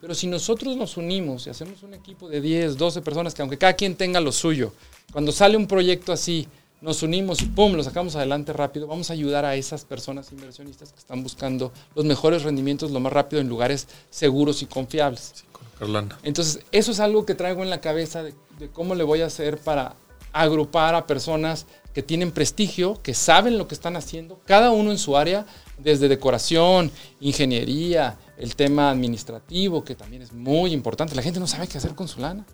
Pero 0.00 0.14
si 0.14 0.28
nosotros 0.28 0.76
nos 0.76 0.96
unimos 0.96 1.48
y 1.48 1.50
hacemos 1.50 1.82
un 1.82 1.94
equipo 1.94 2.28
de 2.28 2.40
10, 2.40 2.76
12 2.76 3.02
personas, 3.02 3.34
que 3.34 3.42
aunque 3.42 3.58
cada 3.58 3.72
quien 3.72 3.96
tenga 3.96 4.20
lo 4.20 4.30
suyo, 4.30 4.72
cuando 5.10 5.32
sale 5.32 5.56
un 5.56 5.66
proyecto 5.66 6.12
así, 6.12 6.46
nos 6.80 7.02
unimos 7.02 7.42
y 7.42 7.46
pum, 7.46 7.74
lo 7.74 7.82
sacamos 7.82 8.16
adelante 8.16 8.52
rápido, 8.52 8.86
vamos 8.86 9.10
a 9.10 9.14
ayudar 9.14 9.44
a 9.44 9.54
esas 9.56 9.84
personas 9.84 10.30
inversionistas 10.32 10.92
que 10.92 10.98
están 10.98 11.22
buscando 11.22 11.72
los 11.94 12.04
mejores 12.04 12.42
rendimientos 12.42 12.90
lo 12.90 13.00
más 13.00 13.12
rápido 13.12 13.40
en 13.40 13.48
lugares 13.48 13.88
seguros 14.10 14.62
y 14.62 14.66
confiables. 14.66 15.44
Colocar 15.52 15.88
lana. 15.88 16.18
Entonces, 16.22 16.64
eso 16.72 16.92
es 16.92 17.00
algo 17.00 17.24
que 17.24 17.34
traigo 17.34 17.62
en 17.62 17.70
la 17.70 17.80
cabeza 17.80 18.22
de, 18.22 18.34
de 18.58 18.68
cómo 18.68 18.94
le 18.94 19.04
voy 19.04 19.22
a 19.22 19.26
hacer 19.26 19.58
para 19.58 19.96
agrupar 20.32 20.94
a 20.94 21.06
personas 21.06 21.66
que 21.94 22.02
tienen 22.02 22.30
prestigio, 22.30 23.00
que 23.02 23.14
saben 23.14 23.56
lo 23.56 23.66
que 23.68 23.74
están 23.74 23.96
haciendo, 23.96 24.38
cada 24.44 24.70
uno 24.70 24.90
en 24.90 24.98
su 24.98 25.16
área, 25.16 25.46
desde 25.78 26.08
decoración, 26.08 26.90
ingeniería, 27.20 28.18
el 28.36 28.54
tema 28.54 28.90
administrativo, 28.90 29.82
que 29.82 29.94
también 29.94 30.20
es 30.20 30.32
muy 30.32 30.72
importante. 30.72 31.14
La 31.14 31.22
gente 31.22 31.40
no 31.40 31.46
sabe 31.46 31.66
qué 31.68 31.78
hacer 31.78 31.94
con 31.94 32.06
su 32.06 32.20
lana. 32.20 32.44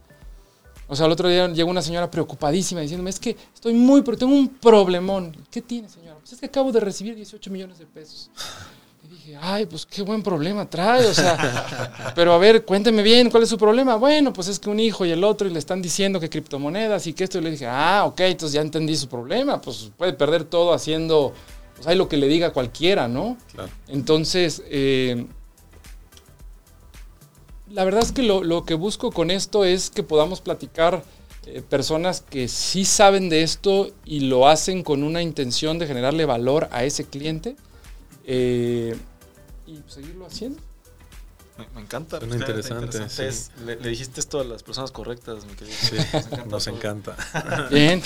O 0.93 0.95
sea, 0.95 1.07
el 1.07 1.13
otro 1.13 1.27
día 1.27 1.49
llegó 1.49 1.71
una 1.71 1.81
señora 1.81 2.11
preocupadísima 2.11 2.83
diciéndome, 2.83 3.09
es 3.09 3.19
que 3.19 3.35
estoy 3.55 3.73
muy, 3.73 4.03
pero 4.03 4.19
tengo 4.19 4.35
un 4.35 4.47
problemón. 4.47 5.35
¿Qué 5.51 5.63
tiene, 5.63 5.89
señora? 5.89 6.19
Pues 6.19 6.35
es 6.35 6.39
que 6.39 6.45
acabo 6.45 6.71
de 6.71 6.81
recibir 6.81 7.15
18 7.15 7.51
millones 7.51 7.79
de 7.79 7.87
pesos. 7.87 8.31
Y 9.03 9.09
dije, 9.09 9.39
ay, 9.41 9.65
pues 9.65 9.87
qué 9.87 10.03
buen 10.03 10.23
problema 10.23 10.69
trae, 10.69 11.07
o 11.07 11.15
sea, 11.15 12.13
pero 12.15 12.35
a 12.35 12.39
ver, 12.39 12.67
cuénteme 12.67 13.03
bien, 13.03 13.31
¿cuál 13.31 13.45
es 13.45 13.49
su 13.49 13.57
problema? 13.57 13.97
Bueno, 13.97 14.35
pues 14.35 14.49
es 14.49 14.59
que 14.59 14.69
un 14.69 14.79
hijo 14.81 15.07
y 15.07 15.13
el 15.13 15.25
otro 15.25 15.49
y 15.49 15.51
le 15.51 15.59
están 15.59 15.81
diciendo 15.81 16.21
que 16.21 16.29
criptomonedas 16.29 17.07
y 17.07 17.15
que 17.15 17.25
esto, 17.25 17.39
y 17.39 17.41
le 17.41 17.53
dije, 17.53 17.67
ah, 17.67 18.05
ok, 18.05 18.21
entonces 18.21 18.53
ya 18.53 18.61
entendí 18.61 18.95
su 18.95 19.09
problema, 19.09 19.63
pues 19.63 19.91
puede 19.97 20.13
perder 20.13 20.45
todo 20.45 20.75
haciendo, 20.75 21.33
pues 21.75 21.87
hay 21.87 21.97
lo 21.97 22.07
que 22.07 22.19
le 22.19 22.29
diga 22.29 22.51
cualquiera, 22.51 23.09
¿no? 23.09 23.39
Claro. 23.55 23.71
Entonces, 23.89 24.63
eh, 24.67 25.25
la 27.73 27.85
verdad 27.85 28.03
es 28.03 28.13
que 28.13 28.23
lo, 28.23 28.43
lo 28.43 28.65
que 28.65 28.75
busco 28.75 29.11
con 29.11 29.31
esto 29.31 29.65
es 29.65 29.91
que 29.91 30.03
podamos 30.03 30.41
platicar 30.41 31.03
eh, 31.47 31.61
personas 31.61 32.21
que 32.21 32.47
sí 32.47 32.85
saben 32.85 33.29
de 33.29 33.43
esto 33.43 33.91
y 34.05 34.21
lo 34.21 34.47
hacen 34.47 34.83
con 34.83 35.03
una 35.03 35.23
intención 35.23 35.79
de 35.79 35.87
generarle 35.87 36.25
valor 36.25 36.69
a 36.71 36.85
ese 36.85 37.05
cliente 37.05 37.57
eh, 38.25 38.97
y 39.67 39.81
seguirlo 39.89 40.27
haciendo. 40.27 40.61
Me, 41.59 41.67
me 41.75 41.81
encanta. 41.83 42.19
Suena 42.19 42.37
interesante, 42.37 43.09
sí. 43.09 43.23
Es- 43.23 43.51
le, 43.65 43.77
le 43.77 43.89
dijiste 43.91 44.21
esto 44.21 44.41
a 44.41 44.45
las 44.45 44.63
personas 44.63 44.91
correctas, 44.91 45.45
mi 45.45 45.55
querido. 45.55 45.77
Sí, 45.79 45.97
nos 46.49 46.67
encanta. 46.67 47.15
Bien. 47.71 48.03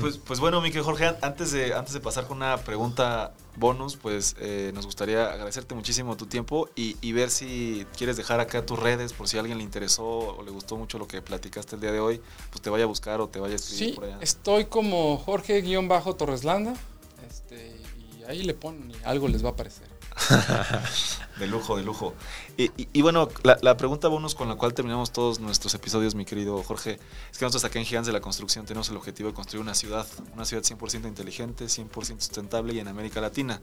Pues, 0.00 0.18
pues 0.18 0.38
bueno, 0.38 0.60
mi 0.60 0.68
querido 0.68 0.84
Jorge, 0.84 1.06
an- 1.06 1.16
antes 1.20 1.50
de, 1.50 1.74
antes 1.74 1.92
de 1.92 1.98
pasar 2.00 2.28
con 2.28 2.36
una 2.36 2.58
pregunta 2.58 3.34
bonus, 3.56 3.96
pues 3.96 4.36
eh, 4.38 4.70
nos 4.72 4.86
gustaría 4.86 5.32
agradecerte 5.32 5.74
muchísimo 5.74 6.16
tu 6.16 6.26
tiempo 6.26 6.68
y, 6.76 6.96
y 7.00 7.10
ver 7.10 7.30
si 7.30 7.84
quieres 7.96 8.16
dejar 8.16 8.38
acá 8.38 8.64
tus 8.64 8.78
redes 8.78 9.12
por 9.12 9.26
si 9.26 9.36
a 9.36 9.40
alguien 9.40 9.58
le 9.58 9.64
interesó 9.64 10.04
o 10.06 10.42
le 10.44 10.52
gustó 10.52 10.76
mucho 10.76 10.98
lo 10.98 11.08
que 11.08 11.22
platicaste 11.22 11.74
el 11.74 11.80
día 11.80 11.90
de 11.90 11.98
hoy, 11.98 12.20
pues 12.50 12.62
te 12.62 12.70
vaya 12.70 12.84
a 12.84 12.86
buscar 12.86 13.20
o 13.20 13.28
te 13.28 13.40
vaya 13.40 13.54
a 13.54 13.56
escribir 13.56 13.88
Sí, 13.88 13.92
por 13.96 14.04
allá. 14.04 14.18
estoy 14.20 14.66
como 14.66 15.18
Jorge-Torreslanda 15.18 16.74
este, 17.28 17.76
y 18.20 18.22
ahí 18.24 18.44
le 18.44 18.54
ponen 18.54 18.92
y 18.92 18.94
algo 19.04 19.26
les 19.26 19.42
va 19.44 19.48
a 19.48 19.52
aparecer. 19.52 19.88
De 21.38 21.46
lujo, 21.46 21.76
de 21.76 21.82
lujo. 21.82 22.14
Y, 22.56 22.64
y- 22.80 22.88
y 22.94 23.02
bueno, 23.02 23.28
la, 23.42 23.58
la 23.60 23.76
pregunta 23.76 24.08
bonus 24.08 24.34
con 24.34 24.48
la 24.48 24.54
cual 24.54 24.72
terminamos 24.72 25.12
todos 25.12 25.38
nuestros 25.38 25.74
episodios, 25.74 26.14
mi 26.14 26.24
querido 26.24 26.62
Jorge, 26.62 26.98
es 27.30 27.38
que 27.38 27.44
nosotros 27.44 27.64
acá 27.64 27.78
en 27.78 27.84
Gigantes 27.84 28.06
de 28.06 28.14
la 28.14 28.22
Construcción 28.22 28.64
tenemos 28.64 28.88
el 28.88 28.96
objetivo 28.96 29.28
de 29.28 29.34
construir 29.34 29.60
una 29.60 29.74
ciudad, 29.74 30.06
una 30.34 30.46
ciudad 30.46 30.62
100% 30.62 31.06
inteligente, 31.06 31.66
100% 31.66 32.20
sustentable 32.20 32.72
y 32.72 32.78
en 32.80 32.88
América 32.88 33.20
Latina. 33.20 33.60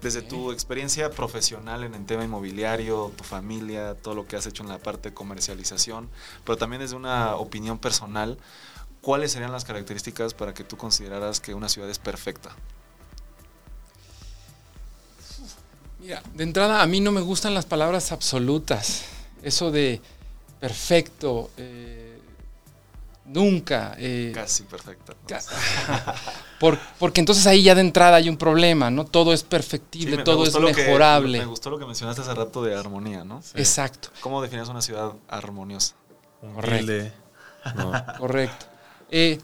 Desde 0.00 0.22
tu 0.22 0.52
experiencia 0.52 1.10
profesional 1.10 1.82
en 1.82 1.94
el 1.94 2.06
tema 2.06 2.22
inmobiliario, 2.24 3.12
tu 3.16 3.24
familia, 3.24 3.96
todo 3.96 4.14
lo 4.14 4.26
que 4.28 4.36
has 4.36 4.46
hecho 4.46 4.62
en 4.62 4.68
la 4.68 4.78
parte 4.78 5.08
de 5.10 5.14
comercialización, 5.14 6.08
pero 6.44 6.56
también 6.56 6.80
desde 6.82 6.94
una 6.94 7.34
opinión 7.34 7.78
personal, 7.78 8.38
¿cuáles 9.00 9.32
serían 9.32 9.50
las 9.50 9.64
características 9.64 10.34
para 10.34 10.54
que 10.54 10.62
tú 10.62 10.76
consideraras 10.76 11.40
que 11.40 11.54
una 11.54 11.68
ciudad 11.68 11.90
es 11.90 11.98
perfecta? 11.98 12.54
Mira, 16.00 16.22
de 16.34 16.44
entrada 16.44 16.82
a 16.82 16.86
mí 16.86 17.00
no 17.00 17.10
me 17.12 17.20
gustan 17.20 17.54
las 17.54 17.66
palabras 17.66 18.12
absolutas. 18.12 19.04
Eso 19.42 19.70
de 19.70 20.00
perfecto, 20.60 21.50
eh, 21.56 22.18
nunca. 23.26 23.94
eh, 23.98 24.32
Casi 24.34 24.64
ca- 24.64 25.40
por- 26.60 26.78
porque 26.98 27.20
entonces 27.20 27.46
ahí 27.46 27.62
ya 27.62 27.74
de 27.74 27.80
entrada 27.82 28.16
hay 28.16 28.28
un 28.28 28.36
problema, 28.36 28.90
¿no? 28.90 29.04
Todo 29.04 29.32
es 29.32 29.42
perfectible, 29.42 30.16
me 30.18 30.22
todo 30.24 30.44
es 30.44 30.54
lo 30.54 30.68
que- 30.68 30.84
mejorable. 30.84 31.38
me 31.38 31.44
gustó 31.46 31.70
lo 31.70 31.78
que 31.78 31.86
mencionaste 31.86 32.22
hace 32.22 32.34
rato 32.34 32.62
de 32.62 32.74
armonía, 32.76 33.24
¿no? 33.24 33.42
Exacto, 33.54 34.08
¿Cómo 34.20 34.40
defines 34.42 34.68
una 34.68 34.82
ciudad 34.82 35.12
armoniosa? 35.28 35.94
No. 37.74 37.92
correcto. 38.18 38.66
Eh, 39.10 39.38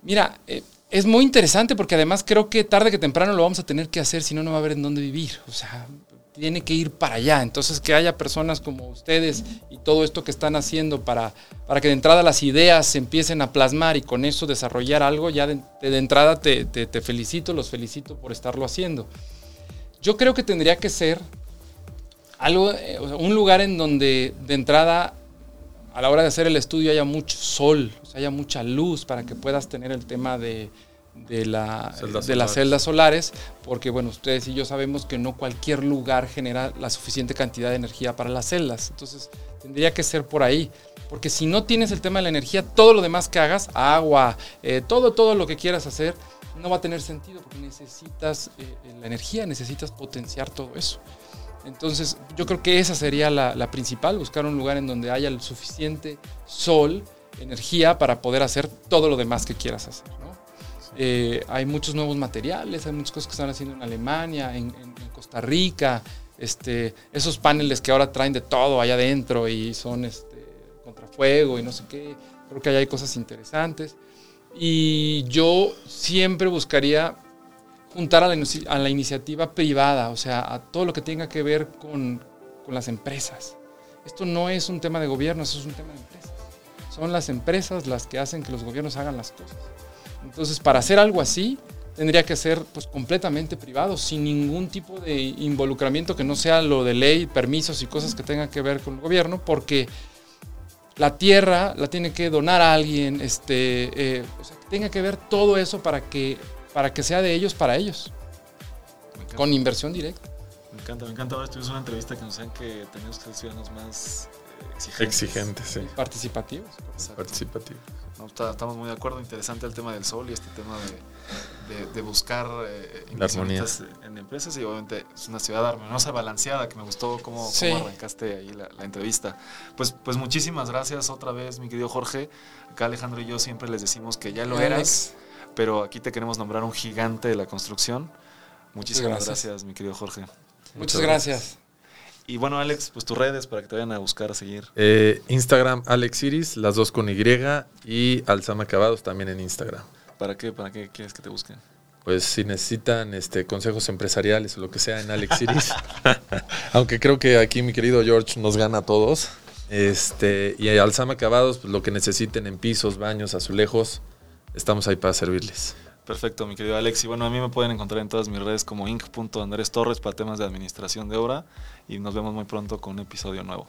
mira, 0.00 0.38
eh, 0.46 0.62
es 0.92 1.06
muy 1.06 1.24
interesante 1.24 1.74
porque 1.74 1.94
además 1.96 2.22
creo 2.24 2.48
que 2.50 2.64
tarde 2.64 2.90
que 2.90 2.98
temprano 2.98 3.32
lo 3.32 3.42
vamos 3.42 3.58
a 3.58 3.66
tener 3.66 3.88
que 3.88 3.98
hacer, 3.98 4.22
si 4.22 4.34
no, 4.34 4.42
no 4.42 4.50
va 4.50 4.58
a 4.58 4.60
haber 4.60 4.72
en 4.72 4.82
dónde 4.82 5.00
vivir. 5.00 5.32
O 5.48 5.52
sea, 5.52 5.86
tiene 6.34 6.60
que 6.60 6.74
ir 6.74 6.90
para 6.90 7.16
allá. 7.16 7.42
Entonces, 7.42 7.80
que 7.80 7.94
haya 7.94 8.16
personas 8.16 8.60
como 8.60 8.88
ustedes 8.88 9.42
y 9.70 9.78
todo 9.78 10.04
esto 10.04 10.22
que 10.22 10.30
están 10.30 10.54
haciendo 10.54 11.04
para, 11.04 11.32
para 11.66 11.80
que 11.80 11.88
de 11.88 11.94
entrada 11.94 12.22
las 12.22 12.42
ideas 12.42 12.86
se 12.86 12.98
empiecen 12.98 13.42
a 13.42 13.52
plasmar 13.52 13.96
y 13.96 14.02
con 14.02 14.24
eso 14.24 14.46
desarrollar 14.46 15.02
algo, 15.02 15.30
ya 15.30 15.46
de, 15.46 15.58
de 15.80 15.98
entrada 15.98 16.40
te, 16.40 16.64
te- 16.66 16.86
te 16.86 17.00
felicito, 17.00 17.52
los 17.52 17.70
felicito 17.70 18.16
por 18.16 18.30
estarlo 18.32 18.64
haciendo. 18.64 19.08
Yo 20.02 20.16
creo 20.16 20.34
que 20.34 20.42
tendría 20.42 20.76
que 20.76 20.88
ser 20.90 21.20
algo, 22.38 22.72
eh, 22.72 22.98
un 23.00 23.34
lugar 23.34 23.60
en 23.60 23.78
donde 23.78 24.34
de 24.46 24.54
entrada 24.54 25.14
a 25.94 26.02
la 26.02 26.10
hora 26.10 26.22
de 26.22 26.28
hacer 26.28 26.46
el 26.46 26.56
estudio 26.56 26.90
haya 26.90 27.04
mucho 27.04 27.36
sol, 27.36 27.92
sea, 28.12 28.18
haya 28.18 28.30
mucha 28.30 28.62
luz 28.62 29.04
para 29.04 29.24
que 29.24 29.34
puedas 29.34 29.68
tener 29.68 29.92
el 29.92 30.06
tema 30.06 30.38
de, 30.38 30.70
de, 31.14 31.46
la, 31.46 31.92
Celdas 31.98 32.26
de 32.26 32.36
las 32.36 32.54
celdas 32.54 32.82
solares, 32.82 33.32
porque 33.64 33.90
bueno, 33.90 34.08
ustedes 34.08 34.48
y 34.48 34.54
yo 34.54 34.64
sabemos 34.64 35.06
que 35.06 35.18
no 35.18 35.36
cualquier 35.36 35.84
lugar 35.84 36.28
genera 36.28 36.72
la 36.78 36.90
suficiente 36.90 37.34
cantidad 37.34 37.70
de 37.70 37.76
energía 37.76 38.16
para 38.16 38.30
las 38.30 38.46
celdas, 38.46 38.90
entonces 38.90 39.30
tendría 39.60 39.92
que 39.92 40.02
ser 40.02 40.26
por 40.26 40.42
ahí, 40.42 40.70
porque 41.08 41.28
si 41.28 41.46
no 41.46 41.64
tienes 41.64 41.92
el 41.92 42.00
tema 42.00 42.18
de 42.18 42.24
la 42.24 42.28
energía, 42.30 42.62
todo 42.62 42.94
lo 42.94 43.02
demás 43.02 43.28
que 43.28 43.38
hagas, 43.38 43.68
agua, 43.74 44.36
eh, 44.62 44.82
todo, 44.86 45.12
todo 45.12 45.34
lo 45.34 45.46
que 45.46 45.56
quieras 45.56 45.86
hacer, 45.86 46.14
no 46.60 46.70
va 46.70 46.76
a 46.76 46.80
tener 46.80 47.00
sentido, 47.00 47.40
porque 47.42 47.58
necesitas 47.58 48.50
eh, 48.58 48.76
la 49.00 49.06
energía, 49.06 49.46
necesitas 49.46 49.90
potenciar 49.90 50.50
todo 50.50 50.70
eso. 50.74 51.00
Entonces, 51.64 52.16
yo 52.36 52.44
creo 52.44 52.62
que 52.62 52.78
esa 52.78 52.94
sería 52.94 53.30
la, 53.30 53.54
la 53.54 53.70
principal, 53.70 54.18
buscar 54.18 54.44
un 54.46 54.58
lugar 54.58 54.76
en 54.76 54.86
donde 54.86 55.10
haya 55.10 55.28
el 55.28 55.40
suficiente 55.40 56.18
sol, 56.44 57.04
energía 57.40 57.98
para 57.98 58.20
poder 58.22 58.42
hacer 58.42 58.68
todo 58.68 59.08
lo 59.08 59.16
demás 59.16 59.44
que 59.46 59.54
quieras 59.54 59.88
hacer. 59.88 60.08
¿no? 60.20 60.32
Eh, 60.96 61.44
hay 61.48 61.64
muchos 61.66 61.94
nuevos 61.94 62.16
materiales, 62.16 62.86
hay 62.86 62.92
muchas 62.92 63.12
cosas 63.12 63.26
que 63.28 63.32
están 63.32 63.50
haciendo 63.50 63.74
en 63.74 63.82
Alemania, 63.82 64.56
en, 64.56 64.74
en- 64.74 64.94
en 65.00 65.08
Costa 65.12 65.40
Rica, 65.40 66.02
este, 66.38 66.94
esos 67.12 67.38
paneles 67.38 67.80
que 67.80 67.92
ahora 67.92 68.10
traen 68.12 68.32
de 68.32 68.40
todo 68.40 68.80
allá 68.80 68.94
adentro 68.94 69.48
y 69.48 69.72
son 69.74 70.04
este, 70.04 70.44
contrafuego 70.84 71.58
y 71.58 71.62
no 71.62 71.72
sé 71.72 71.84
qué. 71.88 72.14
Creo 72.48 72.60
que 72.60 72.68
allá 72.70 72.78
hay 72.80 72.86
cosas 72.86 73.16
interesantes. 73.16 73.96
Y 74.54 75.22
yo 75.24 75.72
siempre 75.86 76.48
buscaría 76.48 77.16
juntar 77.94 78.22
a 78.24 78.28
la, 78.28 78.44
a 78.68 78.78
la 78.78 78.88
iniciativa 78.90 79.54
privada, 79.54 80.10
o 80.10 80.16
sea, 80.16 80.40
a 80.52 80.60
todo 80.60 80.84
lo 80.84 80.92
que 80.92 81.00
tenga 81.00 81.28
que 81.28 81.42
ver 81.42 81.68
con, 81.68 82.22
con 82.64 82.74
las 82.74 82.88
empresas. 82.88 83.56
Esto 84.04 84.26
no 84.26 84.48
es 84.50 84.68
un 84.68 84.80
tema 84.80 84.98
de 85.00 85.06
gobierno, 85.06 85.42
eso 85.44 85.58
es 85.58 85.64
un 85.66 85.72
tema 85.72 85.92
de 85.94 86.00
empresas. 86.00 86.21
Son 86.94 87.10
las 87.10 87.30
empresas 87.30 87.86
las 87.86 88.06
que 88.06 88.18
hacen 88.18 88.42
que 88.42 88.52
los 88.52 88.64
gobiernos 88.64 88.98
hagan 88.98 89.16
las 89.16 89.32
cosas. 89.32 89.56
Entonces, 90.22 90.60
para 90.60 90.80
hacer 90.80 90.98
algo 90.98 91.22
así, 91.22 91.58
tendría 91.96 92.22
que 92.22 92.36
ser 92.36 92.62
pues 92.64 92.86
completamente 92.86 93.56
privado, 93.56 93.96
sin 93.96 94.24
ningún 94.24 94.68
tipo 94.68 95.00
de 95.00 95.18
involucramiento 95.18 96.14
que 96.14 96.22
no 96.22 96.36
sea 96.36 96.60
lo 96.60 96.84
de 96.84 96.92
ley, 96.92 97.26
permisos 97.26 97.82
y 97.82 97.86
cosas 97.86 98.14
que 98.14 98.22
tengan 98.22 98.50
que 98.50 98.60
ver 98.60 98.80
con 98.80 98.94
el 98.94 99.00
gobierno, 99.00 99.42
porque 99.42 99.88
la 100.96 101.16
tierra 101.16 101.74
la 101.78 101.86
tiene 101.86 102.12
que 102.12 102.28
donar 102.28 102.60
a 102.60 102.74
alguien, 102.74 103.22
este, 103.22 103.90
eh, 103.94 104.24
o 104.38 104.44
sea, 104.44 104.58
que 104.58 104.66
tenga 104.66 104.90
que 104.90 105.00
ver 105.00 105.16
todo 105.16 105.56
eso 105.56 105.82
para 105.82 106.02
que, 106.02 106.36
para 106.74 106.92
que 106.92 107.02
sea 107.02 107.22
de 107.22 107.32
ellos 107.32 107.54
para 107.54 107.76
ellos, 107.76 108.12
con 109.34 109.54
inversión 109.54 109.94
directa. 109.94 110.28
me 110.74 110.82
encanta. 110.82 111.06
Me 111.06 111.12
encanta. 111.12 111.36
Ahora 111.36 111.48
tuvimos 111.48 111.70
una 111.70 111.78
entrevista 111.78 112.16
que 112.16 112.22
nos 112.22 112.36
decían 112.36 112.52
que 112.52 112.84
tenemos 112.92 113.18
que 113.18 113.24
ser 113.24 113.34
ciudadanos 113.34 113.70
más 113.70 114.28
eh, 114.64 114.74
exigentes. 114.74 115.22
Exigente, 115.22 115.62
sí. 115.64 115.80
participativos. 115.96 116.70
Exacto. 116.92 117.16
Participativo. 117.16 117.80
No, 118.18 118.26
está- 118.26 118.50
estamos 118.50 118.76
muy 118.76 118.86
de 118.88 118.92
acuerdo. 118.94 119.20
Interesante 119.20 119.66
el 119.66 119.74
tema 119.74 119.92
del 119.94 120.04
sol 120.04 120.28
y 120.30 120.32
este 120.32 120.48
tema 120.54 120.76
de, 120.78 121.74
de- 121.74 121.86
de 121.92 122.02
buscar 122.02 122.46
eh, 122.68 123.04
La 123.16 123.24
armonía. 123.26 123.56
inversionistas 123.58 123.82
en 124.04 124.18
empresas. 124.18 124.56
Y 124.58 124.64
obviamente 124.64 125.06
es 125.14 125.28
una 125.28 125.40
ciudad 125.40 125.66
armoniosa, 125.66 126.12
balanceada, 126.12 126.68
que 126.68 126.76
me 126.76 126.82
gustó 126.82 127.18
cómo, 127.22 127.50
Sí. 127.50 127.70
cómo 127.72 127.86
arrancaste 127.86 128.36
ahí 128.36 128.50
la, 128.52 128.68
la 128.76 128.84
entrevista. 128.84 129.36
Pues, 129.76 129.92
pues 130.04 130.16
muchísimas 130.16 130.70
gracias 130.70 131.10
otra 131.10 131.32
vez, 131.32 131.58
mi 131.58 131.68
querido 131.68 131.88
Jorge. 131.88 132.30
Acá 132.70 132.84
Alejandro 132.84 133.20
y 133.20 133.26
yo 133.26 133.38
siempre 133.38 133.68
les 133.68 133.80
decimos 133.80 134.16
que 134.18 134.32
ya 134.32 134.44
lo 134.44 134.60
eras, 134.60 135.14
pero 135.56 135.82
aquí 135.82 135.98
te 136.00 136.12
queremos 136.12 136.38
nombrar 136.38 136.62
un 136.64 136.72
gigante 136.72 137.28
de 137.28 137.34
la 137.34 137.46
construcción. 137.46 138.10
Muchísimas 138.74 139.10
gracias. 139.10 139.28
gracias, 139.44 139.64
mi 139.64 139.74
querido 139.74 139.94
Jorge. 139.94 140.24
Muchas 140.76 141.00
gracias. 141.00 141.58
Y 142.32 142.38
bueno, 142.38 142.58
Alex, 142.58 142.88
pues 142.90 143.04
tus 143.04 143.18
redes 143.18 143.46
para 143.46 143.60
que 143.60 143.68
te 143.68 143.74
vayan 143.74 143.92
a 143.92 143.98
buscar, 143.98 144.30
a 144.30 144.34
seguir. 144.34 144.64
Eh, 144.74 145.20
Instagram, 145.28 145.82
Alex 145.84 146.22
Iris, 146.22 146.56
las 146.56 146.76
dos 146.76 146.90
con 146.90 147.10
Y, 147.10 147.14
y 147.84 148.24
Alzama 148.26 148.62
Acabados 148.62 149.02
también 149.02 149.28
en 149.28 149.38
Instagram. 149.38 149.82
¿Para 150.16 150.38
qué? 150.38 150.50
¿Para 150.50 150.72
qué 150.72 150.88
quieres 150.90 151.12
que 151.12 151.20
te 151.20 151.28
busquen? 151.28 151.58
Pues 152.04 152.24
si 152.24 152.44
necesitan 152.44 153.12
este, 153.12 153.44
consejos 153.44 153.86
empresariales 153.90 154.56
o 154.56 154.62
lo 154.62 154.70
que 154.70 154.78
sea 154.78 155.02
en 155.02 155.10
Alex 155.10 155.42
Iris. 155.42 155.74
Aunque 156.72 156.98
creo 156.98 157.18
que 157.18 157.36
aquí 157.36 157.60
mi 157.60 157.74
querido 157.74 158.02
George 158.02 158.40
nos 158.40 158.56
gana 158.56 158.78
a 158.78 158.82
todos. 158.86 159.28
Este, 159.68 160.56
y 160.58 160.70
Alzama 160.70 161.12
Acabados, 161.12 161.58
pues 161.58 161.70
lo 161.70 161.82
que 161.82 161.90
necesiten 161.90 162.46
en 162.46 162.56
pisos, 162.56 162.96
baños, 162.96 163.34
azulejos, 163.34 164.00
estamos 164.54 164.88
ahí 164.88 164.96
para 164.96 165.12
servirles. 165.12 165.76
Perfecto, 166.04 166.48
mi 166.48 166.56
querido 166.56 166.76
Alex. 166.76 167.04
Y 167.04 167.06
bueno, 167.06 167.24
a 167.24 167.30
mí 167.30 167.38
me 167.38 167.48
pueden 167.48 167.70
encontrar 167.70 168.00
en 168.00 168.08
todas 168.08 168.28
mis 168.28 168.42
redes 168.42 168.64
como 168.64 168.88
inc.andrés 168.88 169.70
Torres 169.70 170.00
para 170.00 170.16
temas 170.16 170.38
de 170.38 170.44
administración 170.44 171.08
de 171.08 171.16
obra. 171.16 171.44
Y 171.86 172.00
nos 172.00 172.14
vemos 172.14 172.34
muy 172.34 172.44
pronto 172.44 172.80
con 172.80 172.94
un 172.94 173.00
episodio 173.00 173.44
nuevo. 173.44 173.68